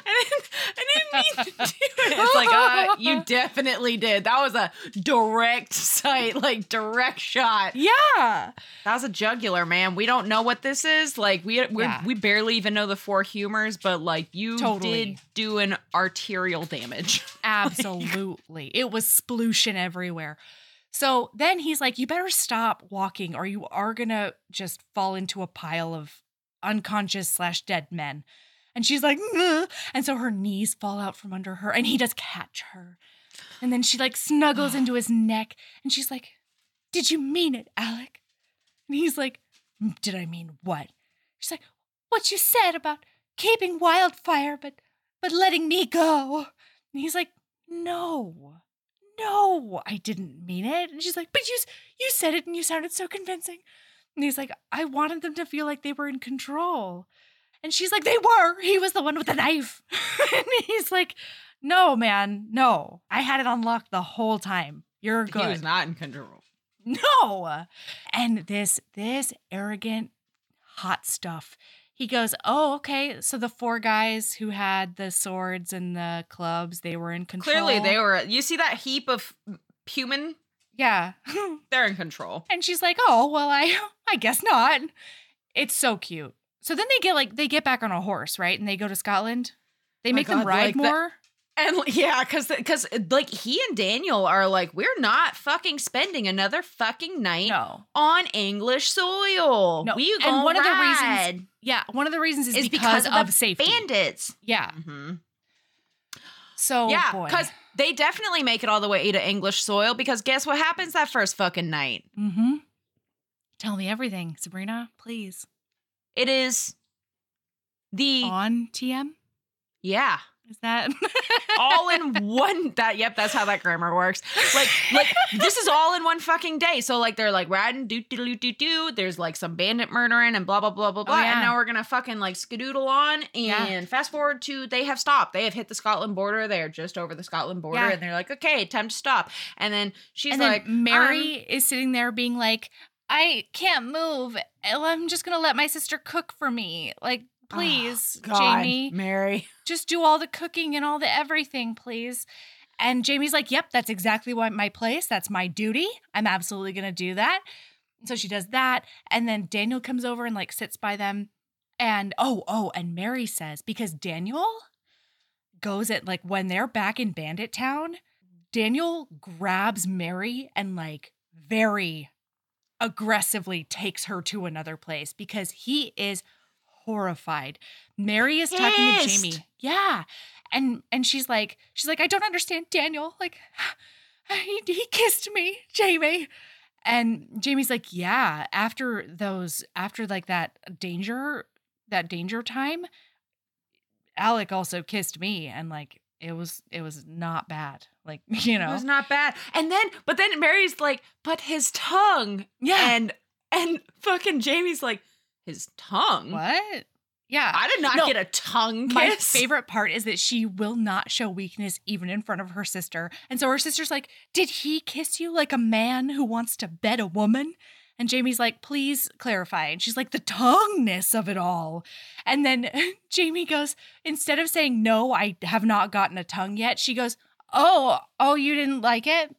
[0.05, 1.73] I didn't, I didn't mean to do
[2.13, 2.19] it.
[2.19, 4.23] It's like, uh, you definitely did.
[4.23, 7.75] That was a direct sight, like direct shot.
[7.75, 8.51] yeah.
[8.85, 9.95] That was a jugular, man.
[9.95, 11.17] We don't know what this is.
[11.17, 12.01] Like, we we Yeah.
[12.05, 15.05] we barely even know the four humors, but like, you Totally.
[15.05, 17.25] did do an arterial damage.
[17.43, 18.71] Absolutely.
[18.73, 20.37] it was splooshing everywhere.
[20.91, 25.15] So then he's like, You better stop walking or you are going to just fall
[25.15, 26.13] into a pile of
[26.63, 28.23] unconscious slash dead men.
[28.75, 29.17] And she's like,
[29.93, 32.97] and so her knees fall out from under her and he does catch her.
[33.61, 36.29] And then she like snuggles into his neck and she's like,
[36.91, 38.19] Did you mean it, Alec?
[38.87, 39.39] And he's like,
[39.83, 40.87] "Mm, Did I mean what?
[41.39, 41.61] She's like,
[42.09, 42.99] What you said about
[43.35, 44.73] keeping wildfire, but
[45.21, 46.45] but letting me go.
[46.93, 47.29] And he's like,
[47.67, 48.59] No,
[49.19, 50.91] no, I didn't mean it.
[50.91, 51.57] And she's like, But you
[51.99, 53.59] you said it and you sounded so convincing.
[54.17, 57.05] And he's like, I wanted them to feel like they were in control.
[57.63, 58.59] And she's like, They were.
[58.61, 59.83] He was the one with the knife.
[60.35, 61.13] and he's like,
[61.61, 63.01] No, man, no.
[63.11, 64.83] I had it unlocked the whole time.
[65.01, 65.43] You're good.
[65.43, 66.43] He was not in control.
[66.83, 67.65] No.
[68.11, 70.09] And this this arrogant
[70.77, 71.57] hot stuff.
[71.93, 73.21] He goes, "Oh, okay.
[73.21, 77.53] So the four guys who had the swords and the clubs, they were in control."
[77.53, 78.23] Clearly, they were.
[78.23, 79.33] You see that heap of
[79.85, 80.35] human?
[80.77, 81.13] Yeah.
[81.71, 82.45] They're in control.
[82.49, 83.75] and she's like, "Oh, well, I
[84.09, 84.81] I guess not."
[85.55, 86.33] It's so cute.
[86.61, 88.57] So then they get like they get back on a horse, right?
[88.59, 89.53] And they go to Scotland.
[90.03, 91.11] They My make them God, ride like the- more.
[91.59, 96.61] And yeah, because because like he and Daniel are like, we're not fucking spending another
[96.61, 97.85] fucking night no.
[97.95, 99.83] on English soil.
[99.83, 103.05] No, We and one of the reasons- Yeah, one of the reasons is, is because,
[103.05, 103.65] because, of, the safety.
[103.65, 104.35] bandits.
[104.43, 104.69] Yeah.
[104.71, 105.13] hmm
[106.55, 107.27] So yeah, boy.
[107.77, 109.93] They definitely make it all the way to English soil.
[109.93, 112.03] Because guess what happens that first fucking night?
[112.19, 112.55] Mm-hmm.
[113.59, 115.47] Tell me everything, Sabrina, please.
[116.15, 116.75] It is
[117.93, 119.09] the On TM?
[119.81, 120.17] yeah
[120.49, 120.89] Is that
[121.59, 124.21] all in one that yep that's how that grammar works
[124.55, 125.07] like like
[125.37, 128.35] this is all in one fucking day so like they're like riding do do do
[128.35, 131.33] do do there's like some bandit murdering and blah blah blah blah blah Oh, yeah.
[131.33, 133.81] and now we're gonna fucking like skedoodle on and Yeah.
[133.85, 137.13] fast forward to they have stopped they have hit the scotland border they're just over
[137.15, 137.89] the scotland border Yeah.
[137.91, 141.45] and they're like okay time to stop and then she's and like then Mary um,
[141.49, 142.69] is sitting there being like,
[143.09, 144.35] I can't move.
[144.63, 146.91] I'm just gonna let my sister cook for me.
[147.01, 151.75] Like, please, Oh, God, Jamie, mary just do all the cooking and all the everything,
[151.75, 152.25] please.
[152.79, 155.07] And Jamie's like, Yep, that's exactly what my place.
[155.07, 155.87] That's my duty.
[156.13, 157.41] I'm absolutely gonna do that.
[158.05, 158.85] So she does that.
[159.09, 161.29] And then Daniel comes over and like sits by them.
[161.79, 164.47] And oh, oh, and Mary says, because Daniel
[165.61, 167.97] goes at like when they're back in Bandit Town,
[168.51, 171.11] Daniel grabs Mary and like
[171.47, 172.09] very
[172.79, 176.21] aggressively takes her to another place because he is
[176.87, 177.59] horrified.
[177.97, 179.45] Mary is talking to Jamie.
[179.59, 180.05] Yeah.
[180.51, 183.15] And and she's like she's like I don't understand Daniel.
[183.19, 183.37] Like
[184.29, 186.27] he, he kissed me, Jamie.
[186.85, 191.45] And Jamie's like, "Yeah, after those after like that danger
[191.89, 192.85] that danger time,
[194.15, 197.87] Alec also kissed me and like it was it was not bad.
[198.05, 198.69] Like, you know.
[198.69, 199.35] It was not bad.
[199.53, 202.45] And then, but then Mary's like, but his tongue.
[202.61, 202.95] yeah.
[202.95, 203.13] And
[203.51, 205.01] and fucking Jamie's like,
[205.47, 206.29] his tongue.
[206.31, 206.85] what?
[207.29, 207.51] Yeah.
[207.53, 208.05] I did not No.
[208.07, 208.95] get a tongue kiss.
[208.95, 212.63] My favorite part is that she will not show weakness even in front of her
[212.63, 213.09] sister.
[213.29, 216.67] And so her sister's like, Did he kiss you like a man who wants to
[216.67, 217.55] bed a woman?
[217.99, 219.65] And Jamie's like, Please clarify.
[219.67, 221.83] And she's like, The tongueness of it all.
[222.25, 222.69] And then
[223.09, 223.75] Jamie goes,
[224.05, 227.17] Instead of saying, No, I have not gotten a tongue yet, she goes,
[227.51, 229.35] Oh, oh, you didn't like it?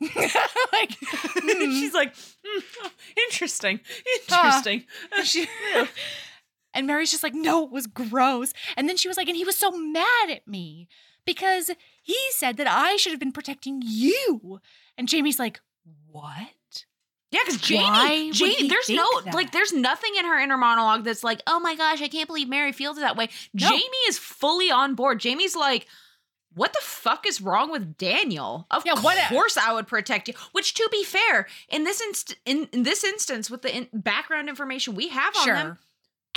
[0.72, 1.70] like, hmm.
[1.72, 2.14] She's like,
[2.44, 2.88] "Hmm,
[3.26, 3.80] interesting,
[4.30, 4.84] interesting.
[5.24, 5.48] She-
[6.74, 8.52] and Mary's just like, no, it was gross.
[8.76, 10.88] And then she was like, and he was so mad at me
[11.24, 11.70] because
[12.02, 14.60] he said that I should have been protecting you.
[14.96, 15.60] And Jamie's like,
[16.10, 16.84] what?
[17.30, 19.34] Yeah, because Jamie, Jamie, there's no that?
[19.34, 22.48] like, there's nothing in her inner monologue that's like, oh my gosh, I can't believe
[22.48, 23.28] Mary feels that way.
[23.54, 23.68] No.
[23.68, 25.20] Jamie is fully on board.
[25.20, 25.86] Jamie's like,
[26.54, 28.66] what the fuck is wrong with Daniel?
[28.70, 30.34] Of Yeah, course I would protect you.
[30.52, 34.48] Which, to be fair, in this inst- in, in this instance, with the in- background
[34.48, 35.78] information we have on them,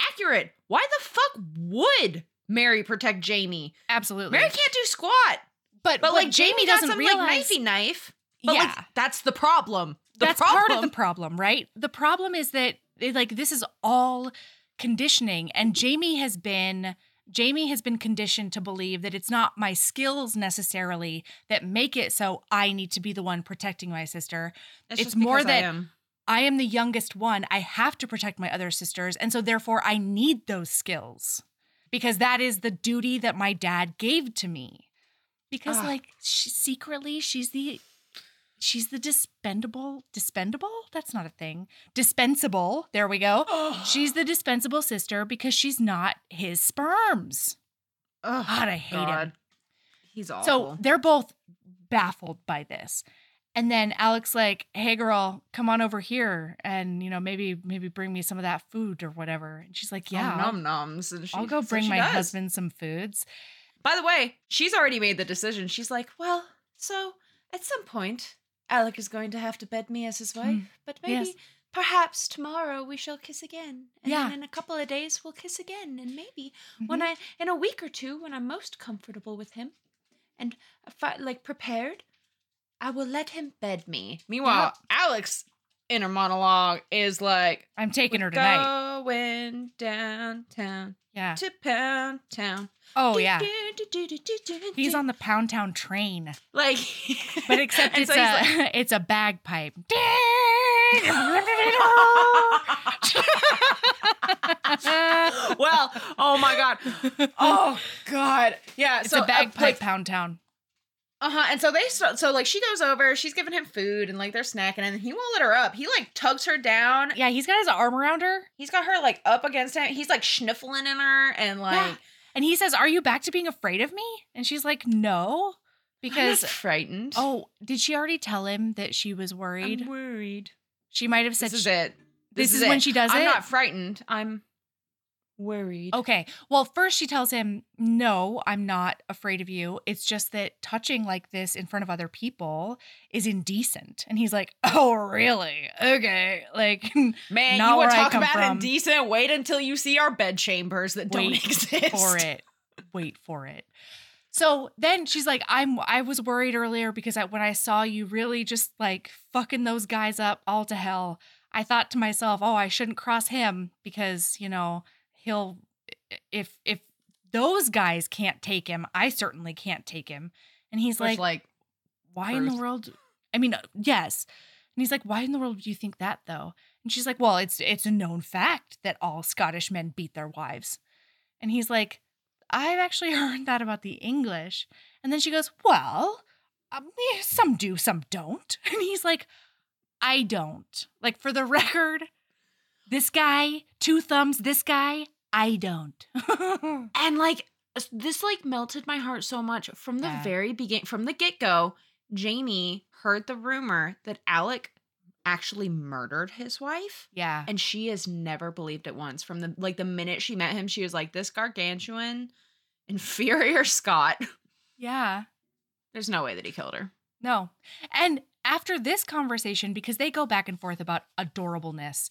[0.10, 0.52] accurate.
[0.68, 3.74] Why the fuck would Mary protect Jamie?
[3.90, 4.38] Absolutely.
[4.38, 5.40] Mary can't do squat,
[5.84, 7.18] but, but like Jamie doesn't some realize.
[7.20, 8.14] like knifey knife.
[8.44, 8.62] But yeah.
[8.64, 9.98] like that's the problem.
[10.20, 10.60] The That's problem.
[10.68, 11.68] part of the problem, right?
[11.76, 14.32] The problem is that like this is all
[14.78, 16.96] conditioning and Jamie has been
[17.32, 22.12] Jamie has been conditioned to believe that it's not my skills necessarily that make it
[22.12, 24.54] so I need to be the one protecting my sister.
[24.90, 25.90] it's just more because I that- am.
[26.26, 27.46] I am the youngest one.
[27.52, 29.18] I have to protect my other sisters.
[29.18, 31.44] And so, therefore, I need those skills
[31.92, 34.88] because that is the duty that my dad gave to me.
[35.52, 35.84] Because, Ah.
[35.84, 37.82] like, she, secretly, she's the.
[38.64, 40.72] She's the dispendable, dispendable?
[40.94, 41.68] That's not a thing.
[41.94, 42.88] Dispensable.
[42.94, 43.46] There we go.
[43.86, 47.58] She's the dispensable sister because she's not his sperms.
[48.24, 49.34] Ugh, God, I hate him.
[50.14, 50.46] He's awful.
[50.46, 51.34] So they're both
[51.90, 53.04] baffled by this.
[53.54, 57.88] And then Alex like, "Hey girl, come on over here and you know, maybe maybe
[57.90, 61.12] bring me some of that food or whatever." And she's like, "Yeah, I'll, num nums,
[61.12, 62.12] and she, I'll go bring she my does.
[62.12, 63.26] husband some foods."
[63.84, 65.68] By the way, she's already made the decision.
[65.68, 66.46] She's like, well,
[66.78, 67.14] so
[67.54, 68.36] at some point,
[68.74, 71.28] Alec is going to have to bed me as his wife, Mm, but maybe.
[71.28, 71.36] yes.
[71.72, 73.90] Perhaps tomorrow we shall kiss again.
[74.04, 74.24] And Yeah.
[74.24, 76.00] then in a couple of days we'll kiss again.
[76.00, 76.54] And maybe
[76.88, 77.04] when Mhm.
[77.10, 79.72] I, in a week or two, when I'm most comfortable with him
[80.40, 80.56] and
[80.90, 82.04] fi- like prepared,
[82.82, 84.22] I will let him bed me.
[84.28, 85.46] Meanwhile, Alex
[85.90, 89.02] inner monologue is like, I'm taking her tonight.
[89.04, 91.36] Going downtown Yeah.
[91.36, 92.70] to Pound Town.
[92.96, 93.40] Oh yeah.
[94.76, 96.78] He's on the Pound Town train, like,
[97.48, 99.74] but except it's so a like- it's a bagpipe.
[105.58, 107.80] well, oh my god, oh
[108.10, 109.02] god, yeah.
[109.02, 110.40] It's so a bagpipe like, Pound Town.
[111.24, 111.46] Uh huh.
[111.50, 114.34] And so they so, so like she goes over, she's giving him food, and like
[114.34, 115.74] they're snacking, and he won't let her up.
[115.76, 117.14] He like tugs her down.
[117.16, 118.42] Yeah, he's got his arm around her.
[118.56, 119.86] He's got her like up against him.
[119.88, 121.96] He's like sniffling in her, and like Yeah.
[122.36, 124.04] And he says, Are you back to being afraid of me?
[124.34, 125.54] And she's like, No.
[126.02, 127.14] because frightened.
[127.16, 129.84] oh, did she already tell him that she was worried?
[129.84, 130.50] I'm worried.
[130.90, 131.94] she might have said, This is she- it.
[132.36, 133.26] This is when she does I'm it?
[133.26, 134.02] not frightened.
[134.08, 134.42] I'm
[135.38, 135.94] worried.
[135.94, 136.26] Okay.
[136.50, 139.80] Well, first she tells him, No, I'm not afraid of you.
[139.86, 142.80] It's just that touching like this in front of other people
[143.12, 144.06] is indecent.
[144.08, 145.70] And he's like, Oh, really?
[145.82, 146.44] Okay.
[146.56, 146.92] Like,
[147.30, 148.52] Man, you would I talk about from.
[148.54, 149.08] indecent.
[149.10, 151.90] Wait until you see our bed chambers that don't Wait exist.
[151.92, 152.44] for it.
[152.94, 153.66] Wait for it.
[154.32, 158.08] So then she's like, I'm I was worried earlier because I, when I saw you
[158.08, 161.20] really just like fucking those guys up all to hell,
[161.52, 164.84] I thought to myself, oh, I shouldn't cross him because, you know,
[165.24, 165.58] he'll
[166.32, 166.80] if if
[167.32, 170.32] those guys can't take him, I certainly can't take him.
[170.72, 171.44] And he's Which, like, like,
[172.14, 172.94] why in the world?
[173.34, 174.26] I mean, uh, yes.
[174.76, 176.54] And he's like, why in the world do you think that though?
[176.84, 180.28] And she's like, well, it's it's a known fact that all Scottish men beat their
[180.28, 180.80] wives.
[181.42, 182.02] And he's like,
[182.50, 184.68] I've actually heard that about the English.
[185.04, 186.22] And then she goes, well,
[186.72, 188.58] um, eh, some do, some don't.
[188.72, 189.28] And he's like,
[190.02, 190.88] I don't.
[191.02, 192.06] Like for the record,
[192.88, 196.08] this guy, two thumbs, this guy, I don't.
[196.96, 197.46] and like
[197.92, 200.24] this like melted my heart so much from the Yeah.
[200.24, 201.74] very beginning from the get-go
[202.14, 204.72] jamie heard the rumor that alec
[205.26, 207.08] actually murdered his wife.
[207.14, 207.46] Yeah.
[207.48, 209.24] And she has never believed it once.
[209.24, 212.30] From the like the minute she met him, she was like, This gargantuan,
[212.88, 214.18] inferior Scot.
[214.78, 215.24] Yeah.
[215.94, 216.92] There's no way that he killed her.
[217.22, 217.50] No.
[217.94, 222.10] And after this conversation, because they go back and forth about adorableness,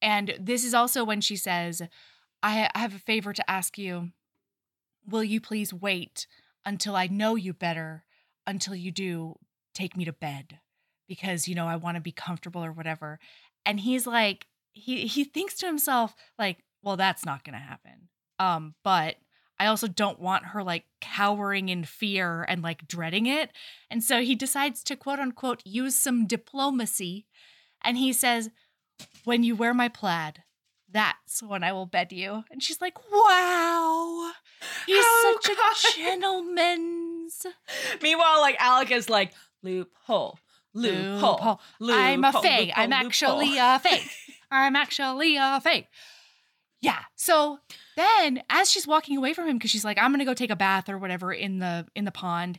[0.00, 1.82] and this is also when she says,
[2.42, 4.10] I I have a favor to ask you.
[5.08, 6.26] Will you please wait
[6.64, 8.04] until I know you better?
[8.46, 9.38] Until you do,
[9.74, 10.58] take me to bed
[11.08, 13.18] because, you know, I want to be comfortable or whatever.
[13.64, 18.08] And he's like, he he thinks to himself, like, well, that's not gonna happen.
[18.38, 19.16] Um, but
[19.58, 23.50] I also don't want her like cowering in fear and like dreading it.
[23.90, 27.26] And so he decides to quote unquote use some diplomacy.
[27.84, 28.50] And he says,
[29.24, 30.42] When you wear my plaid,
[30.92, 32.44] that's when I will bed you.
[32.50, 34.32] And she's like, Wow,
[34.86, 37.46] he's oh, How such a gentleman's
[38.02, 39.32] Meanwhile, like Alec is like,
[39.62, 40.38] loophole,
[40.74, 41.60] loophole.
[41.80, 41.98] loophole.
[41.98, 42.68] I'm a fake.
[42.68, 44.10] loophole, I'm actually loophole." a fake.
[44.50, 45.86] I'm actually a fake.
[46.80, 46.98] Yeah.
[47.16, 47.58] So
[47.96, 50.56] then as she's walking away from him, because she's like, I'm gonna go take a
[50.56, 52.58] bath or whatever in the in the pond.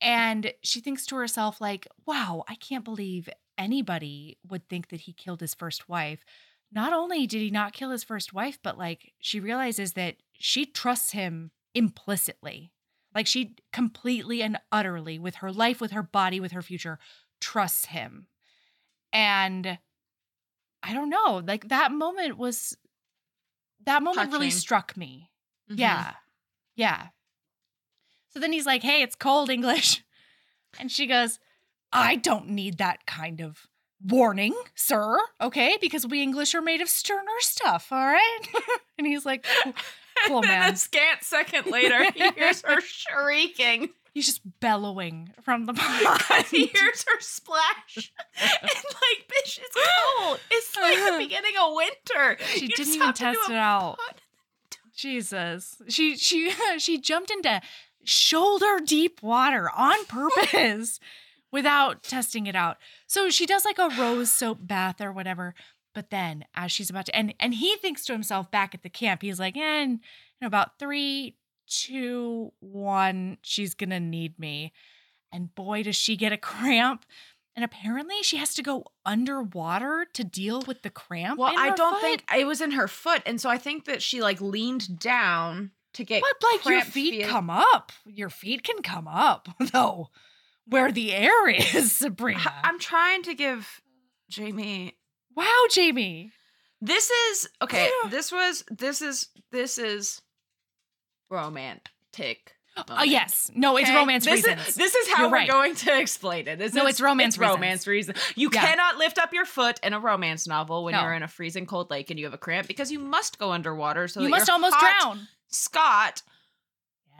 [0.00, 5.12] And she thinks to herself, like, wow, I can't believe anybody would think that he
[5.12, 6.24] killed his first wife.
[6.74, 10.66] Not only did he not kill his first wife, but like she realizes that she
[10.66, 12.72] trusts him implicitly.
[13.14, 16.98] Like she completely and utterly, with her life, with her body, with her future,
[17.40, 18.26] trusts him.
[19.12, 19.78] And
[20.82, 22.76] I don't know, like that moment was
[23.86, 25.30] that moment really struck me.
[25.70, 25.78] Mhm.
[25.78, 26.14] Yeah.
[26.74, 27.08] Yeah.
[28.30, 30.02] So then he's like, hey, it's cold English.
[30.80, 31.38] And she goes,
[31.92, 33.68] I don't need that kind of
[34.02, 35.18] warning, sir.
[35.40, 35.76] Okay.
[35.80, 37.88] Because we English are made of sterner stuff.
[37.90, 38.40] All right.
[38.98, 39.46] and he's like,
[40.26, 40.72] cool, and man.
[40.74, 43.90] a scant second later, he hears her shrieking.
[44.12, 46.46] He's just bellowing from the pond.
[46.46, 48.12] he hears her splash.
[48.40, 49.76] and like, bitch, it's
[50.20, 50.38] cold.
[50.52, 52.36] It's like the beginning of winter.
[52.54, 53.96] She You didn't even test it out.
[53.98, 54.20] pod-
[54.94, 55.82] Jesus.
[55.88, 57.60] She she she jumped into
[58.04, 61.00] shoulder deep water on purpose
[61.54, 62.78] without testing it out.
[63.06, 65.54] So she does like a rose soap bath or whatever.
[65.94, 68.90] But then as she's about to and and he thinks to himself back at the
[68.90, 70.00] camp, he's like, eh, in
[70.42, 71.36] about three,
[71.68, 74.72] two, one, she's gonna need me.
[75.32, 77.06] And boy, does she get a cramp.
[77.56, 81.38] And apparently she has to go underwater to deal with the cramp.
[81.38, 82.00] Well, I don't foot.
[82.02, 85.70] think it was in her foot, and so I think that she like leaned down
[85.92, 86.20] to get.
[86.20, 87.92] But like your feet feel- come up.
[88.04, 90.10] Your feet can come up, though,
[90.66, 92.40] where the air is, Sabrina.
[92.62, 93.80] I'm trying to give
[94.30, 94.96] Jamie.
[95.36, 96.32] wow, Jamie.
[96.80, 97.88] This is okay.
[98.10, 98.64] This was.
[98.70, 99.28] This is.
[99.50, 100.20] This is
[101.30, 102.52] romantic.
[102.88, 103.50] Oh, yes.
[103.54, 103.96] No, it's Okay?
[103.96, 104.68] romance this reasons.
[104.68, 105.48] Is, this is how You're we're right.
[105.48, 106.58] going to explain it.
[106.58, 107.54] This No, is- it's romance It's reasons.
[107.54, 108.14] romance reason.
[108.34, 108.62] You Yeah.
[108.66, 111.02] cannot lift up your foot in a romance novel when No.
[111.02, 113.52] you're in a freezing cold lake and you have a cramp because you must go
[113.52, 114.08] underwater.
[114.08, 115.28] So you that must almost drown.
[115.48, 116.22] Scot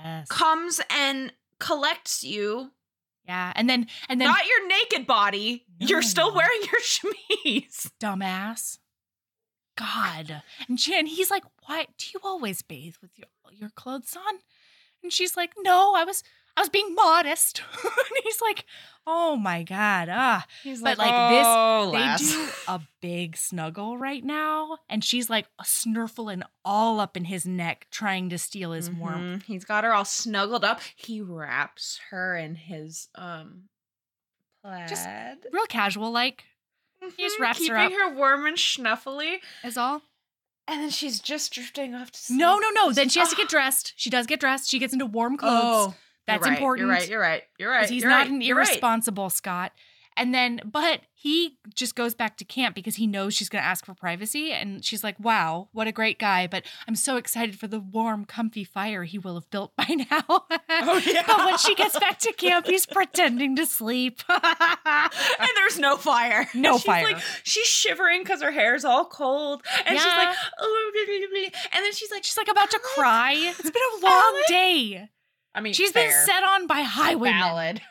[0.00, 0.26] Yes.
[0.28, 2.72] comes and collects you.
[3.26, 5.64] Yeah, and then and then Not your naked body.
[5.78, 7.90] You're still wearing your chemise.
[8.00, 8.78] dumbass.
[9.76, 10.42] God.
[10.68, 14.38] And she, he's like, "Why do you always bathe with your your clothes on?"
[15.02, 16.22] And she's like, "No, I was
[16.56, 17.92] I was being modest." and
[18.24, 18.64] he's like,
[19.06, 23.98] "Oh my god, ah." He's But, like, this- "Oh, They lass." do a big snuggle
[23.98, 28.90] right now, and she's like snurfling all up in his neck, trying to steal his
[28.90, 29.42] warmth.
[29.42, 29.46] Mhm.
[29.46, 30.80] He's got her all snuggled up.
[30.96, 33.64] He wraps her in his um
[34.62, 34.88] plaid.
[34.88, 35.06] Just
[35.52, 36.44] Real casual, like
[37.16, 39.40] he just Mhm, wraps her keeping her warm and snuffly.
[39.62, 40.02] is all.
[40.66, 42.38] And then she's just drifting off to sleep.
[42.38, 42.90] No, no, no.
[42.90, 43.40] Then she has to Ah.
[43.40, 43.92] get dressed.
[43.96, 44.70] She does get dressed.
[44.70, 45.92] She gets into warm clothes.
[45.92, 45.94] Oh,
[46.26, 46.86] That's right, important.
[46.86, 47.08] You're right.
[47.08, 47.42] You're right.
[47.58, 47.88] You're right.
[47.88, 48.68] he's not right, an you're right.
[48.68, 49.72] irresponsible Scot.
[50.16, 53.66] And then, but he just goes back to camp because he knows she's going to
[53.66, 54.52] ask for privacy.
[54.52, 56.46] And she's like, wow, what a great guy.
[56.46, 60.24] But I'm so excited for the warm, comfy fire he will have built by now.
[60.28, 61.24] Oh, yeah.
[61.26, 64.20] but when she gets back to camp, he's pretending to sleep.
[64.28, 66.48] and there's no fire.
[66.54, 67.04] No she's fire.
[67.04, 70.92] Like, she's shivering because her hair's all cold, and she's like, oh,
[71.74, 73.34] and then she's like, she's like about to cry.
[73.36, 75.08] It's been a long day.
[75.54, 77.38] I mean, She's been set on by highwaymen.
[77.40, 77.80] valid.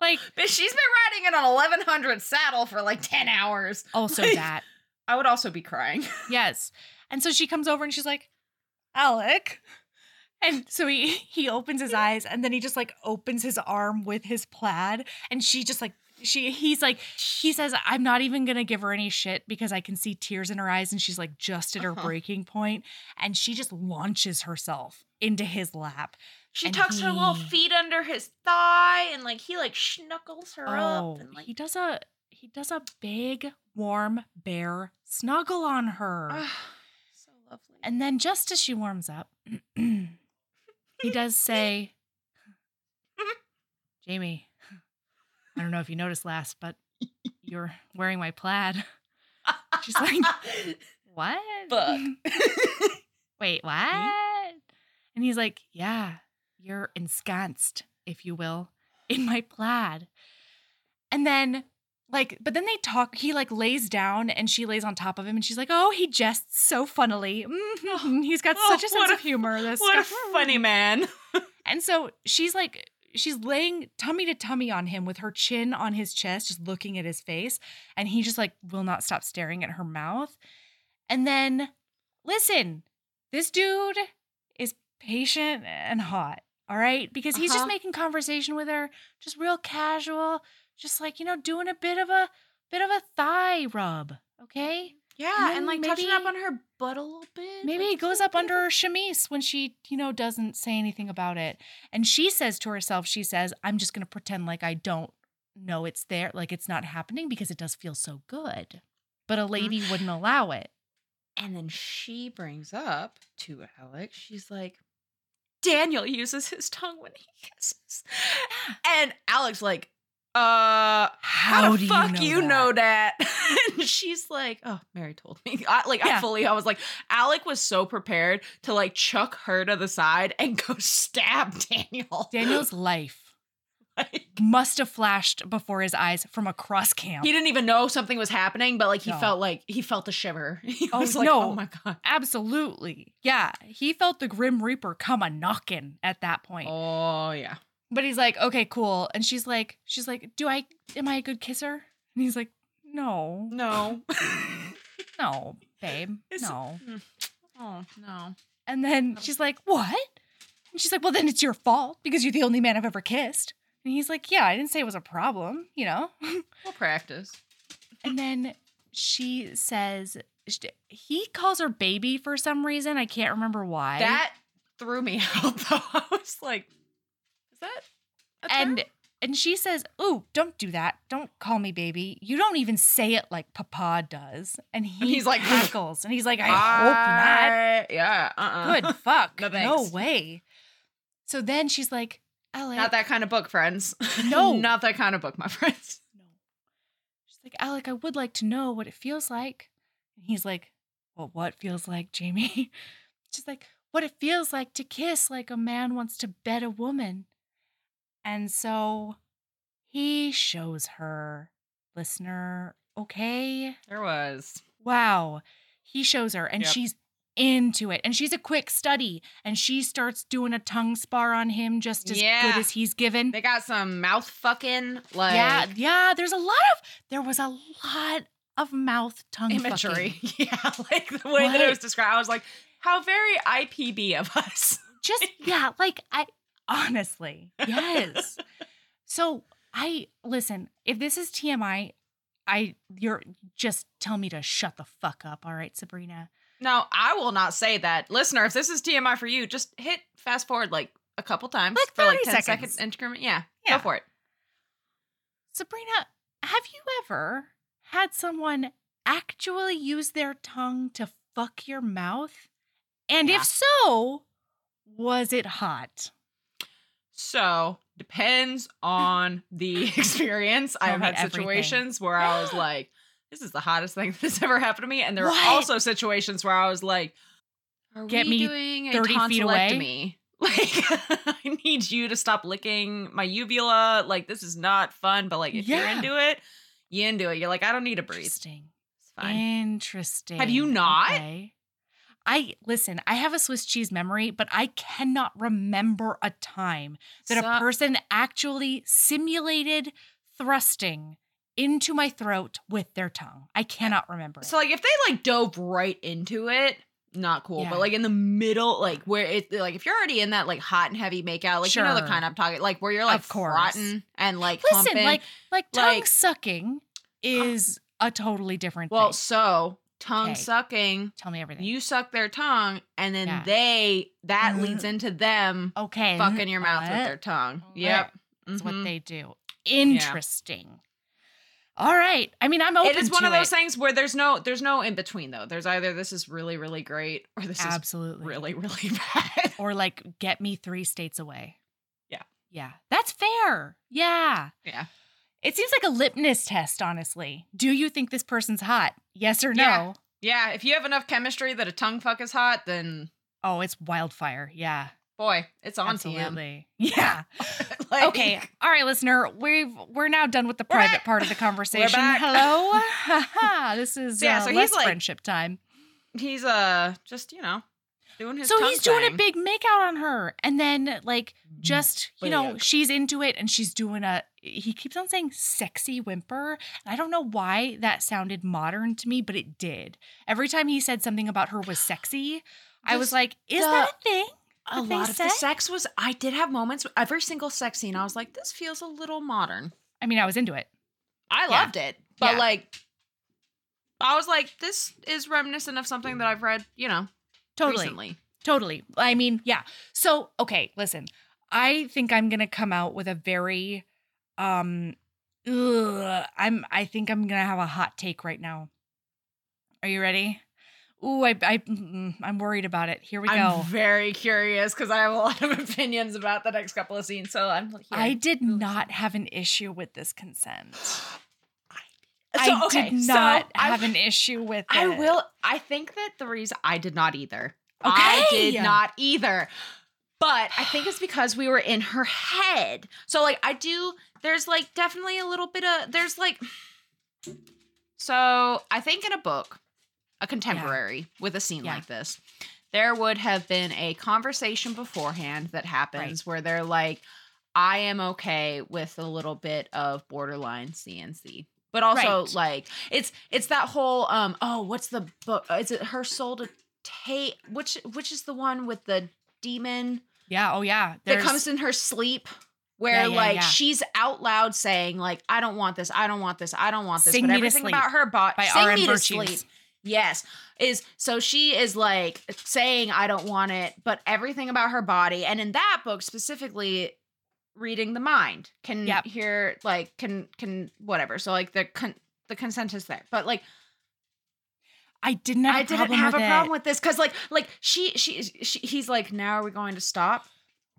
[0.00, 0.78] Like, But she's been
[1.12, 3.84] riding in an 1100 saddle for like 10 hours.
[3.94, 4.62] also Like- that.
[5.08, 6.04] I would also be crying.
[6.30, 6.72] Yes.
[7.10, 8.28] And so she comes over and she's like,
[8.94, 9.60] Alec.
[10.42, 14.04] And so he he opens his eyes and then he just like opens his arm
[14.04, 15.92] with his plaid and she just like
[16.22, 19.72] she he's like he says I'm not even going to give her any shit because
[19.72, 22.02] I can see tears in her eyes and she's like just at her Uh-huh.
[22.06, 22.84] breaking point
[23.18, 26.16] and she just launches herself into his lap.
[26.54, 30.64] She And tucks her little feet under his thigh and like he like snuggles her
[30.68, 31.98] Oh, up and like he does a
[32.30, 36.30] he does a big, warm bear snuggle on her.
[37.12, 37.74] So lovely.
[37.82, 39.28] And then just as she warms up,
[39.74, 41.94] he does say,
[44.06, 44.48] Jamie,
[45.56, 46.76] I don't know if you noticed last, but
[47.42, 48.84] you're wearing my plaid.
[49.82, 50.20] She's like,
[51.14, 51.38] What?
[53.40, 54.54] Wait, what?
[55.16, 56.14] And he's like, Yeah,
[56.64, 58.70] you're ensconced, if you will,
[59.08, 60.08] in my plaid.
[61.10, 61.64] And then,
[62.10, 65.26] like, but then they talk, he like lays down and she lays on top of
[65.26, 67.46] him and she's like, Oh, he jests so funnily.
[67.84, 68.24] Mhm.
[68.24, 69.60] He's got Oh, such a sense a- of humor.
[69.62, 71.06] This what a funny man.
[71.66, 75.94] And so she's like, she's laying tummy to tummy on him with her chin on
[75.94, 77.58] his chest, just looking at his face.
[77.96, 80.36] And he just like will not stop staring at her mouth.
[81.08, 81.70] And then,
[82.22, 82.82] listen,
[83.32, 83.96] this dude
[84.58, 86.40] is patient and hot.
[86.74, 87.12] All right.
[87.12, 87.60] Because he's Uh-huh.
[87.60, 88.90] just making conversation with her,
[89.20, 90.42] just real casual,
[90.76, 92.28] just like, you know, doing a bit of a
[92.68, 94.14] bit of a thigh rub.
[94.42, 94.96] Okay.
[95.16, 97.64] Yeah, And and, like then touching up on her butt a little bit.
[97.64, 101.08] Maybe like, he goes up under her chemise when she, you know, doesn't say anything
[101.08, 101.60] about it.
[101.92, 105.12] And she says to herself, she says, I'm just going to pretend like I don't
[105.54, 108.80] know it's there, like it's not happening because it does feel so good.
[109.28, 110.70] But a lady wouldn't allow it.
[111.36, 114.78] And then she brings up to Alex, she's like,
[115.64, 118.04] Daniel uses his tongue when he kisses.
[118.86, 119.90] And Alex like,
[120.34, 123.14] uh, how, the fuck you know that?
[123.78, 125.64] and she's like, oh, Mary told me.
[125.68, 126.18] I, like, Yeah.
[126.18, 126.78] I fully, I was like,
[127.08, 132.28] Alec was so prepared to like chuck her to the side and go stab Daniel.
[132.32, 133.23] Daniel's life
[134.12, 137.24] Like, must have flashed before his eyes from across camp.
[137.24, 139.18] he didn't even know something was happening, but like he No.
[139.18, 140.60] felt like he felt a shiver.
[140.64, 141.42] He Oh, was like, no.
[141.42, 141.96] oh my god.
[142.04, 143.14] Absolutely.
[143.22, 143.52] Yeah.
[143.64, 146.68] He felt the Grim Reaper come a knocking at that point.
[146.68, 147.56] Oh yeah.
[147.92, 149.08] But he's like, okay, cool.
[149.14, 150.66] And she's like, she's like, do I,
[150.96, 151.74] am I a good kisser?
[152.16, 152.48] And he's like,
[152.84, 154.00] no, No.
[155.18, 156.80] no, babe, It's- no.
[156.88, 157.00] Mm.
[157.60, 158.34] oh no.
[158.66, 159.94] And then um, she's like, what?
[160.72, 163.00] And she's like, well, then it's your fault because you're the only man I've ever
[163.00, 163.54] kissed.
[163.84, 166.10] And he's like, yeah, I didn't say it was a problem, you know?
[166.64, 167.32] We'll practice.
[168.02, 168.54] and then
[168.92, 170.16] she says,
[170.88, 172.96] he calls her baby for some reason.
[172.96, 173.98] I can't remember why.
[173.98, 174.32] That
[174.78, 175.80] threw me out though.
[175.92, 176.66] I was like,
[177.52, 177.80] is that
[178.50, 178.84] and
[179.22, 180.98] and she says, "Ooh, don't do that.
[181.08, 182.18] Don't call me baby.
[182.20, 186.12] You don't even say it like Papa does." And he And he's like, cackles, and
[186.12, 188.32] he's like, "I hope not." Yeah.
[188.36, 188.80] Uh-uh.
[188.80, 189.40] Good fuck.
[189.40, 190.42] No, no, way."
[191.26, 192.20] So then she's like,
[192.54, 193.94] "Alec, Not that kind of book, friends.
[194.24, 194.56] No.
[194.56, 196.00] Not that kind of book, my friends.
[196.16, 196.24] no."
[197.26, 199.70] She's like, "Alec, I would like to know what it feels like."
[200.16, 200.72] And he's like,
[201.16, 202.70] "Well, what feels like, Jamie?"
[203.32, 206.70] She's like, "What it feels like to kiss like a man wants to bed a
[206.70, 207.26] woman."
[208.24, 209.16] And so
[209.90, 211.50] he shows her,
[211.94, 213.76] listener, okay?
[213.88, 214.62] There was.
[214.82, 215.42] Wow.
[215.82, 216.72] He shows her and Yep.
[216.72, 216.94] she's
[217.36, 218.00] into it.
[218.04, 222.10] And she's a quick study and she starts doing a tongue spar on him just
[222.10, 223.30] as good as he's given.
[223.30, 227.56] They got some mouth fucking like yeah, yeah, there's a lot of there was a
[227.84, 228.22] lot
[228.56, 230.10] of mouth tongue imagery.
[230.10, 230.46] fucking.
[230.52, 232.14] Yeah, like the way that it was described.
[232.14, 232.42] I was like,
[232.80, 234.78] how very IPB of us.
[235.02, 236.24] Just yeah, like I
[236.66, 238.38] honestly, yes.
[239.04, 239.44] so
[239.74, 241.92] I listen, if this is TMI,
[242.46, 243.22] I you're
[243.54, 246.30] just tell me to shut the fuck up, all right, Sabrina.
[246.64, 248.10] No, I will not say that.
[248.10, 251.76] Listener, if this is TMI for you, just hit fast forward like a couple times
[251.76, 252.78] Like for like 30 10 second seconds.
[252.78, 253.20] increment.
[253.22, 253.76] Yeah, Yeah.
[253.76, 254.02] go for it.
[255.52, 256.06] Sabrina,
[256.42, 257.44] have you ever
[257.90, 258.72] had someone
[259.06, 262.48] actually use their tongue to fuck your mouth?
[263.08, 263.36] And Yeah.
[263.36, 264.24] if so,
[264.86, 266.10] was it hot?
[267.12, 270.76] So depends on the experience.
[270.80, 271.30] I've had everything.
[271.30, 272.90] situations where I was like,
[273.34, 275.02] this is the hottest thing that's ever happened to me.
[275.02, 275.46] And there What?
[275.46, 277.14] are also situations where I was like,
[277.96, 280.18] are Get me doing a 30 feet away?
[280.40, 280.58] Like,
[281.26, 284.04] I need you to stop licking my uvula.
[284.06, 286.38] Like, this is not fun, but like, if you're into it,
[286.90, 287.38] you into it.
[287.38, 288.24] You're like, I don't need to breathe.
[288.24, 288.64] Interesting.
[289.00, 289.36] It's fine.
[289.36, 290.36] Interesting.
[290.38, 291.12] Have you not?
[291.12, 291.54] Okay.
[292.26, 296.98] I listen, I have a Swiss cheese memory, but I cannot remember a time
[297.28, 299.92] that a person actually simulated
[300.36, 301.16] thrusting
[301.56, 303.48] into my throat with their tongue.
[303.54, 304.40] I cannot remember.
[304.40, 304.44] it.
[304.46, 306.76] So like if they like dove right into it,
[307.16, 307.62] not cool.
[307.62, 307.70] Yeah.
[307.70, 310.58] But like in the middle, like where it like if you're already in that like
[310.60, 313.20] hot and heavy makeout, like you know the kind I'm talking, like where you're like
[313.20, 313.76] Of course.
[314.16, 315.04] and like Listen, humping.
[315.04, 315.22] like
[315.52, 316.80] like tongue like- sucking
[317.22, 319.12] is a totally different well, thing.
[319.14, 320.40] so tongue Okay.
[320.40, 321.64] sucking, Tell me everything.
[321.64, 323.42] you suck their tongue, and then Yeah.
[323.46, 327.60] they that leads into them okay, fucking your mouth with their tongue.
[327.68, 327.76] What?
[327.76, 328.12] Yep.
[328.46, 328.64] That's Mhm.
[328.64, 329.34] what they do.
[329.64, 330.80] Interesting.
[331.76, 332.32] All right.
[332.40, 333.56] I mean, I'm open It is one of those it.
[333.56, 335.44] things where there's no there's no in between though.
[335.46, 338.22] There's either this is really really great or this Absolutely.
[338.22, 339.52] is really really bad.
[339.58, 341.56] or like get me three states away.
[342.10, 342.22] Yeah.
[342.50, 342.70] Yeah.
[342.90, 343.76] That's fair.
[343.90, 344.50] Yeah.
[344.64, 344.84] yeah.
[345.42, 347.46] It seems like a litmus test, honestly.
[347.54, 348.94] Do you think this person's hot?
[349.14, 349.62] Yes or no?
[349.62, 349.92] Yeah.
[350.22, 353.10] Yeah, if you have enough chemistry that a tongue fuck is hot, then
[353.42, 354.50] Oh, it's wildfire.
[354.54, 354.88] Yeah.
[355.16, 356.68] Boy, it's on Absolutely.
[356.78, 357.22] Yeah.
[357.90, 358.40] Like- Okay.
[358.60, 359.28] All right, listener.
[359.28, 362.00] We've we're now done with the private part of the conversation.
[362.00, 362.80] Hello.
[363.76, 365.58] This is Yeah, uh, so less like- friendship time.
[366.18, 367.62] He's uh just, you know,
[368.18, 369.16] doing his So he's doing a thing.
[369.16, 373.74] big makeout on her, and then like just you know she's into it, and she's
[373.74, 374.22] doing a.
[374.36, 376.52] He keeps on saying sexy whimper.
[376.84, 379.98] And I don't know why that sounded modern to me, but it did.
[380.28, 382.42] Every time he said something about her was sexy,
[382.84, 384.26] I was like, "Is the- that a thing?"
[384.70, 388.04] A lot of the sex was I did have moments every single sex scene I
[388.04, 389.72] was like this feels a little modern.
[390.02, 390.66] I mean, I was into it.
[391.30, 391.60] I Yeah.
[391.60, 391.96] loved it.
[392.18, 392.38] But Yeah.
[392.38, 392.74] like
[394.00, 397.08] I was like this is reminiscent of something that I've read, you know,
[397.56, 397.84] Totally.
[397.84, 398.16] recently.
[398.42, 398.82] Totally.
[398.96, 399.62] I mean, yeah.
[399.92, 401.06] So, okay, listen.
[401.50, 403.84] I think I'm going to come out with a very
[404.38, 404.94] um
[405.46, 408.68] ugh, I'm I think I'm going to have a hot take right now.
[409.82, 410.40] Are you ready?
[411.04, 411.62] Ooh, I I
[412.22, 413.00] I'm worried about it.
[413.02, 413.34] Here we go.
[413.34, 417.04] I'm very curious because I have a lot of opinions about the next couple of
[417.04, 417.30] scenes.
[417.30, 417.80] So I'm here.
[417.90, 420.74] I did not have an issue with this consent.
[422.36, 424.76] So, I okay, did so not I- have an issue with it.
[424.76, 425.22] I will.
[425.44, 427.54] I think that the reason I did not either.
[427.84, 427.92] Okay.
[427.94, 429.46] I did not either.
[430.18, 432.88] But I think it's because we were in her head.
[433.06, 436.40] So like I do there's like definitely a little bit of there's like
[437.98, 439.60] so I think in a book,
[440.24, 441.74] a contemporary with a scene Yeah.
[441.76, 442.20] like this,
[442.72, 447.00] there would have been a conversation beforehand that happens where they're like,
[447.54, 451.46] I am okay with a little bit of borderline CNC.
[451.72, 452.34] But also Right.
[452.34, 456.48] like it's it's that whole um oh what's the book is it her soul to
[456.84, 459.08] take which which is the one with the
[459.42, 460.94] demon Yeah, oh yeah.
[461.04, 462.28] that comes in her sleep
[462.78, 463.40] where Yeah, yeah, like yeah.
[463.42, 466.86] she's out loud saying like I don't want this, I don't want this, I don't
[466.86, 468.78] want this, Sing but everything about her body by sing R.M.
[468.80, 469.40] me to sleep.
[469.84, 470.24] Yes,
[470.58, 475.24] is so she is like saying I don't want it, but everything about her body,
[475.26, 476.92] and in that book specifically,
[477.54, 479.04] reading the mind can Yep.
[479.04, 481.18] hear like can can whatever.
[481.18, 481.94] So like the con-
[482.28, 483.42] the consent is there, but like
[485.02, 487.12] I didn't have a I didn't problem have a with problem with this because like
[487.30, 490.24] like she she she he's like now are we going to stop?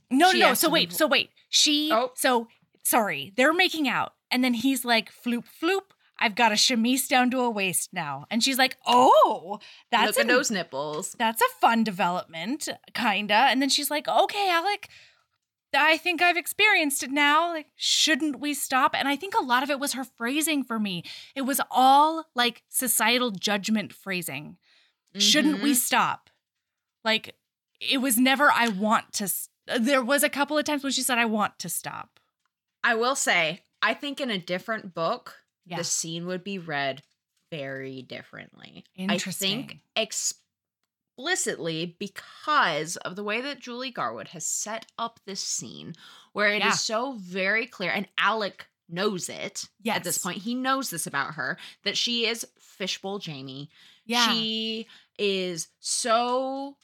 [0.09, 0.53] No, She no, no.
[0.55, 1.29] So wait, so wait.
[1.49, 2.11] She Oh.
[2.15, 2.47] so
[2.83, 3.33] sorry.
[3.37, 4.13] They're making out.
[4.31, 5.91] And then he's like, floop, floop.
[6.25, 8.25] I've got a chemise down to a waist now.
[8.31, 9.59] And she's like, Oh,
[9.91, 11.15] that's Look an- those nipples.
[11.19, 13.33] that's a fun development, kinda.
[13.35, 14.89] And then she's like, Okay, Alec,
[15.77, 17.49] I think I've experienced it now.
[17.49, 18.95] Like, shouldn't we stop?
[18.97, 21.03] And I think a lot of it was her phrasing for me.
[21.35, 24.57] It was all like societal judgment phrasing.
[25.17, 25.75] Shouldn't we Mhm.
[25.75, 26.29] stop?
[27.03, 27.35] Like,
[27.79, 29.25] it was never, I want to.
[29.25, 29.49] s-
[29.79, 32.19] There was a couple of times when she said, I want to stop.
[32.83, 35.77] I will say, I think in a different book, Yeah.
[35.77, 37.01] the scene would be read
[37.51, 38.83] very differently.
[38.95, 39.51] Interesting.
[39.63, 39.79] I think
[41.17, 45.93] explicitly because of the way that Julie Garwood has set up this scene,
[46.33, 46.71] where it is Yeah.
[46.71, 50.43] so very clear, and Alec knows it at this point.
[50.43, 53.69] He knows this about her that she is Fishbowl Jamie.
[54.05, 54.31] Yeah.
[54.31, 54.87] She
[55.17, 56.77] is so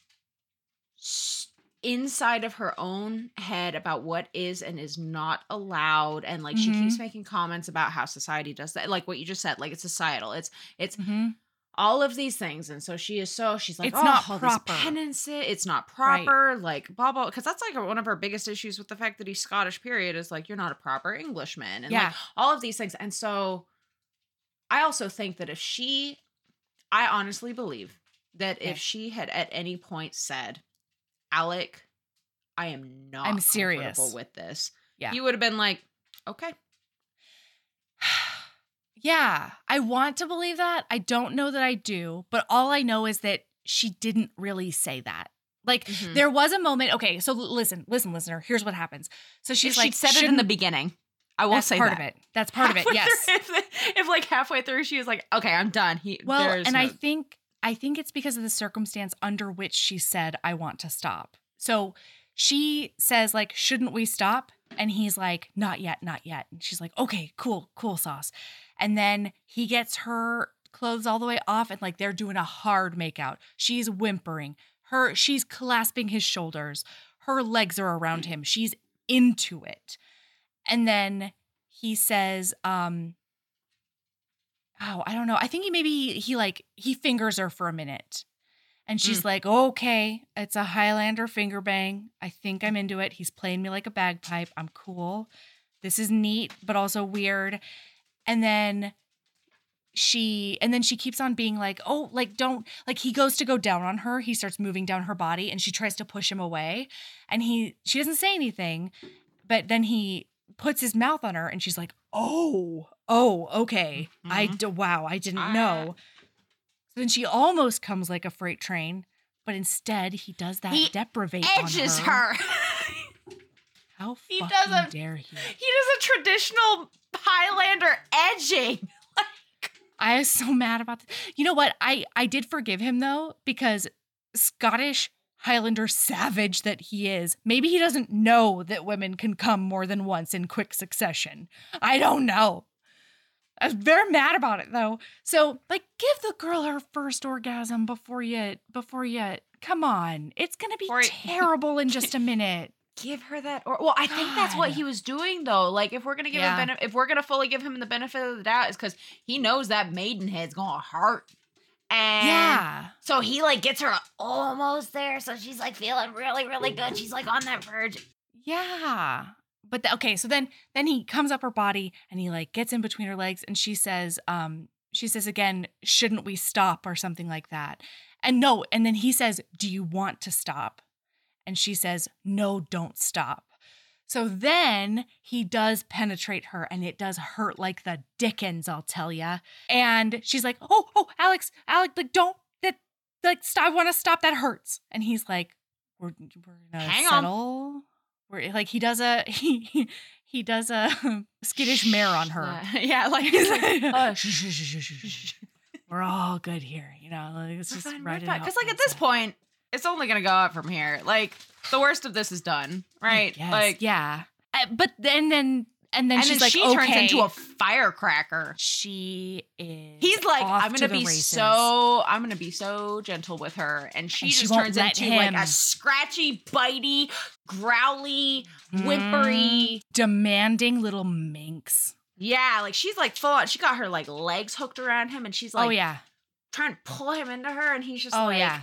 [0.97, 1.47] s-
[1.83, 6.71] inside of her own head about what is and is not allowed and like she
[6.71, 6.79] Mhm.
[6.79, 9.81] keeps making comments about how society does that like what you just said like it's
[9.81, 11.35] societal it's it's Mhm.
[11.75, 14.37] all of these things and so she is so she's like It's oh, not all
[14.39, 16.25] proper." these penance it's not Right.
[16.25, 19.17] proper like blah blah because that's like one of her biggest issues with the fact
[19.17, 22.07] that he's scottish period is like you're not a proper englishman and Yeah.
[22.07, 23.67] like all of these things and so
[24.69, 26.19] i also think that if she
[26.91, 27.99] i honestly believe
[28.35, 28.71] that Okay.
[28.71, 30.63] if she had at any point said
[31.31, 31.83] alec
[32.57, 35.11] i am not I'm serious." comfortable with this Yeah.
[35.13, 35.83] you would have been like
[36.27, 36.51] okay
[39.03, 40.83] Yeah, I want to believe that.
[40.91, 44.69] I don't know that I do, but all I know is that she didn't really
[44.69, 45.29] say that.
[45.65, 46.13] Like Mhm.
[46.13, 46.93] there was a moment.
[46.93, 48.41] Okay, so listen, listen, listener.
[48.41, 49.09] Here's what happens.
[49.41, 50.93] So she's if like, she'd said it in the beginning
[51.39, 52.15] i will That's say part that of it.
[52.35, 52.85] That's part of it.
[52.93, 53.09] Yes.
[53.25, 56.77] through- if, if, like halfway through she was like, "Okay, I'm done." He Well, and
[56.77, 60.79] I think I think it's because of the circumstance under which she said I want
[60.79, 61.37] to stop.
[61.57, 61.93] So
[62.33, 66.81] she says like, "Shouldn't we stop?" And he's like, "Not yet, not yet." And she's
[66.81, 68.31] like, "Okay, cool, cool sauce."
[68.79, 72.43] And then he gets her clothes all the way off and like they're doing a
[72.43, 73.37] hard makeout.
[73.55, 74.55] She's whimpering.
[74.89, 76.83] Her she's clasping his shoulders.
[77.19, 78.43] Her legs are around him.
[78.43, 78.73] She's
[79.07, 79.97] into it.
[80.67, 81.33] And then
[81.69, 83.15] he says um
[84.81, 85.37] oh, I don't know.
[85.39, 88.25] I think he maybe he like he fingers her for a minute.
[88.87, 89.03] And Mm.
[89.05, 92.09] she's like, okay, it's a Highlander finger bang.
[92.21, 93.13] I think I'm into it.
[93.13, 94.49] He's playing me like a bagpipe.
[94.57, 95.29] I'm cool.
[95.83, 97.59] This is neat, but also weird.
[98.25, 98.93] And then
[99.93, 103.45] she and then she keeps on being like, "Oh, like don't like he goes to
[103.45, 104.21] go down on her.
[104.21, 106.87] He starts moving down her body and she tries to push him away.
[107.29, 108.91] And he she doesn't say anything,
[109.47, 110.27] but then he
[110.57, 114.09] puts his mouth on her and she's like, "Oh, oh, okay.
[114.25, 114.57] I Mhm.
[114.57, 115.51] d- wow, I didn't Ah.
[115.51, 115.95] know."
[116.89, 119.05] So then she almost comes like a freight train,
[119.45, 122.33] but instead he does that He deprivate Edges on her.
[123.97, 125.23] How He fucking doesn't- dare he?
[125.35, 128.87] he does a traditional Highlander edging.
[129.99, 131.15] I was so mad about this.
[131.35, 131.75] You know what?
[131.79, 133.87] I I did forgive him though because
[134.35, 135.11] Scottish
[135.41, 137.37] Highlander savage that he is.
[137.45, 141.47] Maybe he doesn't know that women can come more than once in quick succession.
[141.81, 142.65] I don't know.
[143.61, 144.99] I was very mad about it though.
[145.23, 150.33] So, like give the girl her first orgasm before you before you come on.
[150.35, 152.73] It's going to be you- terrible in just a minute.
[153.01, 155.69] Give her that or well, I think that's what he was doing though.
[155.69, 156.57] Like if we're gonna give Yeah.
[156.65, 159.37] him if we're gonna fully give him the benefit of the doubt, is because he
[159.37, 161.31] knows that maidenhead's gonna hurt.
[161.89, 162.85] And yeah.
[162.99, 165.19] so he like gets her almost there.
[165.19, 166.97] So she's like feeling really, really good.
[166.97, 168.05] She's like on that verge.
[168.45, 169.25] Yeah.
[169.67, 172.73] But the, okay, so then then he comes up her body and he like gets
[172.73, 176.95] in between her legs and she says um she says again, shouldn't we stop or
[176.95, 177.81] something like that.
[178.23, 180.81] And no, and then he says, "Do you want to stop?"
[181.47, 183.45] And she says, "No, don't stop."
[184.05, 189.11] So then he does penetrate her and it does hurt like the dickens, I'll tell
[189.11, 189.39] ya.
[189.69, 192.75] And she's like, "Oh, oh, Alex, Alex, like don't that
[193.23, 195.55] like st- I want to stop that hurts." And he's like,
[195.97, 197.83] "We're we're going to Hang on.
[198.31, 199.87] Settle." Where like he does a he
[200.25, 200.89] he does a
[201.43, 202.43] skittish mare on her.
[202.43, 205.33] Uh, yeah, like He's like, uh, "Shh, shh, shh, shh, shh, shh.
[205.89, 207.31] We're all good here, you know.
[207.35, 209.35] Like, it's just right because like at this point,
[209.73, 211.01] it's only gonna go up from here.
[211.03, 211.35] Like
[211.69, 213.37] the worst of this is done, right?
[213.37, 214.23] Like yeah.
[214.53, 216.73] Uh, but then then and then and she's then like, she okay.
[216.75, 218.55] turns into a firecracker.
[218.57, 219.97] she is.
[219.99, 224.11] He's like, I'm gonna be races." so, I'm gonna be so gentle with her, and
[224.11, 227.09] she And just won't turns into like a scratchy, bitey,
[227.47, 229.81] growly, Mm, whimpery.
[229.93, 231.95] demanding little minx.
[232.17, 233.47] Yeah, like she's like full on.
[233.47, 235.97] She got her like legs hooked around him, and she's like oh yeah.
[236.53, 238.61] trying to pull him into her, and he's just Oh like, yeah.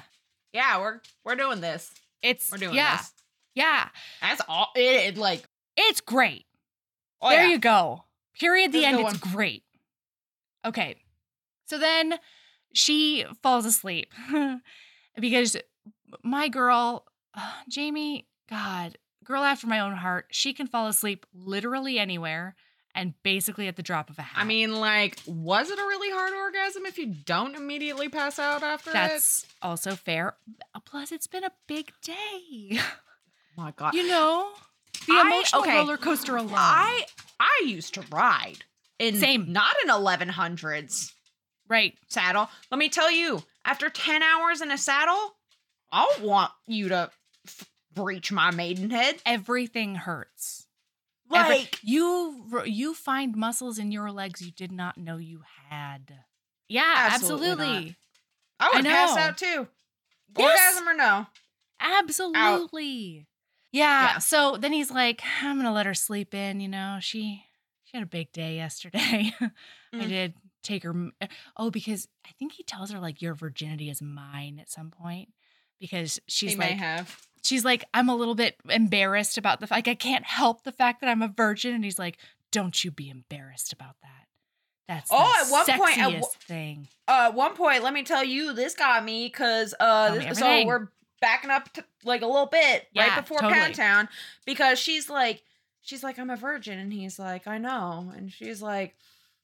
[0.52, 1.90] yeah, we're we're doing this.
[2.22, 3.12] It's We're doing yeah this.
[3.54, 3.88] yeah.
[4.22, 4.68] That's all.
[4.74, 4.80] It,
[5.14, 5.42] it like
[5.76, 6.46] It's great.
[7.20, 7.50] Oh there yeah.
[7.50, 8.04] you go.
[8.38, 8.72] Period.
[8.72, 9.00] The end.
[9.00, 9.64] It's great.
[10.64, 10.96] Okay.
[11.66, 12.18] So then
[12.72, 14.12] she falls asleep
[15.20, 15.56] because
[16.22, 17.04] my girl,
[17.34, 22.56] uh, Jamie, God, girl after my own heart, she can fall asleep literally anywhere
[22.94, 24.40] and basically at the drop of a hat.
[24.40, 28.62] I mean, like, was it a really hard orgasm if you don't immediately pass out
[28.62, 30.34] after that's also fair.
[30.84, 32.16] Plus, it's been a big day.
[32.70, 32.82] it?
[33.56, 34.50] My God, You know,
[35.08, 36.52] the I- emotional okay, roller coaster alone.
[36.54, 37.04] I
[37.40, 38.58] I used to ride
[38.98, 39.52] in Same.
[39.52, 41.14] not in eleven hundreds
[41.68, 41.94] right.
[42.08, 42.48] saddle.
[42.70, 45.34] Let me tell you, after ten hours in a saddle,
[45.92, 47.10] I don't want you to
[47.46, 49.16] f- breach my maidenhead.
[49.26, 50.66] Everything hurts.
[51.32, 56.14] Every- Like, you you find muscles in your legs you did not know you had.
[56.68, 56.82] Yeah,
[57.12, 57.96] Absolutely absolutely.
[58.60, 59.68] I would I pass out too.
[60.36, 60.74] Yes.
[60.76, 61.26] Orgasm or no?
[61.80, 63.26] Absolutely.
[63.72, 64.12] Yeah.
[64.12, 64.18] Yeah.
[64.18, 66.60] So then he's like, I'm gonna let her sleep in.
[66.60, 67.44] You know, she
[67.84, 69.32] she had a big day yesterday.
[69.40, 69.50] I
[69.96, 70.08] Mm.
[70.08, 70.94] did take her.
[71.56, 75.30] Oh, because I think he tells her like your virginity is mine at some point
[75.80, 77.22] because she's he like have.
[77.42, 80.72] she's like I'm a little bit embarrassed about the fact like I can't help the
[80.72, 82.18] fact that I'm a virgin, and he's like,
[82.52, 84.26] don't you be embarrassed about that.
[84.88, 85.16] That's Oh,
[85.66, 86.88] the at one point- at one- thing.
[87.06, 90.64] Uh, at one point, let me tell you, this got me because uh, this, so
[90.66, 90.88] we're
[91.20, 93.54] backing up to, like a little bit Yeah, right before totally.
[93.60, 94.08] Pound Town
[94.46, 95.42] because she's like,
[95.82, 98.94] she's like, I'm a virgin, and he's like, I know, and she's like,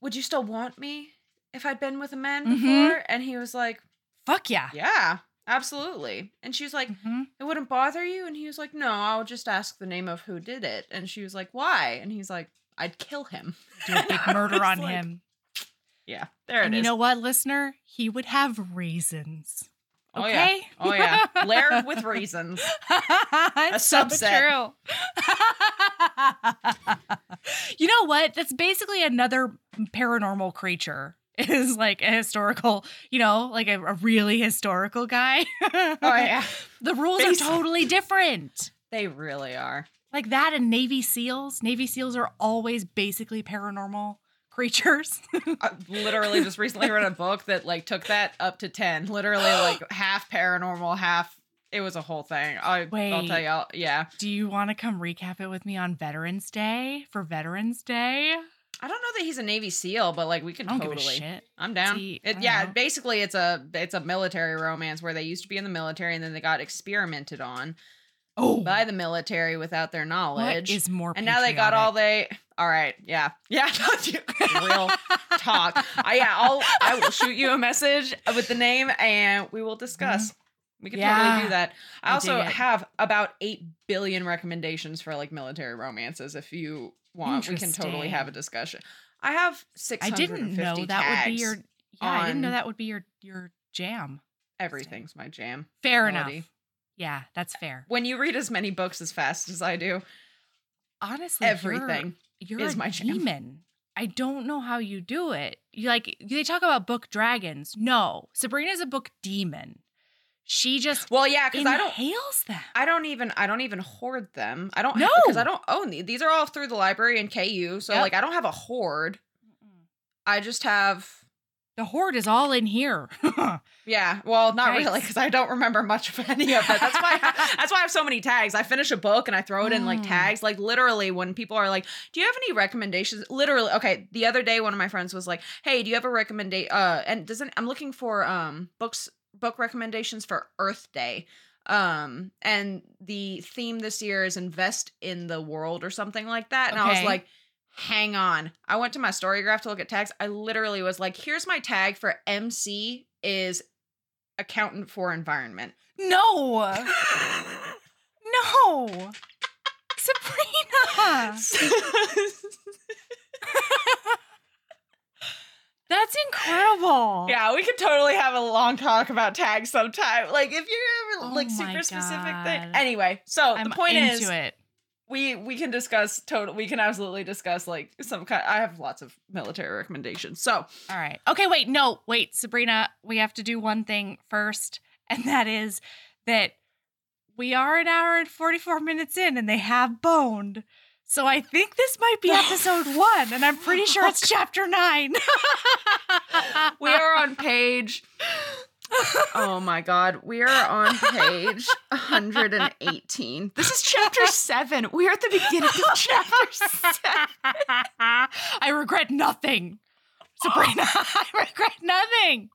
[0.00, 1.10] Would you still want me
[1.52, 2.60] if I'd been with a man Mhm.
[2.60, 3.02] before?
[3.08, 3.80] And he was like,
[4.26, 4.70] Fuck yeah.
[4.72, 6.32] Yeah, absolutely.
[6.42, 7.26] And she was like, Mhm.
[7.40, 10.22] It wouldn't bother you, and he was like, No, I'll just ask the name of
[10.22, 10.86] who did it.
[10.90, 11.98] And she was like, Why?
[12.02, 13.54] And he's like, I'd kill him.
[13.86, 15.20] Do a big murder on like, him.
[16.06, 16.66] Yeah, there it is.
[16.66, 17.76] And you know what, listener?
[17.84, 19.70] He would have reasons.
[20.16, 20.44] Oh, yeah.
[20.44, 20.60] Okay.
[20.80, 21.24] Oh, yeah.
[21.46, 22.60] Layered with reasons.
[23.56, 24.38] It's so subset.
[24.38, 24.72] true.
[27.78, 28.34] you know what?
[28.34, 29.56] That's basically another
[29.92, 31.16] paranormal creature.
[31.36, 35.44] Is like a historical, you know, like a, a really historical guy.
[35.72, 36.44] Oh yeah,
[36.80, 38.70] The rules Basi- are totally different.
[38.92, 39.86] they really are.
[40.12, 41.60] Like that and Navy SEALs.
[41.60, 44.18] Navy SEAls are always basically paranormal
[44.54, 45.20] creatures.
[45.60, 49.06] I literally just recently read a book that like took that up to 10.
[49.06, 51.36] Literally like half paranormal, half
[51.72, 52.56] it was a whole thing.
[52.62, 53.48] I, Wait, I'll tell you.
[53.48, 54.06] I'll, yeah.
[54.18, 58.32] Do you want to come recap it with me on Veterans Day for Veterans Day?
[58.80, 60.94] I don't know that he's a Navy SEAL, but like we can I give a
[60.94, 61.16] totally.
[61.16, 61.44] shit.
[61.58, 61.98] I'm down.
[61.98, 62.70] It, yeah, know.
[62.72, 66.14] basically it's a it's a military romance where they used to be in the military
[66.14, 67.76] and then they got experimented on
[68.36, 70.70] Oh, by the military without their knowledge.
[70.70, 71.12] is more?
[71.14, 73.30] and now they got all they all right, yeah.
[73.48, 73.68] Yeah,
[74.62, 74.90] real
[75.38, 75.84] talk.
[75.96, 79.76] I yeah, I'll I will shoot you a message with the name and we will
[79.76, 80.32] discuss.
[80.80, 81.36] We can totally Mm-hmm.
[81.38, 81.42] Yeah.
[81.42, 81.72] do that.
[82.02, 86.34] I, I also have about eight billion recommendations for like military romances.
[86.34, 88.80] If you want, we can totally have a discussion.
[89.22, 91.54] I have six I didn't know that would be your.
[91.54, 94.20] Yeah, I didn't know that would be your your jam.
[94.60, 95.66] Everything's my jam.
[95.82, 96.34] Fair Melody.
[96.36, 96.50] enough.
[96.96, 97.84] Yeah, that's fair.
[97.88, 100.02] When you read as many books as fast as I do,
[101.00, 102.14] Honestly, everything.
[102.46, 103.60] You're, is a my demon.
[103.96, 105.56] I don't know how you do it.
[105.72, 107.74] You like they talk about book dragons.
[107.76, 109.78] No, Sabrina's a book demon.
[110.46, 111.86] She just Well, yeah, because I don't.
[111.86, 112.60] inhales them.
[112.74, 114.70] I don't even I don't even hoard them.
[114.74, 115.08] I don't No.
[115.24, 116.04] because I don't own these.
[116.04, 117.80] These are all through the library and KU.
[117.80, 118.02] So Yep.
[118.02, 119.18] like I don't have a hoard.
[120.26, 121.08] I just have
[121.76, 123.08] The horde is all in here.
[123.84, 124.20] yeah.
[124.24, 124.84] Well, not Nice.
[124.84, 126.80] really because I don't remember much of any of it.
[126.80, 127.18] That's why
[127.56, 128.54] that's why I have so many tags.
[128.54, 130.06] I finish a book and I throw it in like Mm.
[130.06, 130.42] tags.
[130.42, 134.08] Like literally when people are like, "Do you have any recommendations?" Literally, okay.
[134.12, 136.70] The other day, one of my friends was like, "Hey, do you have a recommendation?"
[136.70, 141.26] Uh, and doesn't I'm looking for um books book recommendations for Earth Day.
[141.66, 146.70] Um, and the theme this year is invest in the world or something like that.
[146.72, 147.26] And I was like,
[147.76, 148.52] hang on.
[148.68, 150.12] I went to my storygraph to look at tags.
[150.20, 153.62] I literally was like, here's my tag for MC is
[154.38, 155.74] accountant for environment.
[155.98, 156.74] no,
[158.56, 159.10] no,
[159.96, 161.36] Sabrina.
[165.90, 167.26] That's incredible.
[167.28, 170.32] yeah, we could totally have a long talk about tags sometime.
[170.32, 172.70] Like if you're ever Oh like super specific thing.
[172.74, 174.54] Anyway, so I'm the point into is it.
[175.08, 179.02] We we can discuss total we can absolutely discuss like some kind I have lots
[179.02, 180.40] of military recommendations.
[180.40, 181.20] So All right.
[181.28, 185.80] Okay, wait, no, wait, Sabrina, we have to do one thing first, and that is
[186.26, 186.52] that
[187.36, 190.62] we are an hour and 44 minutes in and they have boned.
[191.06, 195.12] So I think this might be episode one, and I'm pretty sure it's chapter nine.
[196.80, 198.02] we are on page
[199.34, 203.52] Oh my god, we are on page 118.
[203.56, 204.88] This is chapter 7.
[204.92, 206.98] We are at the beginning of chapter 7.
[207.98, 209.78] I regret nothing.
[210.42, 212.50] Sabrina, I regret nothing.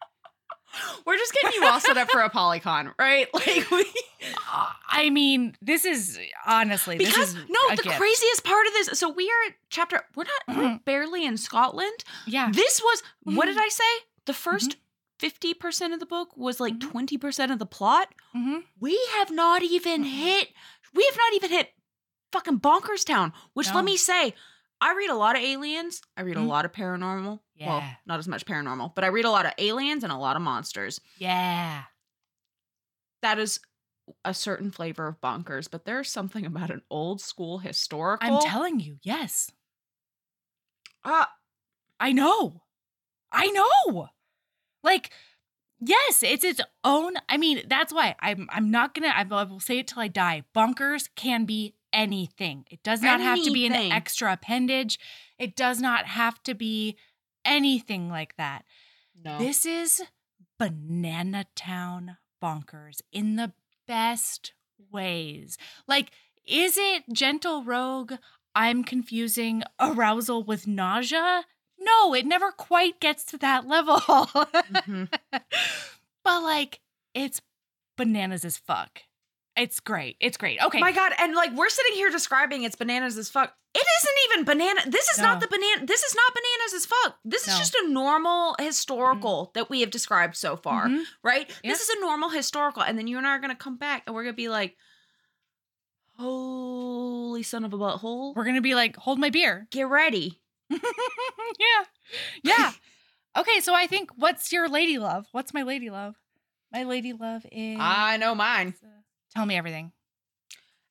[1.06, 3.28] We're just getting you all set up for a polycon, right?
[3.34, 3.86] Like we
[4.54, 7.98] Uh, I mean, this is honestly this because is no, the gift.
[7.98, 9.00] craziest part of this.
[9.00, 10.04] So we are chapter.
[10.16, 10.86] We're not we're Mhm.
[10.86, 12.04] barely in Scotland.
[12.28, 12.50] Yeah.
[12.54, 13.54] This was what Mhm.
[13.54, 13.84] did I say?
[14.26, 14.76] The 1st
[15.20, 16.92] 50% of the book was like Mhm.
[16.92, 18.14] 20% of the plot.
[18.32, 20.10] hmm We have not even Mhm.
[20.10, 20.54] hit.
[20.94, 21.74] We have not even hit
[22.32, 23.34] fucking bonkers town.
[23.54, 23.76] Which No.
[23.76, 24.34] let me say,
[24.82, 26.02] I read a lot of aliens.
[26.16, 26.48] I read a Mhm.
[26.48, 27.42] lot of paranormal.
[27.60, 30.38] Well, not as much paranormal, but I read a lot of aliens and a lot
[30.38, 31.02] of monsters.
[31.18, 31.84] Yeah.
[33.22, 33.60] That is
[34.24, 38.38] a certain flavor of bonkers, but there's something about an old school historical.
[38.38, 39.52] I'm telling you, yes.
[41.04, 41.32] Ah,
[42.00, 42.64] I know.
[43.32, 44.10] I know.
[44.84, 45.12] Like,
[45.80, 47.14] yes, it's its own.
[47.28, 50.44] I mean, that's why I'm I'm not gonna I will- say it till I die.
[50.56, 52.66] Bonkers can be anything.
[52.70, 55.00] It does not have to be an extra appendage.
[55.38, 56.98] It does not have to be
[57.46, 58.64] anything like that.
[59.24, 59.38] no.
[59.40, 60.02] This is
[60.60, 63.54] Banana Town bonkers in the
[63.88, 64.54] best
[64.92, 65.58] ways.
[65.88, 66.12] Like,
[66.46, 68.14] is it gentle rogue?
[68.56, 71.46] I'm confusing arousal with nausea.
[71.80, 73.98] No, it never quite gets to that level.
[73.98, 75.10] Mhm.
[76.24, 76.80] but like,
[77.14, 77.42] it's
[77.98, 79.02] bananas as fuck.
[79.56, 80.16] It's great.
[80.22, 80.62] It's great.
[80.64, 80.80] Okay.
[80.80, 83.54] My God, and like we're sitting here describing it's bananas as fuck.
[83.74, 84.82] It isn't even banana.
[84.90, 85.86] This is not the banana.
[85.86, 87.18] This is not bananas as fuck.
[87.26, 91.04] This is just a normal historical that we have described so far, Mhm.
[91.24, 91.48] right?
[91.64, 91.72] Yeah.
[91.72, 94.16] This is a normal historical, and then you and I are gonna come back, and
[94.16, 94.76] we're gonna be like,
[96.18, 99.68] "Holy son of a butthole, We're gonna be like, hold my beer.
[99.72, 101.84] get ready." yeah.
[102.44, 102.72] Yeah.
[103.38, 105.28] okay, so I think what's your lady love?
[105.32, 106.16] What's my lady love?
[106.72, 108.74] My lady love is I know mine.
[108.84, 108.88] Uh,
[109.36, 109.92] tell me everything.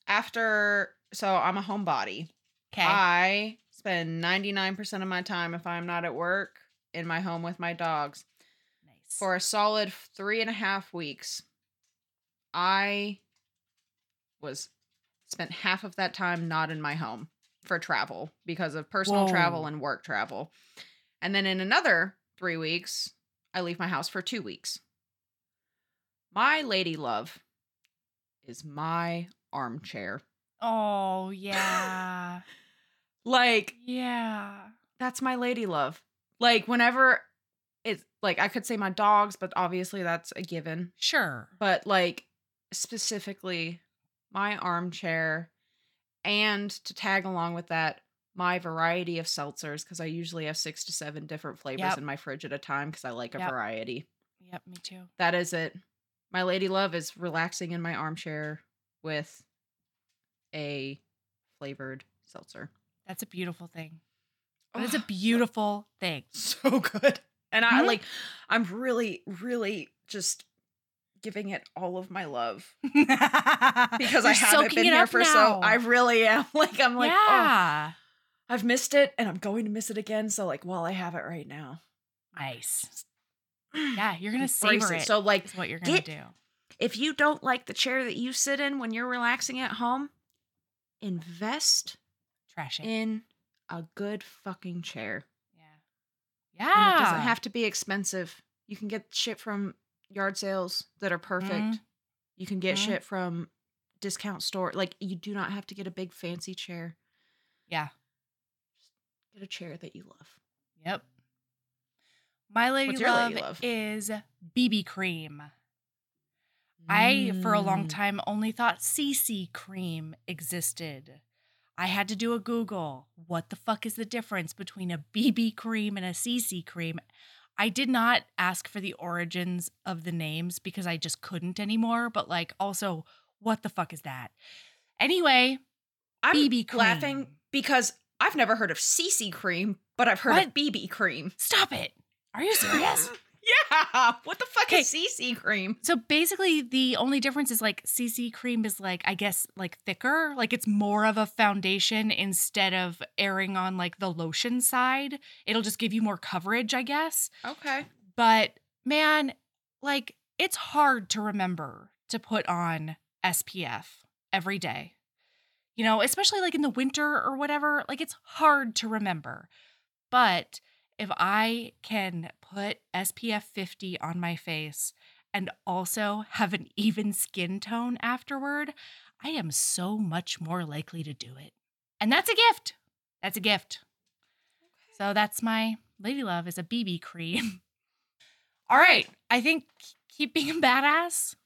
[0.06, 2.28] After, so I'm a homebody.
[2.72, 2.82] Okay.
[2.86, 6.56] I spend 99% of my time if I'm not at work
[6.94, 8.24] in my home with my dogs.
[8.84, 9.16] nice.
[9.16, 11.42] for a solid three and a half weeks
[12.54, 13.18] i
[14.40, 14.70] was
[15.26, 17.28] spent half of that time not in my home
[17.62, 20.52] for travel because of personal travel and work travel
[21.20, 23.12] And then in another three weeks,
[23.52, 24.78] I leave my house for two weeks.
[26.34, 27.38] My lady love
[28.46, 30.22] is my armchair.
[30.60, 32.40] Oh, yeah.
[33.24, 34.54] Like, yeah.
[35.00, 36.00] that's my lady love.
[36.40, 37.20] Like, whenever
[37.84, 40.92] it's like, I could say my dogs, but obviously that's a given.
[40.96, 41.48] Sure.
[41.58, 42.24] But like,
[42.72, 43.80] specifically,
[44.32, 45.50] my armchair,
[46.28, 48.00] and to tag along with that,
[48.34, 51.98] my variety of seltzers, because I usually have six to seven different flavors Yep.
[51.98, 53.50] in my fridge at a time because I like a Yep.
[53.50, 54.06] variety.
[54.52, 55.08] Yep, me too.
[55.18, 55.74] That is it.
[56.30, 58.60] My lady love is relaxing in my armchair
[59.02, 59.42] with
[60.54, 61.00] a
[61.58, 62.70] flavored seltzer.
[63.06, 64.00] That's a beautiful thing.
[64.74, 66.24] That is a Oh, beautiful thing.
[66.32, 67.20] so good.
[67.50, 67.86] And I Mhm.
[67.86, 68.02] like
[68.48, 70.44] I'm really really just
[71.22, 76.26] giving it all of my love because I haven't been here for so I really
[76.26, 77.92] am like I'm like oh.
[78.50, 81.14] I've missed it and I'm going to miss it again so like while I have
[81.14, 81.82] it right now.
[82.38, 83.04] Nice.
[83.74, 85.02] Yeah, you're gonna savor it.
[85.02, 86.20] So like what you're gonna get- do.
[86.78, 90.10] if you don't like the chair that you sit in when you're relaxing at home,
[91.02, 91.96] invest
[92.54, 93.22] Trash in
[93.68, 95.24] a good fucking chair.
[95.56, 95.64] yeah.
[96.54, 96.72] Yeah.
[96.72, 96.96] And Yeah.
[96.96, 98.40] it doesn't have to be expensive.
[98.66, 99.74] You can get shit from
[100.10, 101.52] yard sales that are perfect.
[101.52, 101.80] Mhm.
[102.36, 102.84] You can get Mhm.
[102.84, 103.50] shit from
[104.00, 104.72] discount store.
[104.72, 106.96] Like you do not have to get a big fancy chair.
[107.66, 107.88] Yeah.
[109.34, 110.36] Get a chair that you love.
[110.84, 111.04] Yep.
[112.50, 113.60] My lady love, lady love?
[113.62, 114.10] is
[114.54, 115.42] BB cream.
[116.88, 117.90] I, for a long Mm.
[117.90, 121.20] time, only thought CC cream existed.
[121.76, 123.08] I had to do a Google.
[123.14, 126.98] What the fuck is the difference between a BB cream and a CC cream?
[127.58, 132.08] I did not ask for the origins of the names because I just couldn't anymore.
[132.08, 133.04] But, like, also,
[133.40, 134.30] what the fuck is that?
[135.00, 135.58] Anyway,
[136.22, 136.78] I'm BB cream.
[136.78, 140.46] laughing because I've never heard of CC cream, but I've heard What?
[140.48, 141.32] of BB cream.
[141.36, 141.92] stop it.
[142.34, 143.10] Are you serious?
[143.48, 144.12] yeah.
[144.24, 145.76] What the fuck is CC cream?
[145.82, 150.34] So basically, the only difference is like CC cream is like, I guess, like thicker.
[150.36, 155.18] Like it's more of a foundation instead of erring on like the lotion side.
[155.46, 157.30] It'll just give you more coverage, I guess.
[157.44, 157.86] Okay.
[158.16, 158.52] But
[158.84, 159.32] man,
[159.82, 163.86] like it's hard to remember to put on SPF
[164.32, 164.94] every day.
[165.76, 169.48] You know, especially like in the winter or whatever, like it's hard to remember.
[170.10, 170.60] But
[170.98, 174.92] if I can put SPF 50 on my face
[175.32, 178.74] and also have an even skin tone afterward,
[179.22, 181.52] I am so much more likely to do it.
[182.00, 182.74] And that's a gift.
[183.22, 183.80] That's a gift.
[184.96, 187.60] So that's my lady love is a BB cream.
[188.70, 189.64] All right, I think
[190.08, 191.36] keep being badass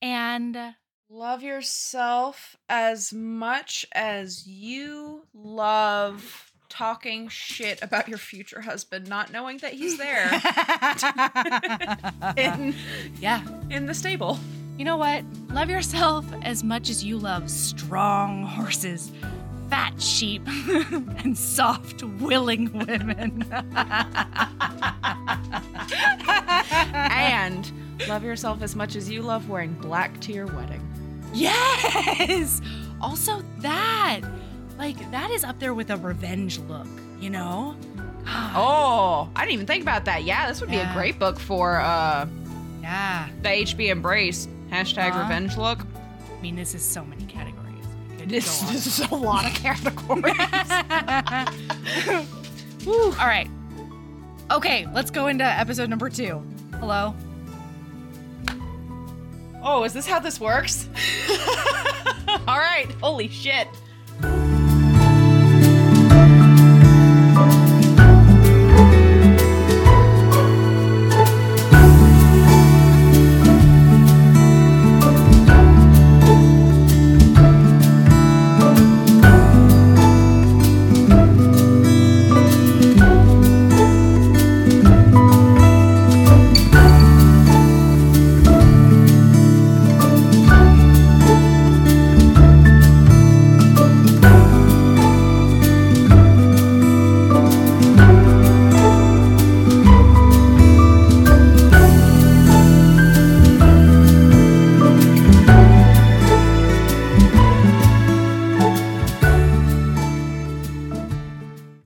[0.00, 0.72] and uh,
[1.14, 9.58] Love yourself as much as you love talking shit about your future husband, not knowing
[9.58, 10.30] that he's there
[12.36, 12.74] in,
[13.20, 13.44] yeah.
[13.68, 14.38] in the stable.
[14.78, 15.22] You know what?
[15.50, 19.12] Love yourself as much as you love strong horses,
[19.68, 23.44] fat sheep, and soft, willing women.
[27.14, 27.70] And
[28.08, 30.82] love yourself as much as you love wearing black to your wedding.
[31.34, 32.60] yes!
[33.00, 34.20] Also, that.
[34.82, 36.88] Like, that is up there with a revenge look,
[37.20, 37.76] you know?
[38.24, 40.24] God, Oh, I didn't even think about that.
[40.24, 42.26] Yeah, this would be a great book for uh
[42.82, 43.28] yeah.
[43.42, 44.48] the HB Embrace.
[44.72, 45.20] Hashtag Uh-huh.
[45.22, 45.78] revenge look.
[46.36, 47.84] I mean, this is so many categories.
[48.26, 50.34] This, this is a lot of categories.
[52.84, 53.04] Woo.
[53.04, 53.48] All right.
[54.50, 56.42] Okay, let's go into episode number two.
[56.80, 57.14] Hello.
[59.62, 60.88] oh, is this how this works?
[62.48, 62.88] All right.
[63.00, 63.68] Holy shit.